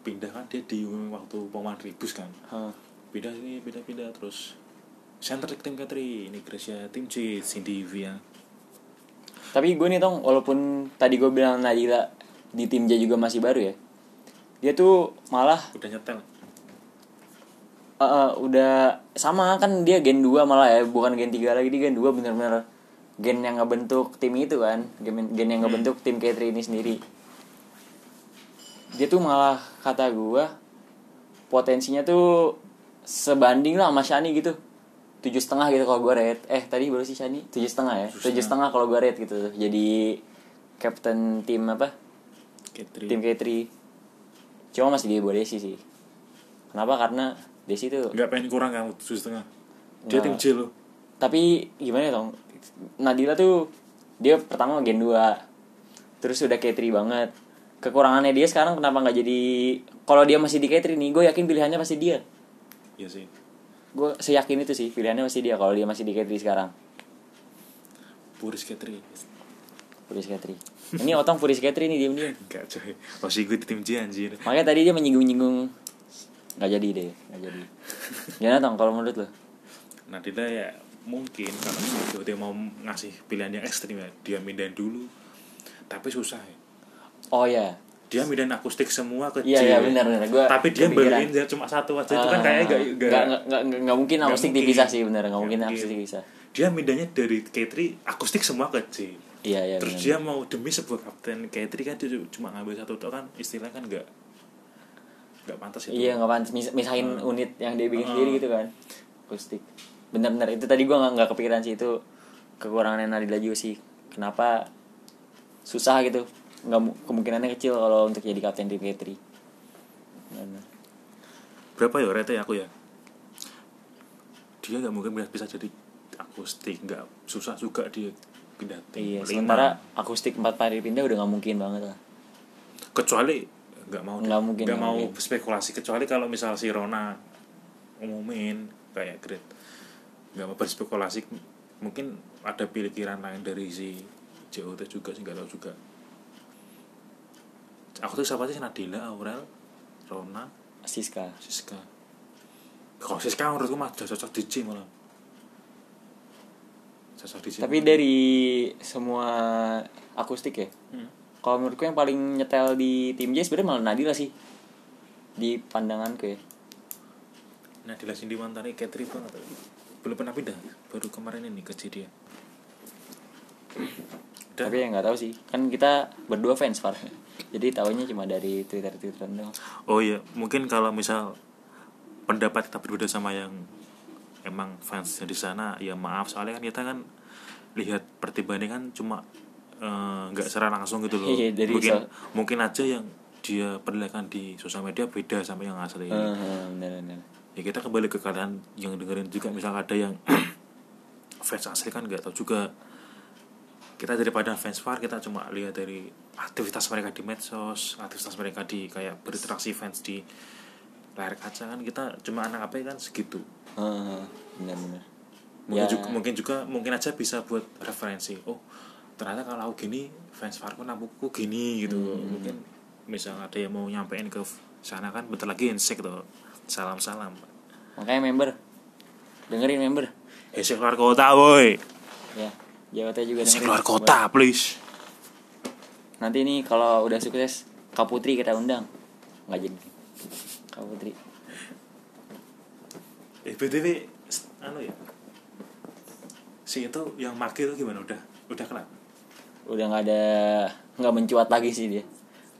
pindah 0.01 0.31
kan 0.33 0.43
dia 0.49 0.65
di 0.65 0.81
waktu 0.87 1.37
pemain 1.53 1.77
ribus 1.77 2.17
kan. 2.17 2.27
Hah. 2.49 2.73
Pindah 3.13 3.31
ini 3.37 3.61
pindah 3.61 3.85
pindah 3.85 4.09
terus 4.17 4.57
center 5.21 5.49
tim 5.53 5.77
Katri 5.77 6.27
ini 6.27 6.41
Gracia 6.41 6.89
tim 6.89 7.05
C 7.05 7.39
Cindy 7.39 7.85
Via 7.85 8.17
Tapi 9.57 9.73
gue 9.73 9.87
nih 9.89 9.97
tong 9.97 10.21
walaupun 10.21 10.85
tadi 11.01 11.17
gue 11.17 11.33
bilang 11.33 11.57
Nadila 11.65 12.05
di 12.53 12.69
tim 12.69 12.85
J 12.85 13.01
juga 13.01 13.17
masih 13.17 13.41
baru 13.41 13.57
ya. 13.57 13.73
Dia 14.61 14.77
tuh 14.77 15.17
malah 15.33 15.57
udah 15.73 15.89
nyetel 15.89 16.21
eh, 17.97 18.05
eh, 18.05 18.31
udah 18.37 19.01
sama 19.17 19.57
kan 19.57 19.81
dia 19.81 19.97
gen 19.97 20.21
2 20.21 20.45
malah 20.45 20.69
ya, 20.69 20.85
bukan 20.85 21.17
gen 21.17 21.33
3 21.33 21.57
lagi 21.57 21.73
dia 21.73 21.89
gen 21.89 21.97
2 21.97 22.05
bener-bener 22.13 22.69
gen 23.17 23.41
yang 23.41 23.57
ngebentuk 23.57 24.13
tim 24.21 24.37
itu 24.37 24.61
kan, 24.61 24.85
gen, 25.01 25.33
gen 25.33 25.49
yang 25.49 25.65
ngebentuk 25.65 25.97
tim 26.05 26.21
K3 26.21 26.53
ini 26.53 26.61
sendiri. 26.61 26.95
Dia 28.93 29.09
tuh 29.09 29.17
malah 29.17 29.57
kata 29.81 30.13
gue 30.13 30.45
potensinya 31.49 32.05
tuh 32.05 32.61
sebanding 33.01 33.81
lah 33.81 33.89
sama 33.89 34.05
Shani 34.05 34.37
gitu. 34.37 34.53
Tujuh 35.27 35.43
setengah 35.43 35.67
gitu 35.75 35.83
kalau 35.83 35.99
gue 36.07 36.13
rate. 36.15 36.43
Eh 36.47 36.63
tadi 36.63 36.87
baru 36.87 37.03
sih 37.03 37.11
Shani? 37.19 37.43
Tujuh 37.51 37.67
setengah 37.67 37.95
ya? 37.99 38.07
Tujuh 38.07 38.39
setengah. 38.39 38.71
Kalau 38.71 38.87
gue 38.87 38.95
rate 38.95 39.19
gitu. 39.27 39.51
Jadi 39.51 40.15
captain 40.79 41.43
tim 41.43 41.67
apa? 41.67 41.91
Katri 42.71 43.09
tim 43.09 43.19
K3 43.19 43.43
cuma 44.71 44.93
masih 44.93 45.09
di 45.09 45.17
bawah 45.17 45.35
Desi 45.35 45.57
sih. 45.57 45.75
Kenapa? 46.71 46.95
Karena 47.01 47.33
Desi 47.67 47.89
tuh 47.91 48.13
nggak 48.13 48.29
pengen 48.31 48.47
kurang 48.47 48.71
kan 48.71 48.87
tujuh 48.95 49.17
setengah? 49.19 49.43
Dia 50.07 50.21
Nggak. 50.21 50.23
tim 50.23 50.35
J 50.37 50.43
loh. 50.55 50.69
Tapi 51.17 51.67
gimana 51.81 52.03
ya 52.07 52.11
tong 52.13 52.29
Nadila 53.01 53.33
tuh 53.33 53.67
dia 54.21 54.37
pertama 54.37 54.79
gen 54.85 55.01
2 55.01 55.11
terus 56.23 56.39
udah 56.45 56.55
K3 56.61 56.79
banget. 56.93 57.29
Kekurangannya 57.81 58.31
dia 58.33 58.45
sekarang 58.45 58.77
kenapa 58.77 59.03
nggak 59.03 59.17
jadi 59.19 59.41
kalau 60.05 60.23
dia 60.23 60.37
masih 60.37 60.61
di 60.61 60.69
K3 60.69 60.93
nih 60.95 61.09
gue 61.11 61.23
yakin 61.27 61.43
pilihannya 61.49 61.81
pasti 61.81 61.97
dia. 61.97 62.21
Iya 63.01 63.09
sih 63.09 63.25
gue 63.97 64.13
seyakin 64.21 64.61
itu 64.61 64.77
sih 64.77 64.93
pilihannya 64.93 65.25
pasti 65.25 65.41
dia 65.41 65.57
kalau 65.57 65.73
dia 65.73 65.89
masih 65.89 66.05
di 66.05 66.13
K3 66.13 66.29
sekarang. 66.37 66.69
Puris 68.37 68.61
Katri 68.61 69.01
Puris 70.05 70.29
K3 70.29 70.53
ini 71.01 71.17
otong 71.17 71.41
Puris 71.41 71.57
K3 71.57 71.89
nih 71.89 71.97
diem 72.05 72.13
diem 72.13 72.33
enggak 72.37 72.69
coy. 72.69 72.93
Masih 72.93 73.49
gue 73.49 73.57
di 73.57 73.65
tim 73.65 73.81
J 73.81 74.05
anjir. 74.05 74.37
Makanya 74.45 74.69
tadi 74.69 74.85
dia 74.85 74.93
menyinggung-nyinggung. 74.93 75.73
Nggak 76.61 76.69
jadi 76.77 76.87
deh 76.93 77.09
nggak 77.09 77.39
jadi. 77.41 77.61
Gimana 78.37 78.57
tong 78.61 78.77
kalau 78.77 78.93
menurut 78.93 79.17
lo 79.17 79.27
Nadila 80.13 80.45
ya 80.45 80.69
mungkin 81.09 81.51
kalau 82.13 82.21
dia 82.21 82.37
mau 82.37 82.53
ngasih 82.53 83.25
pilihan 83.25 83.57
yang 83.57 83.65
ekstrim 83.65 83.97
ya. 83.97 84.07
Dia 84.21 84.37
mindahin 84.37 84.77
dulu. 84.77 85.09
Tapi 85.89 86.07
susah 86.13 86.37
ya. 86.37 86.57
Oh 87.33 87.49
ya 87.49 87.73
dia 88.07 88.23
mindahin 88.23 88.47
akustik 88.49 88.87
semua 88.87 89.27
ke 89.27 89.43
Iya 89.43 89.59
iya 89.59 89.77
benar 89.83 90.07
benar. 90.07 90.23
Gue 90.25 90.43
tapi 90.47 90.71
dia 90.71 90.87
beliin 90.87 91.27
dia 91.27 91.43
cuma 91.43 91.67
satu 91.67 91.99
aja. 91.99 92.15
Itu 92.15 92.27
kan 92.27 92.39
kayaknya 92.39 92.65
gak, 92.65 92.79
nggak 92.79 93.23
nggak 93.27 93.41
nggak 93.67 93.79
nggak 93.83 93.97
mungkin 93.99 94.17
akustik 94.23 94.51
mungkin. 94.51 94.63
dipisah 94.63 94.87
sih 94.87 95.01
benar. 95.03 95.21
Nggak 95.21 95.31
Nggak 95.31 95.43
mungkin 95.43 95.59
akustik 95.67 95.91
dipisah. 95.91 96.21
Dia 96.55 96.67
mindahnya 96.71 97.05
dari 97.11 97.37
K3 97.43 97.75
akustik 98.07 98.41
semua 98.41 98.71
ke 98.71 98.79
J. 98.87 98.97
Iya 99.43 99.61
iya 99.61 99.77
terus 99.77 99.99
benar. 99.99 100.03
dia 100.03 100.15
mau 100.17 100.39
demi 100.43 100.71
sebuah 100.71 100.99
kapten 101.03 101.37
K3 101.47 101.73
kan 101.83 101.95
dia 101.95 102.07
cuma 102.31 102.47
ngambil 102.49 102.73
satu 102.75 102.95
tok 102.95 103.11
kan 103.11 103.23
istilahnya 103.35 103.75
kan 103.75 103.83
nggak 103.85 104.05
nggak 105.45 105.57
pantas 105.59 105.81
itu. 105.87 105.95
Iya 105.97 106.15
nggak 106.15 106.29
pantas. 106.29 106.49
Mis 106.51 106.67
misahin 106.71 107.07
Hmm. 107.13 107.27
unit 107.27 107.55
yang 107.57 107.75
dia 107.75 107.87
bikin 107.87 108.03
Hmm. 108.03 108.11
sendiri 108.15 108.29
gitu 108.35 108.47
kan. 108.47 108.65
Akustik. 109.27 109.61
Bener-bener 110.09 110.55
itu 110.55 110.63
tadi 110.63 110.83
gua 110.83 111.03
nggak 111.03 111.11
nggak 111.13 111.27
kepikiran 111.35 111.59
sih. 111.59 111.75
Itu 111.75 111.99
kekurangan 112.57 113.03
Nadila 113.03 113.37
juga 113.37 113.55
sih. 113.55 113.75
Kenapa? 114.07 114.65
Susah 115.61 115.99
gitu 116.01 116.23
nggak 116.67 116.81
mu- 116.81 116.97
kemungkinannya 117.03 117.49
kecil 117.49 117.73
kalau 117.73 118.05
untuk 118.05 118.19
jadi 118.21 118.37
kapten 118.37 118.67
tim 118.67 118.77
K3 118.77 119.15
Bener. 120.29 120.63
berapa 121.73 121.95
ya 121.97 122.07
rate 122.11 122.33
aku 122.35 122.53
ya 122.55 122.67
dia 124.59 124.77
nggak 124.77 124.91
mungkin 124.91 125.11
bisa- 125.23 125.47
jadi 125.47 125.71
akustik 126.17 126.83
nggak 126.83 127.07
susah 127.23 127.55
juga 127.55 127.87
dia 127.87 128.11
pindah 128.57 128.81
tim 128.89 128.99
iya 128.99 129.21
Lima. 129.21 129.29
sementara 129.47 129.67
akustik 129.93 130.35
empat 130.35 130.57
kali 130.57 130.81
pindah 130.81 131.01
udah 131.01 131.15
nggak 131.15 131.31
mungkin 131.31 131.55
banget 131.55 131.81
lah 131.85 131.97
kecuali 132.91 133.45
nggak 133.87 134.03
mau 134.03 134.17
Nggak 134.19 134.41
mungkin, 134.43 134.65
nggak 134.67 134.79
mau 134.81 134.95
mungkin. 134.97 135.15
spekulasi 135.15 135.71
kecuali 135.71 136.03
kalau 136.03 136.27
misal 136.27 136.53
si 136.53 136.67
Rona 136.67 137.15
umumin 137.97 138.67
kayak 138.91 139.17
Grid 139.21 139.43
nggak 140.33 140.45
mau 140.45 140.53
berspekulasi 140.53 141.23
mungkin 141.79 142.13
ada 142.41 142.65
pikiran 142.65 143.21
lain 143.21 143.41
dari 143.41 143.69
si 143.69 143.95
JOT 144.49 144.83
juga 144.89 145.13
sih 145.13 145.21
nggak 145.21 145.37
tahu 145.37 145.49
juga 145.49 145.71
aku 147.99 148.13
tuh 148.15 148.25
siapa 148.25 148.45
sih? 148.45 148.59
Nadila 148.59 149.09
Aurel 149.09 149.41
Rona 150.07 150.45
Siska. 150.87 151.27
Siska. 151.41 151.75
Kalau 152.97 153.19
Siska 153.19 153.51
menurutku 153.51 153.75
mah 153.75 153.91
cocok 153.91 154.31
di 154.31 154.41
J 154.47 154.53
malah. 154.63 154.87
Cocok 157.17 157.39
di 157.43 157.49
J 157.51 157.55
tapi 157.65 157.77
dari 157.83 158.15
semua 158.79 159.27
akustik 160.15 160.55
ya 160.57 160.67
Hmm. 160.87 161.09
kalau 161.43 161.59
menurutku 161.59 161.83
yang 161.83 161.97
paling 161.97 162.39
nyetel 162.39 162.79
di 162.79 163.11
tim 163.13 163.35
J 163.35 163.43
sebenarnya 163.43 163.67
malah 163.67 163.83
Nadila 163.91 164.13
sih. 164.15 164.31
Di 165.37 165.59
pandanganku 165.59 166.25
ya. 166.25 166.39
Nadila 167.85 168.15
Cindy 168.15 168.35
Mantani 168.35 168.73
Katri 168.73 169.03
banget 169.07 169.37
belum 170.03 170.15
pernah 170.15 170.31
pindah. 170.31 170.55
Baru 170.87 171.07
kemarin 171.11 171.43
ini 171.43 171.59
ke 171.59 171.75
dia 171.75 172.07
Udah. 173.77 174.71
tapi 174.71 174.81
ya 174.81 174.89
nggak 174.89 175.05
tahu 175.05 175.15
sih. 175.19 175.35
Kan 175.51 175.69
kita 175.69 176.09
berdua 176.25 176.57
fans 176.57 176.79
Far 176.81 176.95
jadi 177.49 177.67
tahunya 177.73 178.05
cuma 178.05 178.23
dari 178.23 178.63
twitter 178.63 178.93
twitter 178.95 179.27
doang 179.27 179.53
Oh 179.85 179.99
iya, 179.99 180.19
mungkin 180.33 180.65
kalau 180.65 180.91
misal 180.91 181.37
pendapat 182.25 182.67
kita 182.67 182.77
berbeda 182.77 183.07
sama 183.07 183.31
yang 183.31 183.51
emang 184.43 184.75
fans 184.79 185.19
di 185.19 185.31
sana, 185.31 185.75
ya 185.77 185.95
maaf 185.95 186.27
soalnya 186.27 186.55
kan 186.55 186.63
kita 186.63 186.81
kan 186.83 186.97
lihat 187.75 188.03
pertimbangannya 188.19 188.67
kan 188.67 188.83
cuma 188.91 189.23
eh, 189.77 190.23
nggak 190.31 190.45
secara 190.45 190.67
langsung 190.67 191.03
gitu 191.03 191.17
loh. 191.17 191.29
Iya, 191.35 191.53
dari 191.53 191.71
mungkin 191.71 191.93
so- 191.93 192.07
mungkin 192.33 192.57
aja 192.59 192.83
yang 192.83 193.05
dia 193.39 193.79
perlihatkan 193.79 194.27
di 194.27 194.59
sosial 194.59 194.83
media 194.83 195.07
beda 195.07 195.39
sama 195.39 195.63
yang 195.63 195.79
asli. 195.79 196.11
Heeh, 196.11 196.61
bener 196.75 196.99
bener 196.99 197.19
Ya 197.55 197.63
kita 197.63 197.79
kembali 197.79 198.05
ke 198.05 198.19
kalian 198.19 198.59
yang 198.75 198.93
dengerin 198.95 199.31
juga 199.31 199.49
misal 199.49 199.73
ada 199.73 199.95
yang 199.95 200.13
fans 201.47 201.65
asli 201.65 201.89
kan 201.89 202.03
nggak 202.03 202.21
tahu 202.21 202.45
juga 202.45 202.69
kita 203.97 204.13
daripada 204.13 204.53
fans 204.53 204.77
far 204.77 204.99
kita 204.99 205.17
cuma 205.17 205.49
lihat 205.49 205.73
dari 205.73 206.05
aktivitas 206.37 206.85
mereka 206.87 207.09
di 207.11 207.21
medsos 207.21 207.97
aktivitas 207.97 208.37
mereka 208.37 208.61
di 208.63 208.85
kayak 208.85 209.19
berinteraksi 209.25 209.73
fans 209.73 209.99
di 209.99 210.21
layar 211.17 211.33
kaca 211.33 211.65
kan 211.65 211.81
kita 211.81 212.03
cuma 212.21 212.45
anak 212.45 212.69
apa 212.69 212.77
kan 212.85 212.97
segitu. 213.01 213.41
Heeh, 213.73 214.21
bener 214.61 214.77
bener. 214.77 215.01
Mungkin 215.67 215.83
Ya. 215.83 215.89
juga 215.89 216.07
mungkin 216.07 216.33
juga 216.37 216.55
mungkin 216.63 216.91
aja 216.93 217.11
bisa 217.11 217.41
buat 217.43 217.65
referensi 217.83 218.37
oh 218.47 218.61
ternyata 219.17 219.43
kalau 219.43 219.73
gini 219.73 220.07
fans 220.31 220.61
far 220.61 220.77
pun 220.77 220.85
aku 220.87 221.09
gini 221.33 221.83
gitu. 221.83 221.97
Hmm. 221.97 222.37
mungkin 222.37 222.55
misal 223.09 223.35
ada 223.35 223.57
yang 223.57 223.73
mau 223.73 223.89
nyampein 223.89 224.29
ke 224.29 224.39
sana 224.79 225.09
kan 225.09 225.25
bentar 225.27 225.49
lagi 225.49 225.67
insek 225.67 225.99
tuh. 225.99 226.21
Salam 226.67 227.01
salam 227.01 227.33
makanya 227.97 228.21
member 228.29 228.49
dengerin 229.49 229.79
member. 229.81 230.05
Insek 230.53 230.77
keluar 230.77 230.93
kota 230.95 231.33
boy 231.33 231.75
ya 232.37 232.49
Jawa 232.93 233.11
juga 233.25 233.41
Insek 233.43 233.65
keluar 233.65 233.81
kota 233.83 234.29
please 234.31 234.79
nanti 236.17 236.41
nih 236.41 236.65
kalau 236.65 237.05
udah 237.05 237.21
sukses 237.21 237.69
Kak 237.93 238.09
Putri 238.09 238.33
kita 238.37 238.57
undang 238.57 238.85
nggak 239.49 239.59
jadi 239.69 239.77
Kak 240.73 240.83
Putri 240.85 241.11
Eh 243.47 243.55
BTW 243.55 244.03
anu 244.59 244.83
ya. 244.83 244.91
Si 246.67 246.83
itu 246.83 247.01
yang 247.15 247.31
make 247.39 247.63
itu 247.63 247.79
gimana 247.79 248.03
udah 248.03 248.19
udah 248.51 248.65
kelar. 248.67 248.87
udah 249.67 249.85
nggak 249.87 250.03
ada 250.07 250.23
nggak 250.95 251.15
mencuat 251.15 251.47
lagi 251.51 251.71
sih 251.75 251.91
dia 251.91 252.03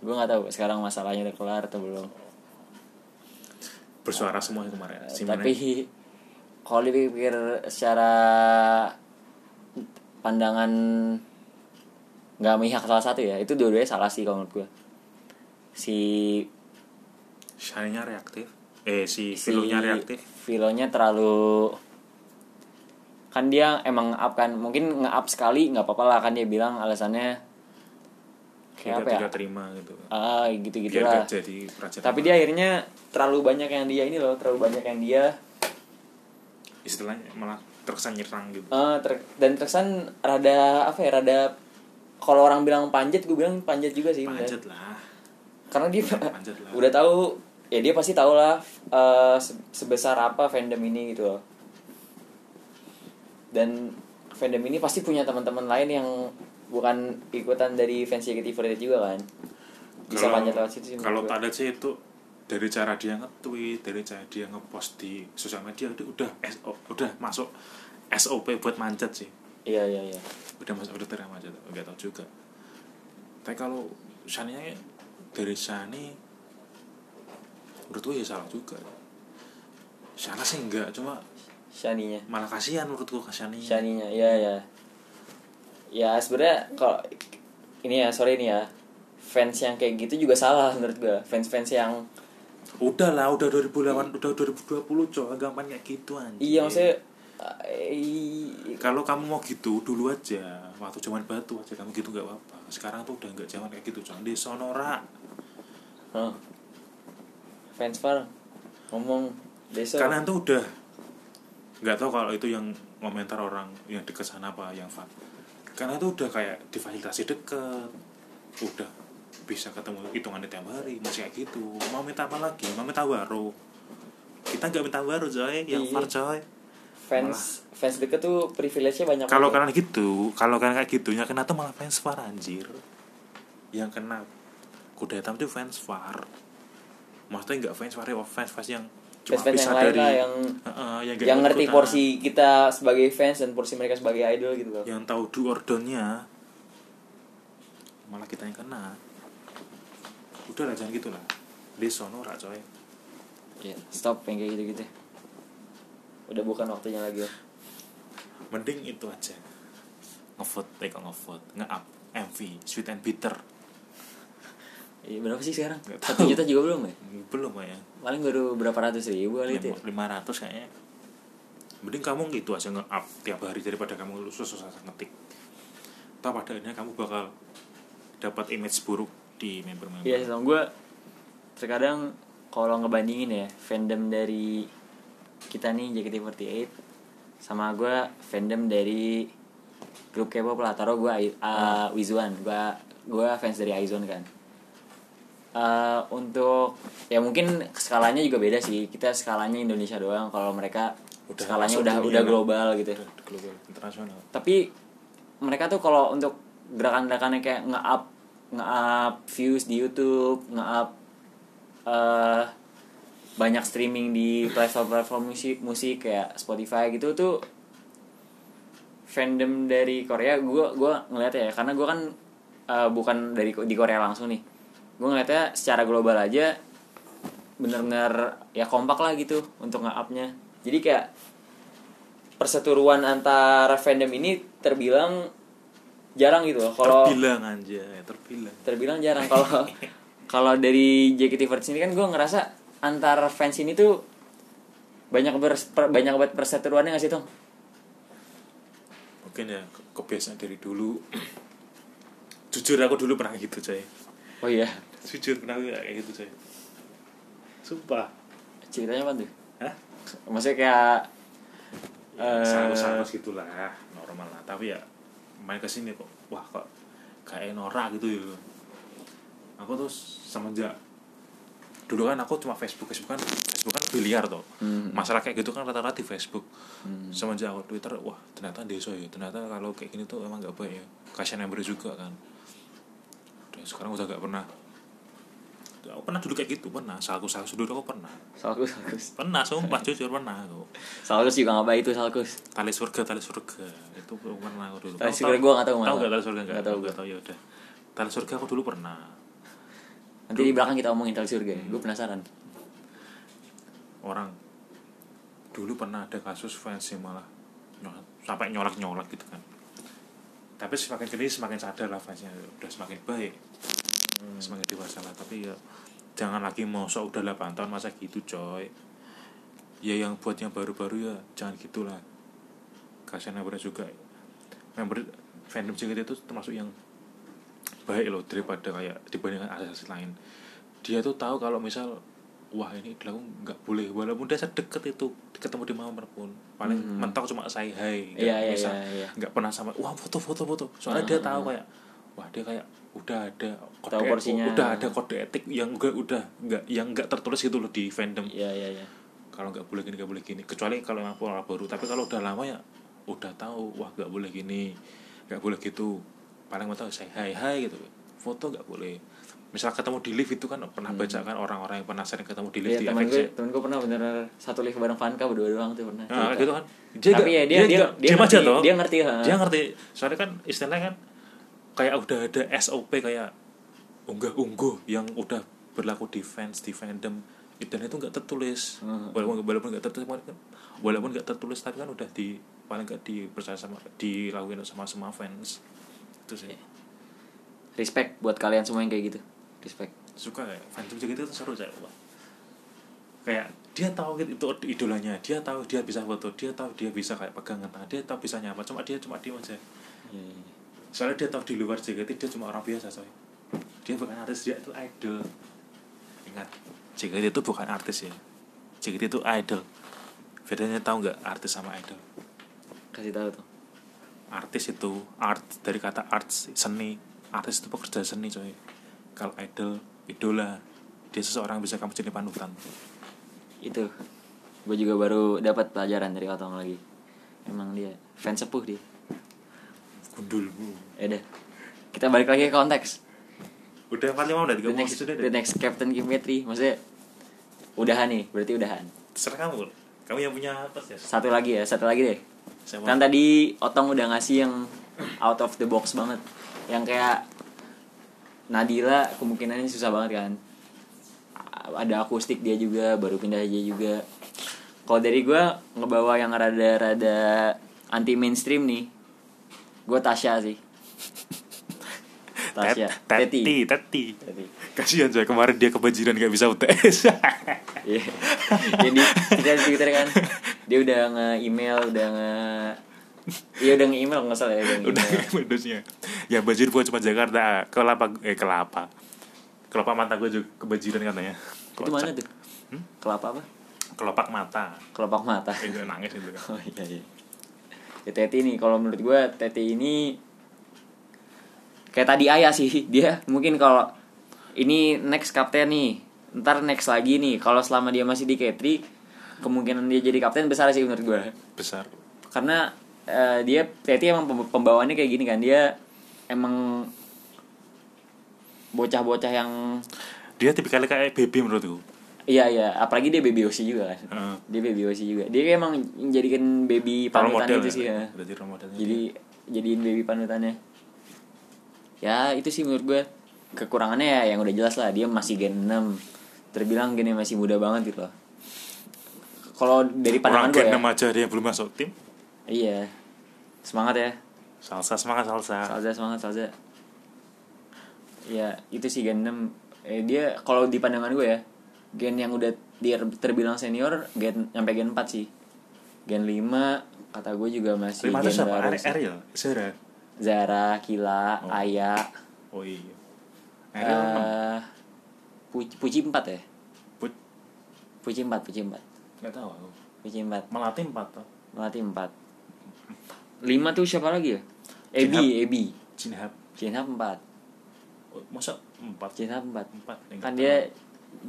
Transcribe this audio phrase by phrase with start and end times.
[0.03, 2.07] gue nggak tahu sekarang masalahnya udah kelar atau belum
[4.07, 5.03] Bersuara semua kemarin.
[5.11, 5.83] Si tapi
[6.63, 7.35] kalau dipikir
[7.67, 8.11] secara
[10.23, 10.71] pandangan
[12.37, 14.67] nggak mihak salah satu ya itu dua-duanya salah sih kalau menurut gue
[15.73, 15.97] si
[17.57, 18.45] Shine-nya reaktif.
[18.85, 20.21] Eh si si reaktif.
[20.45, 21.73] Filonya terlalu
[23.33, 27.37] kan dia emang up kan mungkin nge-up sekali nggak apa-apa lah kan dia bilang alasannya
[28.77, 29.93] kayak apa ya tidak terima gitu.
[30.09, 31.57] ah gitu Biar gitulah gak jadi
[32.01, 32.69] tapi dia akhirnya
[33.13, 35.23] terlalu banyak yang dia ini loh terlalu banyak yang dia
[36.81, 38.67] istilahnya malah terkesan nyerang gitu.
[38.69, 39.87] eh, ter- dan terkesan
[40.23, 41.39] rada apa ya rada
[42.17, 44.41] kalau orang bilang panjat gue bilang panjat juga sih bener.
[44.41, 44.95] Panjat lah.
[45.67, 46.71] karena dia Panjat lah.
[46.77, 47.13] udah tahu
[47.67, 48.57] ya dia pasti tahu lah
[49.37, 51.41] se- sebesar apa fandom ini gitu loh
[53.49, 53.91] dan
[54.29, 56.07] fandom ini pasti punya teman-teman lain yang
[56.67, 56.97] bukan
[57.31, 59.19] ikutan dari fans JKT48 juga kan
[60.07, 61.91] bisa Kalau- panjat lewat situ sih Kalau tak ada sih itu
[62.43, 67.11] dari cara dia nge-tweet, dari cara dia nge-post di sosial media itu udah SO, udah
[67.17, 67.51] masuk
[68.09, 69.27] SOP buat manjat sih.
[69.65, 70.19] iya iya iya
[70.61, 72.25] udah masuk udah terang aja nggak tahu juga.
[73.45, 73.87] Tapi kalau
[74.27, 74.75] Shani
[75.31, 76.11] dari Shani
[77.87, 78.75] menurut gue ya salah juga.
[80.17, 81.21] Salah sih enggak cuma
[81.71, 82.19] Shaninya.
[82.27, 83.61] Malah kasihan menurut gue ke Shani.
[83.61, 84.55] Shaninya iya ya
[85.87, 86.99] ya sebenarnya kalau
[87.85, 88.61] ini ya sorry nih ya.
[89.27, 92.07] Fans yang kayak gitu juga salah menurut gue fans fans yang
[92.79, 96.95] udah lah udah 2008 udah 2020 coy gampang kayak gitu anjir iya maksudnya
[98.77, 100.61] kalau kamu mau gitu dulu aja.
[100.77, 102.57] Waktu zaman batu aja kamu gitu nggak apa-apa.
[102.69, 105.01] Sekarang tuh udah nggak zaman kayak gitu coy di sonora.
[106.13, 106.33] Hah.
[107.77, 108.25] fans far
[108.89, 109.29] ngomong
[109.69, 110.01] besok.
[110.01, 110.63] Kalian tuh udah
[111.85, 115.05] nggak tahu kalau itu yang komentar orang yang deket sana apa yang fan
[115.77, 117.89] karena itu udah kayak difasilitasi deket.
[118.65, 118.89] Udah
[119.45, 121.77] bisa ketemu hitungannya tiap hari masih kayak gitu.
[121.93, 122.65] Mau minta apa lagi?
[122.73, 123.53] Mau minta baru.
[124.41, 125.69] Kita nggak minta baru coy.
[125.69, 125.93] Yang Iya.
[125.93, 126.37] far coy
[127.07, 131.47] fans fans deket tuh privilege-nya banyak kalau kalian gitu kalau kalian kayak gitu yang kena
[131.47, 132.67] tuh malah fans far anjir.
[133.71, 134.27] Yang kena
[134.99, 136.27] kuda hitam tuh fans far
[137.31, 138.83] maksudnya nggak fans far ya fans fans yang
[139.27, 140.33] cuma fans fans bisa yang dari lah yang
[140.63, 144.69] Heeh, yang, nggak yang ngerti porsi kita sebagai fans dan porsi mereka sebagai idol gitu
[144.71, 144.83] loh.
[144.83, 146.27] Yang tahu do or don't-nya
[148.07, 148.95] malah kita yang kena.
[150.47, 151.23] Udah lah jangan gitu lah.
[151.75, 152.59] Di sono rak coy.
[153.57, 154.85] Iya, stop yang kayak gitu-gitu
[156.27, 157.23] udah bukan waktunya lagi.
[157.23, 157.31] Ya
[158.49, 159.35] mending itu aja.
[160.37, 161.47] Ngevote eh kok ngevote?
[161.57, 161.83] Nge-up
[162.15, 163.35] MV sweet and bitter.
[165.07, 165.79] Iya, berapa sih sekarang?
[166.03, 166.93] Satu juta juga belum ya?
[167.31, 167.79] belum ya.
[168.03, 169.77] Paling baru berapa ratus ribu kali itu ya?
[169.87, 170.67] lima ratus kayaknya.
[171.79, 175.11] Mending kamu gitu aja nge-up tiap hari daripada kamu susah-susah ngetik.
[176.19, 177.31] Toh pada akhirnya kamu bakal
[178.19, 180.03] dapat image buruk di member-member.
[180.03, 180.61] Iya, sama gue
[181.55, 182.11] terkadang
[182.51, 184.65] kalau ngebandingin ya fandom dari
[185.47, 186.69] kita nih JKT48
[187.37, 189.29] sama gue fandom dari
[190.11, 190.73] grup K-pop lah.
[190.73, 192.61] Taruh gue uh, Wizuan gue
[193.07, 194.23] gue fans dari Aizone kan.
[195.57, 196.77] Eh, untuk
[197.09, 198.85] ya mungkin skalanya juga beda sih.
[198.91, 200.29] Kita skalanya Indonesia doang.
[200.29, 200.93] Kalau mereka
[201.27, 202.93] Udah skalanya udah udah global gitu.
[202.93, 204.17] Udah global internasional.
[204.29, 204.69] Tapi
[205.41, 206.37] mereka tuh kalau untuk
[206.77, 208.03] gerakan-gerakannya kayak nge-up
[208.53, 210.89] nge-up views di YouTube, nge-up
[211.87, 212.43] eh
[213.37, 217.37] banyak streaming di platform-platform musik musik kayak Spotify gitu tuh
[219.05, 220.41] fandom dari Korea.
[220.41, 221.99] Gue gua ngeliat ya karena gue kan
[222.67, 224.41] eh, bukan dari di Korea langsung nih.
[224.97, 226.57] Gue ngeliatnya secara global aja
[227.57, 230.33] bener-bener ya kompak lah gitu untuk nge-upnya.
[230.65, 231.05] Jadi kayak
[232.37, 235.29] perseteruan antara fandom ini terbilang
[236.17, 236.73] jarang gitu loh.
[236.73, 238.55] Kalau terbilang aja terbilang.
[238.65, 239.25] Terbilang jarang.
[239.29, 239.69] Kalau
[240.27, 242.39] kalau dari JKT48 ini kan gue ngerasa
[242.81, 244.03] antar fans ini tuh
[245.09, 247.23] banyak per- banyak banget perseteruannya gak sih tuh
[249.37, 250.97] mungkin ya ke- kebiasaan dari dulu.
[252.57, 253.85] Jujur aku dulu pernah gitu coy.
[254.41, 254.65] Oh iya?
[255.05, 256.29] Jujur pernah kayak gitu coy.
[257.61, 258.09] Sumpah.
[258.73, 259.29] Ceritanya apa tuh?
[259.61, 259.73] Hah?
[260.25, 260.97] maksudnya kayak
[262.17, 263.45] ya, eh, salus-salus gitulah
[263.93, 264.41] normal lah.
[264.41, 264.81] Tapi ya
[265.45, 266.65] main ke sini kok wah kok
[267.21, 268.25] kayak norak gitu ya.
[269.61, 269.91] Aku tuh
[270.25, 270.73] semenjak
[271.87, 274.91] dulu kan aku cuma Facebook Facebook kan Facebook kan biliar tuh Hmm.
[274.91, 276.43] masalah kayak gitu kan rata-rata di Facebook.
[276.83, 277.07] Hmm.
[277.09, 280.77] semenjak aku Twitter wah ternyata desa ya ternyata kalau kayak gini tuh emang gak baik
[280.77, 280.85] ya.
[281.15, 282.11] Kasihan member juga kan.
[283.55, 284.43] Udah, sekarang udah gak pernah.
[285.87, 286.99] Aku pernah dulu kayak gitu pernah.
[286.99, 288.11] Salkus salkus dulu aku pernah.
[288.35, 290.67] Salkus salkus pernah sumpah jujur pernah aku.
[290.99, 292.43] Salkus juga baik itu salkus.
[292.51, 293.63] Tali surga tali surga.
[293.95, 294.95] Itu pernah aku dulu.
[294.99, 295.63] Tali surga nggak?
[295.63, 295.95] tahu, nggak tahu tahu.
[296.03, 296.59] nggak tali surga Nggak?
[296.59, 296.95] Tahu nggak?
[296.99, 297.37] tahu ya udah.
[297.95, 298.99] Tali surga aku dulu pernah
[300.27, 301.53] nanti di belakang kita omongin tali surga.
[301.55, 302.19] Ya gue penasaran.
[304.03, 304.31] Orang
[305.55, 307.25] dulu pernah ada kasus fans yang malah
[307.81, 309.41] nyolak, sampai nyolak nyolak gitu kan.
[310.57, 312.29] Tapi semakin ke sini semakin sadar lah fansnya.
[312.61, 313.33] Udah semakin baik.
[314.41, 315.13] Semakin dewasa lah.
[315.13, 315.55] Tapi ya
[316.17, 318.65] jangan lagi mosok udah 8 tahun masa gitu coy?
[319.85, 322.01] Ya yang buat yang baru-baru ya jangan gitulah.
[323.05, 323.85] Kasihan member juga.
[324.73, 325.05] Member
[325.45, 326.67] fandom JKT itu termasuk yang
[327.83, 330.11] baik loh daripada kayak dibandingkan asas lain.
[330.81, 331.99] Dia tuh tahu kalau misal
[332.49, 333.87] wah ini aku nggak boleh.
[333.89, 336.99] Walaupun dia sedekat itu ketemu di mana pun paling Hmm.
[336.99, 340.43] mentok cuma say hi nggak Iya, iya, bisa iya, nggak pernah sama wah foto foto
[340.43, 340.65] foto.
[340.77, 341.49] Soalnya Hmm, dia tahu hmm.
[341.49, 341.65] kayak
[342.15, 342.65] wah dia kayak
[342.97, 344.45] udah ada kode Tahu porsinya.
[344.49, 348.25] udah ada kode etik yang enggak udah nggak yang nggak tertulis gitu loh di fandom.
[348.27, 348.85] Iya iya iya.
[349.29, 350.41] Kalau nggak boleh gini nggak boleh gini.
[350.41, 351.69] Kecuali kalau emang orang baru.
[351.69, 352.57] Tapi kalau udah lama ya
[353.05, 354.75] udah tahu wah nggak boleh gini
[355.27, 355.95] nggak boleh gitu
[356.47, 357.75] paling mau tahu saya hai hai gitu.
[358.17, 358.95] Foto nggak boleh.
[359.47, 362.59] Misal ketemu di lift itu kan pernah baca kan orang-orang yang pernah sering ketemu di
[362.59, 362.75] lift Hmm.
[362.75, 364.01] Iya di temen gue FX temen gue pernah bener
[364.35, 366.05] satu live bareng Vanka berdua doang tuh pernah.
[366.05, 366.63] Nah, gitu kan.
[366.93, 369.15] Tapi nggak- ya dia dia nggak- dia, diam ngerti, dia ngerti ha.
[369.21, 369.61] dia ngerti.
[369.93, 370.95] Soalnya kan istilahnya kan
[371.75, 373.29] kayak udah ada SOP kayak
[374.05, 375.43] unggah ungguh yang udah
[375.73, 377.21] berlaku di fans di fandom
[377.59, 378.81] dan itu nggak tertulis.
[378.81, 379.09] Hmm.
[379.11, 380.05] walaupun walaupun nggak tertulis
[380.77, 382.37] walaupun nggak tertulis tapi kan udah di
[382.67, 385.61] paling nggak dipercaya sama dilakuin sama semua fans
[386.27, 386.51] itu sih.
[387.79, 389.19] Respect buat kalian semua yang kayak gitu.
[389.63, 389.95] Respect.
[390.19, 391.93] Suka kayak fandom gitu tuh seru saya Wah.
[393.23, 395.15] kayak dia tahu gitu itu idolanya.
[395.23, 398.43] Dia tahu dia bisa foto dia tahu dia bisa kayak pegangan tangan dia tahu bisa
[398.43, 398.59] nyapa.
[398.67, 399.55] Cuma dia cuma diem aja.
[400.91, 403.07] Soalnya dia tahu di luar JKT dia cuma orang biasa coy.
[403.87, 405.23] Dia bukan artis dia itu idol.
[406.27, 406.49] Ingat
[406.99, 408.11] JKT itu bukan artis ya.
[408.83, 409.61] JKT itu idol.
[410.43, 411.99] Bedanya tahu nggak artis sama idol?
[412.91, 413.46] Kasih tahu tuh
[414.31, 416.99] artis itu art dari kata arts seni.
[417.31, 418.51] Artis itu pekerja seni coy.
[419.15, 420.59] Kalau idol idola.
[421.07, 422.51] Dia seseorang bisa kamu jadi panutan.
[423.63, 423.87] Itu.
[424.67, 426.75] Gue juga baru dapat pelajaran dari Otong lagi.
[427.47, 428.79] Emang dia fans sepuh dia.
[430.19, 430.51] Gundul
[430.99, 431.23] ya udah.
[431.95, 432.89] Kita balik lagi ke konteks.
[433.87, 436.75] Udah 45 menit the gak mau next, sudah the deh next Captain Kimetri maksudnya
[437.79, 438.27] udahan nih.
[438.35, 438.83] Berarti udahan.
[439.15, 439.71] Terserah kamu.
[440.03, 440.97] Kamu yang punya atas ya.
[440.99, 442.36] Satu lagi ya satu lagi deh
[442.67, 444.53] Saya kan tadi Otong udah ngasih yang
[445.23, 446.19] out of the box banget.
[446.67, 447.23] Yang kayak
[448.47, 450.31] Nadila kemungkinannya susah banget kan.
[451.67, 454.03] Ada akustik dia juga baru pindah aja juga.
[454.83, 455.41] Kalau dari gue
[455.75, 457.55] ngebawa yang rada-rada
[457.87, 458.87] anti mainstream nih
[459.83, 460.55] gue Tasya sih.
[462.51, 462.87] Tasya.
[463.05, 463.63] Tet- Teti.
[463.63, 464.03] Teti.
[464.73, 467.07] Kasihan saya kemarin dia kebanjiran gak bisa UTS
[467.87, 468.03] Iya.
[468.83, 469.01] Jadi
[469.31, 470.07] kita Twitter kan
[470.67, 472.31] dia udah nge-email, udah nge
[473.59, 475.03] Iya udah nge-email nggak salah ya udah udah
[475.33, 475.79] modusnya
[476.27, 478.87] ya banjir bukan cuma Jakarta kelapa eh kelapa
[479.67, 481.35] kelapa mata gue juga kebanjiran katanya
[481.73, 482.23] Itu mana tuh?
[482.97, 483.41] Kelapa apa?
[483.95, 485.51] kelopak mata Kelopak mata.
[485.53, 487.01] eh gue nangis itu kan Oh iya iya.
[488.03, 490.15] Ya Teti nih kalau menurut gue Teti ini
[491.91, 493.91] kayak tadi Ayah sih dia mungkin kalau
[494.53, 495.99] ini next kapten nih
[496.37, 498.83] ntar next lagi nih kalau selama dia masih di Ketri
[499.39, 501.19] kemungkinan dia jadi kapten besar sih menurut gue
[501.53, 501.85] besar.
[502.29, 502.71] Karena
[503.05, 505.77] eh, dia Teti emang pem- pembawaannya kayak gini kan dia
[506.27, 506.85] emang
[508.73, 509.49] bocah-bocah yang
[510.37, 511.81] dia tipikal kayak baby menurutku
[512.27, 513.99] iya iya apalagi dia baby Oshi juga kan.
[514.11, 514.35] Heeh.
[514.51, 515.23] dia baby Oshi juga.
[515.31, 518.99] Dia emang menjadikan baby panutan model itu sih ya role modelnya jadi
[519.47, 520.53] jadiin baby panutannya.
[522.03, 523.01] Ya itu sih menurut gue
[523.55, 527.95] kekurangannya ya yang udah jelas lah dia masih gen 6 terbilang gennya masih muda banget
[527.95, 528.11] gitu loh
[529.57, 530.77] kalau dari pandangan gue ya.
[530.77, 531.89] Aja dia belum masuk tim?
[532.45, 532.85] Iya.
[533.59, 534.11] Semangat ya.
[534.61, 535.65] Salsa semangat salsa.
[535.65, 536.47] Salza semangat Salza
[538.27, 541.39] ya itu sih gen 6 eh, dia kalau di pandangan gue ya
[541.95, 545.25] gen yang udah dia terbilang senior gen sampai gen 4 sih.
[546.05, 548.61] Gen 5 kata gue juga masih gen siapa?
[548.61, 548.75] baru.
[548.77, 549.17] Ariel?
[549.33, 549.73] Zara?
[550.17, 551.51] Zara Kila Oh.
[551.51, 551.93] Aya.
[552.51, 552.93] Oh iya.
[553.73, 554.21] Ariel enam.
[554.21, 554.59] eh
[555.47, 556.39] Puci, Puci 4 ya
[558.03, 558.86] Puci 4 Puci 4
[559.21, 559.69] nggak tahu aku.
[560.05, 561.25] Puci 4 melati empat tuh
[561.57, 564.41] Melati 4 5 tuh siapa lagi ya?
[564.93, 565.63] Ebi Ebi.
[565.97, 567.17] Jinhab Jinhab 4
[568.13, 569.09] oh, masa empat?
[569.17, 569.97] Jinhab 4 empat.
[570.13, 570.41] Nggak kan tahu.
[570.41, 570.55] dia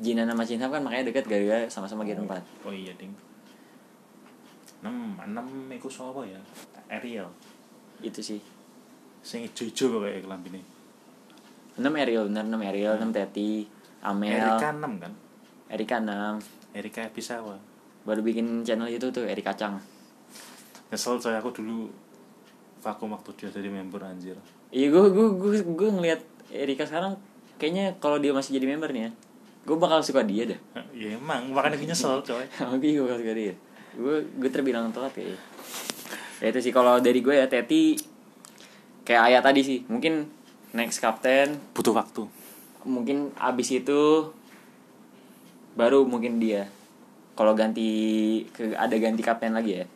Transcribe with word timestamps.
Jinan 0.05 0.29
sama 0.29 0.45
Jinhab 0.45 0.71
kan 0.71 0.85
makanya 0.85 1.09
deket 1.09 1.25
gara-gara 1.25 1.65
sama-sama 1.71 2.05
gen 2.05 2.25
4 2.25 2.37
oh 2.69 2.75
iya 2.75 2.93
ding. 2.97 3.13
Enam 4.85 5.17
enam 5.19 5.47
iku 5.73 5.89
siapa 5.89 6.23
ya? 6.29 6.39
Ariel. 6.93 7.27
Itu 8.05 8.21
sih. 8.21 8.39
Sing 9.25 9.43
ijo-ijo 9.49 9.99
kayak 9.99 10.25
kelambi 10.25 10.55
ini 10.55 10.63
6 11.79 11.87
Ariel 11.87 12.27
bener 12.27 12.45
6 12.47 12.71
Ariel 12.75 12.95
6 12.99 13.15
Teti 13.15 13.67
Amel. 14.03 14.35
Erika 14.35 14.69
enam 14.75 14.93
kan? 14.99 15.13
Erika 15.71 15.97
6 16.03 16.75
Erika 16.75 17.01
Ebisawa 17.07 17.57
baru 18.09 18.25
bikin 18.25 18.65
channel 18.65 18.89
itu 18.89 19.13
tuh 19.13 19.29
Erika 19.29 19.53
Cang 19.53 19.77
nyesel 20.89 21.21
saya 21.21 21.45
aku 21.45 21.53
dulu 21.53 21.93
vakum 22.81 23.13
waktu 23.13 23.31
dia 23.37 23.49
jadi 23.53 23.69
member 23.69 24.01
anjir. 24.01 24.39
Iya 24.73 24.89
gue 24.89 25.05
gue 25.13 25.27
gue 25.37 25.53
gue 25.67 25.89
ngeliat 25.93 26.21
Erika 26.49 26.89
sekarang 26.89 27.21
kayaknya 27.61 27.99
kalau 28.01 28.17
dia 28.17 28.33
masih 28.33 28.57
jadi 28.57 28.67
member 28.71 28.89
nih 28.95 29.03
ya 29.09 29.13
gue 29.69 29.77
bakal 29.77 30.01
suka 30.01 30.25
dia 30.25 30.49
dah. 30.49 30.61
Ya 30.97 31.21
emang 31.21 31.53
makanya 31.53 31.77
aku 31.81 31.85
nyesel 31.85 32.25
coy. 32.25 32.47
Sama 32.57 32.81
gue 32.81 32.97
bakal 33.05 33.21
suka 33.21 33.35
dia. 33.37 33.55
Gue 33.93 34.25
gue 34.25 34.49
terbilang 34.49 34.89
telat 34.89 35.13
kayaknya. 35.13 35.37
Ya 36.41 36.47
itu 36.49 36.61
sih 36.65 36.73
kalau 36.73 36.97
dari 37.05 37.21
gue 37.21 37.35
ya 37.37 37.45
Teti 37.51 37.99
kayak 39.05 39.23
ayah 39.29 39.41
tadi 39.45 39.61
sih 39.61 39.79
mungkin 39.93 40.33
next 40.73 41.05
kapten. 41.05 41.61
Butuh 41.77 41.93
waktu. 41.93 42.25
Mungkin 42.89 43.37
abis 43.37 43.77
itu 43.77 44.33
baru 45.77 46.09
mungkin 46.09 46.41
dia 46.41 46.73
kalau 47.39 47.55
ganti 47.55 47.91
ke 48.51 48.75
ada 48.75 48.99
ganti 48.99 49.23
kapten 49.23 49.55
lagi 49.55 49.79
ya? 49.79 49.87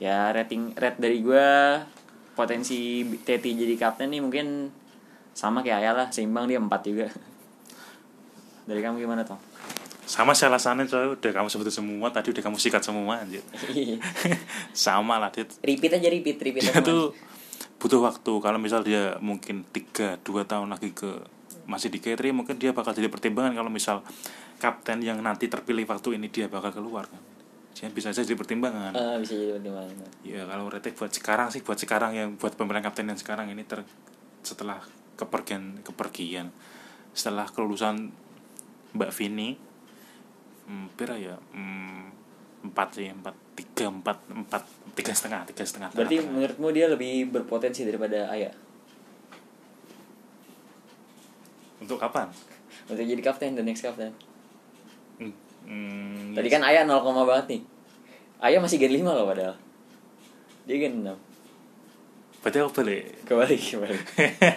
Ya 0.00 0.18
rating 0.32 0.72
red 0.80 0.96
dari 0.96 1.20
gue 1.20 1.48
potensi 2.32 3.04
Teti 3.20 3.52
jadi 3.52 3.76
kapten 3.76 4.08
nih 4.08 4.24
mungkin 4.24 4.72
sama 5.36 5.60
kayak 5.60 5.84
Ayah 5.84 5.92
lah 5.92 6.06
seimbang 6.08 6.48
dia 6.48 6.56
4 6.56 6.72
juga. 6.88 7.12
Dari 8.68 8.80
kamu 8.80 9.02
gimana 9.04 9.28
toh 9.28 9.50
sama 10.10 10.34
sih 10.34 10.50
alasannya 10.50 10.90
coy. 10.90 11.14
Udah 11.14 11.30
kamu 11.30 11.46
sebutin 11.46 11.70
semua 11.70 12.10
tadi 12.10 12.34
udah 12.34 12.42
kamu 12.42 12.58
sikat 12.58 12.82
semua 12.82 13.22
anjir. 13.22 13.46
Sama 14.74 15.22
lah 15.22 15.30
dia 15.30 15.46
repeat 15.62 16.02
aja 16.02 16.10
repeat 16.10 16.42
repeat 16.42 16.66
dia 16.66 16.82
tuh 16.82 17.14
butuh 17.78 18.02
waktu. 18.02 18.32
Kalau 18.42 18.58
misal 18.58 18.82
dia 18.82 19.14
mungkin 19.22 19.62
tiga 19.70 20.18
dua 20.26 20.42
tahun 20.42 20.74
lagi 20.74 20.90
ke 20.90 21.06
masih 21.70 21.94
di 21.94 22.02
K3 22.02 22.34
mungkin 22.34 22.58
dia 22.58 22.74
bakal 22.74 22.90
jadi 22.90 23.06
pertimbangan. 23.06 23.54
Kalau 23.54 23.70
misal 23.70 24.02
kapten 24.60 25.00
yang 25.00 25.18
nanti 25.24 25.48
terpilih 25.48 25.88
waktu 25.88 26.20
ini 26.20 26.28
dia 26.28 26.46
bakal 26.46 26.76
keluar 26.76 27.08
kan? 27.08 27.22
Jadi 27.72 27.96
bisa 27.96 28.12
saja 28.12 28.28
jadi 28.28 28.36
pertimbangan. 28.36 28.92
Eh, 28.92 29.16
bisa 29.24 29.32
jadi 29.32 29.56
pertimbangan. 29.56 29.94
Ya 30.20 30.44
kalau 30.44 30.68
retek 30.68 30.92
buat 31.00 31.08
sekarang 31.08 31.48
sih 31.48 31.64
buat 31.64 31.80
sekarang 31.80 32.12
yang 32.12 32.28
buat 32.36 32.52
pemilihan 32.52 32.84
kapten 32.84 33.08
yang 33.08 33.16
sekarang 33.16 33.48
ini 33.48 33.64
ter 33.64 33.80
setelah 34.44 34.84
kepergian 35.20 35.84
kepergian 35.84 36.48
setelah 37.12 37.44
kelulusan 37.52 38.08
Mbak 38.96 39.12
Vini 39.12 39.60
hmm, 40.64 40.86
pira 40.96 41.20
ya 41.20 41.36
hmm, 41.36 42.08
empat 42.72 42.88
sih 42.96 43.12
empat 43.12 43.34
tiga 43.58 43.92
empat 43.92 44.16
empat 44.32 44.62
tiga 44.96 45.12
setengah 45.12 45.44
tiga 45.52 45.64
setengah 45.68 45.92
berarti 45.92 46.16
tengah-tengah. 46.16 46.32
menurutmu 46.32 46.68
dia 46.72 46.86
lebih 46.88 47.28
berpotensi 47.28 47.84
daripada 47.84 48.32
Ayah 48.32 48.54
untuk 51.80 51.96
kapan? 51.96 52.28
Untuk 52.92 53.04
jadi 53.08 53.22
kapten 53.24 53.56
the 53.56 53.64
next 53.64 53.84
kapten 53.84 54.12
Hmm, 55.62 56.32
Tadi 56.32 56.46
yes. 56.46 56.54
kan 56.54 56.62
Ayah 56.62 56.82
0, 56.82 57.00
banget 57.24 57.46
nih. 57.48 57.60
Ayah 58.40 58.58
masih 58.58 58.76
gen 58.76 58.92
5 58.92 59.04
loh 59.04 59.26
padahal. 59.26 59.54
Dia 60.64 60.76
gen 60.78 61.00
6. 61.00 61.12
berarti 62.40 62.56
aku 62.56 62.72
balik 62.74 63.04
Kebalik, 63.22 63.60
kebalik. 63.60 64.00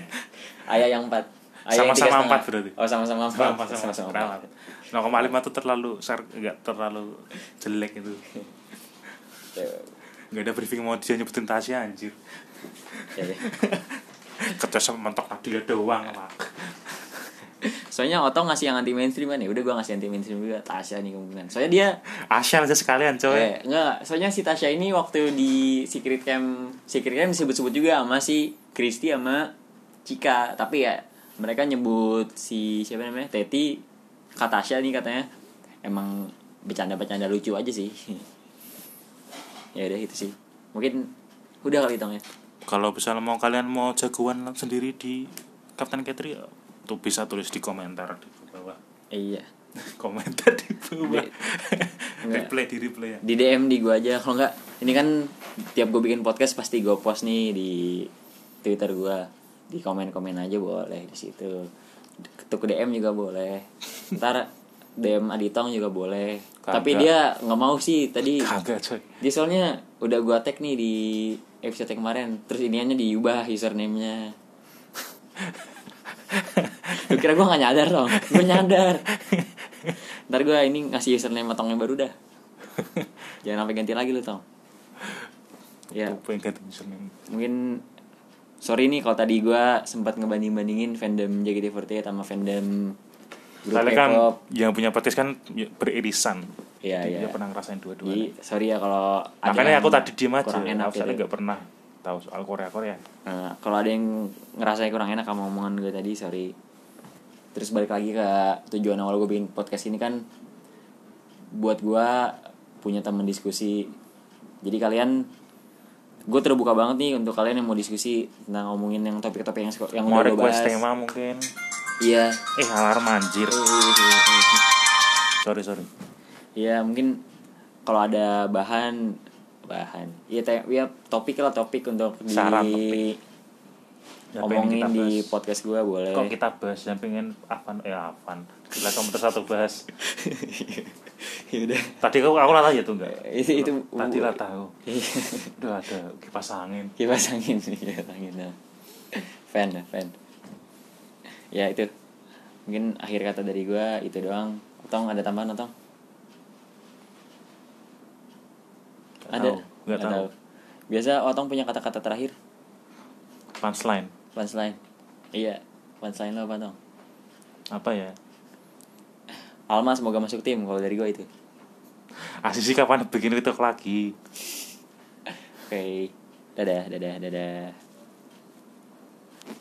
ayah 0.71 0.87
yang 0.87 1.03
empat 1.05 1.27
ayah 1.65 1.83
yang 1.83 1.91
tiga 1.91 2.07
Sama-sama 2.07 2.07
setengah. 2.07 2.23
empat 2.23 2.41
berarti. 2.45 2.69
oh 2.73 2.87
sama-sama 2.87 3.21
empat 3.25 3.35
sama-sama 3.35 3.91
sama-sama 3.91 4.09
perawat. 4.09 4.39
empat 4.39 5.27
0,5 5.27 5.43
itu 5.43 5.51
terlalu 5.51 5.91
ser- 5.99 6.29
enggak 6.31 6.55
terlalu 6.63 7.03
jelek 7.57 7.91
itu 7.97 8.13
Ya, 9.53 9.67
nggak 10.31 10.43
ada 10.43 10.51
briefing 10.53 10.79
mau 10.79 10.95
dia 10.95 11.13
nyebutin 11.13 11.43
Tasya 11.43 11.83
anjir 11.83 12.15
ya 13.13 13.23
deh. 13.25 13.35
kerja 14.57 14.79
sama 14.79 15.11
mentok 15.11 15.27
tadi 15.27 15.59
doang 15.61 16.07
lah 16.07 16.31
soalnya 17.88 18.20
Oto 18.24 18.43
ngasih 18.43 18.72
yang 18.72 18.78
anti 18.80 18.91
mainstream 18.91 19.32
kan 19.32 19.39
ya 19.39 19.47
udah 19.47 19.61
gua 19.64 19.74
ngasih 19.80 19.95
anti 19.99 20.07
mainstream 20.11 20.39
juga 20.43 20.59
Tasya 20.64 20.99
nih 20.99 21.16
kemungkinan 21.16 21.45
soalnya 21.47 21.72
dia 21.72 21.88
Asya 22.28 22.64
aja 22.68 22.76
sekalian 22.76 23.16
coy 23.20 23.36
Eh, 23.36 23.55
enggak, 23.64 24.03
soalnya 24.03 24.30
si 24.32 24.41
Tasya 24.43 24.72
ini 24.72 24.91
waktu 24.91 25.32
di 25.36 25.84
Secret 25.88 26.24
Camp 26.24 26.76
Secret 26.88 27.16
Camp 27.16 27.32
disebut-sebut 27.32 27.72
juga 27.72 28.03
sama 28.03 28.20
si 28.20 28.55
Kristi 28.74 29.14
sama 29.14 29.53
Cika, 30.03 30.59
tapi 30.59 30.84
ya 30.84 30.99
mereka 31.39 31.64
nyebut 31.64 32.28
si 32.36 32.84
siapa 32.84 33.07
namanya? 33.07 33.32
Teti 33.32 33.80
kata 34.36 34.59
Tasya 34.59 34.84
nih 34.84 34.91
katanya 34.91 35.24
emang 35.80 36.28
bercanda-bercanda 36.68 37.32
lucu 37.32 37.55
aja 37.55 37.72
sih. 37.72 37.88
ya 39.78 39.88
udah 39.88 39.99
itu 39.99 40.28
sih. 40.28 40.32
Mungkin 40.76 41.07
udah 41.64 41.88
kali 41.88 41.95
tong 41.95 42.14
ya. 42.16 42.22
kalau 42.64 42.95
misalnya 42.95 43.20
mau 43.20 43.36
kalian 43.36 43.68
mau 43.68 43.91
jagoan 43.91 44.47
sendiri 44.55 44.95
di 44.95 45.28
Captain 45.76 46.03
Katri 46.03 46.36
tuh 46.84 46.99
bisa 46.99 47.25
tulis 47.25 47.47
di 47.47 47.59
komentar 47.63 48.19
di 48.19 48.27
bawah 48.51 48.77
iya. 49.09 49.43
komentar 50.03 50.53
di 50.55 50.71
bawah 50.75 51.23
Di- 51.23 51.31
replay 52.29 52.65
di 52.69 52.77
replay 52.79 53.09
ya 53.15 53.19
Di 53.19 53.34
DM 53.36 53.67
di 53.67 53.77
gua 53.84 53.99
aja 53.99 54.19
kalau 54.19 54.39
enggak 54.39 54.53
ini 54.84 54.91
kan 54.91 55.07
tiap 55.77 55.93
gue 55.93 56.01
bikin 56.01 56.25
podcast 56.25 56.57
pasti 56.57 56.81
gue 56.81 56.97
post 56.99 57.23
nih 57.23 57.53
di 57.55 57.71
Twitter 58.63 58.95
gua. 58.95 59.27
Di 59.67 59.84
komen-komen 59.84 60.39
aja 60.39 60.57
boleh 60.57 61.05
di 61.05 61.15
situ. 61.15 61.67
Ketuk 62.39 62.65
DM 62.65 62.95
juga 62.95 63.11
boleh. 63.11 63.63
Ntar 64.15 64.47
DM 64.95 65.29
Aditong 65.29 65.69
juga 65.75 65.91
boleh. 65.91 66.39
Kagak. 66.63 66.79
Tapi 66.79 66.91
dia 66.97 67.36
nggak 67.43 67.59
mau 67.59 67.75
sih 67.77 68.09
tadi. 68.09 68.39
kagak 68.39 68.79
coy 68.79 68.99
Dia 69.19 69.31
soalnya 69.31 69.84
udah 69.99 70.19
gua 70.23 70.39
tag 70.41 70.63
nih 70.63 70.75
di 70.79 70.93
episode 71.59 71.91
kemarin. 71.91 72.39
Terus 72.47 72.63
iniannya 72.65 72.95
diubah 72.95 73.45
username-nya. 73.51 74.31
Gue 77.09 77.19
kira 77.19 77.33
gue 77.35 77.45
gak 77.45 77.61
nyadar 77.61 77.87
dong. 77.89 78.09
Gue 78.09 78.43
nyadar. 78.45 78.95
Ntar 80.29 80.41
gue 80.43 80.57
ini 80.65 80.79
ngasih 80.93 81.19
username 81.19 81.53
Tong 81.53 81.69
yang 81.69 81.81
baru 81.81 81.93
dah. 81.99 82.11
Jangan 83.45 83.65
sampai 83.65 83.75
ganti 83.77 83.93
lagi 83.93 84.09
lu 84.15 84.21
Tong 84.23 84.41
Ya. 85.93 86.09
Ganti 86.15 86.61
username. 86.65 87.11
mungkin 87.29 87.83
Sorry 88.63 88.87
nih 88.87 89.03
kalau 89.03 89.19
tadi 89.19 89.43
gue 89.43 89.83
sempat 89.83 90.15
ngebanding-bandingin 90.15 90.95
fandom 90.95 91.43
JKT48 91.43 92.07
sama 92.07 92.23
fandom 92.23 92.95
grup 93.67 93.87
kan 93.91 94.11
yang 94.55 94.71
punya 94.71 94.91
podcast 94.91 95.19
kan 95.19 95.35
beririsan. 95.79 96.47
Iya, 96.83 97.07
iya. 97.07 97.19
dia 97.23 97.29
pernah 97.31 97.51
ngerasain 97.51 97.79
dua-duanya. 97.79 98.35
Sorry 98.39 98.71
ya 98.71 98.79
kalau 98.79 99.23
makanya 99.43 99.83
aku 99.83 99.91
tadi 99.91 100.11
diem 100.15 100.35
aja. 100.35 100.47
kurang 100.47 100.67
enak 100.67 100.91
soalnya 100.91 101.15
gitu. 101.15 101.19
nggak 101.23 101.31
pernah 101.31 101.57
tahu 102.03 102.17
soal 102.19 102.43
Korea 102.43 102.67
Korea 102.67 102.95
Nah, 103.23 103.55
kalau 103.63 103.79
ada 103.79 103.87
yang 103.87 104.27
ngerasa 104.59 104.91
kurang 104.91 105.11
enak 105.15 105.23
sama 105.23 105.47
omongan 105.47 105.79
gue 105.79 105.91
tadi, 105.95 106.11
sorry. 106.11 106.51
Terus 107.53 107.69
balik 107.69 107.93
lagi 107.93 108.11
ke 108.11 108.29
tujuan 108.73 108.97
awal 108.97 109.21
gue 109.21 109.29
bikin 109.29 109.47
podcast 109.49 109.85
ini 109.85 109.97
kan 109.97 110.25
buat 111.53 111.79
gue 111.79 112.07
punya 112.81 112.99
teman 112.99 113.23
diskusi. 113.23 113.85
Jadi 114.65 114.77
kalian 114.77 115.23
gue 116.23 116.39
terbuka 116.39 116.71
banget 116.71 116.95
nih 116.97 117.11
untuk 117.19 117.35
kalian 117.35 117.59
yang 117.59 117.67
mau 117.67 117.75
diskusi 117.75 118.31
tentang 118.47 118.71
ngomongin 118.73 119.03
yang 119.03 119.19
topik-topik 119.19 119.59
yang 119.59 119.73
yang 119.91 120.05
mau 120.07 120.23
request 120.23 120.63
bahas. 120.63 120.67
tema 120.71 120.89
mungkin 120.95 121.35
Iya. 121.99 122.31
eh 122.31 122.67
alarm 122.71 123.05
anjir 123.05 123.47
Iya, 123.51 124.19
sorry 125.43 125.61
sorry 125.61 125.83
Iya, 126.55 126.79
mungkin 126.79 127.19
kalau 127.83 128.07
ada 128.07 128.47
bahan 128.47 129.19
bahan. 129.67 130.07
Iya, 130.31 130.63
ya 130.69 130.85
topik 131.09 131.39
lah 131.39 131.51
topik 131.51 131.87
untuk 131.91 132.15
di 132.21 132.31
Saran 132.31 132.63
topik. 132.63 133.15
Ya, 134.34 134.41
pengen 134.41 134.65
omongin 134.65 134.75
kita 134.75 134.88
di 134.89 134.97
bahas. 134.97 135.29
podcast 135.29 135.61
gue 135.61 135.77
boleh. 135.79 136.09
kok 136.09 136.25
kita 136.27 136.47
bahas 136.57 136.81
yang 136.81 136.97
pengen 136.97 137.25
Avan 137.45 137.77
eh 137.81 137.93
Avan 137.93 138.41
gila 138.65 138.89
komputer 138.89 139.21
satu 139.21 139.45
bahas 139.45 139.86
ya 141.53 141.57
udah. 141.61 141.81
tadi 142.01 142.17
aku 142.17 142.34
aku 142.34 142.51
latah 142.51 142.73
ya 142.73 142.81
tuh 142.81 142.97
enggak 142.97 143.13
Itu- 143.29 143.61
itu- 143.61 143.86
tadi 143.88 144.17
lah 144.17 144.34
tahu 144.34 144.65
Iya. 144.84 145.05
udah 145.61 145.77
ada 145.77 145.99
kipas 146.17 146.49
angin 146.51 146.86
Kipas 146.91 147.29
angin, 147.29 147.61
kipas 147.61 148.09
angin. 148.17 148.34
Nah. 148.36 148.53
Fan, 149.45 149.69
lah, 149.69 149.86
fan. 149.86 150.09
Ya 151.47 151.69
itu. 151.69 151.86
Mungkin 152.65 152.97
akhir 152.97 153.21
kata 153.23 153.45
dari 153.45 153.61
gua 153.63 154.01
itu 154.01 154.17
doang. 154.17 154.57
Otong 154.81 155.05
ada 155.05 155.21
tambahan 155.21 155.53
Otong? 155.53 155.69
Ada. 159.29 159.49
tahu, 159.49 159.57
nggak 159.86 159.99
tahu. 160.01 160.25
Biasa 160.89 161.21
Otong 161.23 161.47
punya 161.47 161.63
kata-kata 161.63 161.99
terakhir, 161.99 162.34
punchline 163.55 164.09
punchline. 164.34 164.75
Iya, 165.34 165.61
punchline 166.01 166.34
lo 166.36 166.45
apa 166.45 166.57
Tong? 166.57 166.75
apa 167.71 167.95
ya 167.95 168.11
Alma 169.71 169.95
semoga 169.95 170.19
masuk 170.19 170.43
tim 170.43 170.67
kalau 170.67 170.84
dari 170.84 170.99
gua 170.99 171.07
itu. 171.07 171.23
Asisi 172.43 172.75
kapan 172.75 173.07
bikin 173.07 173.31
TikTok 173.39 173.57
lagi 173.63 174.11
Oke. 175.73 176.13
Dadah, 176.53 176.86
dadah, 176.86 177.17
dadah. 177.17 177.82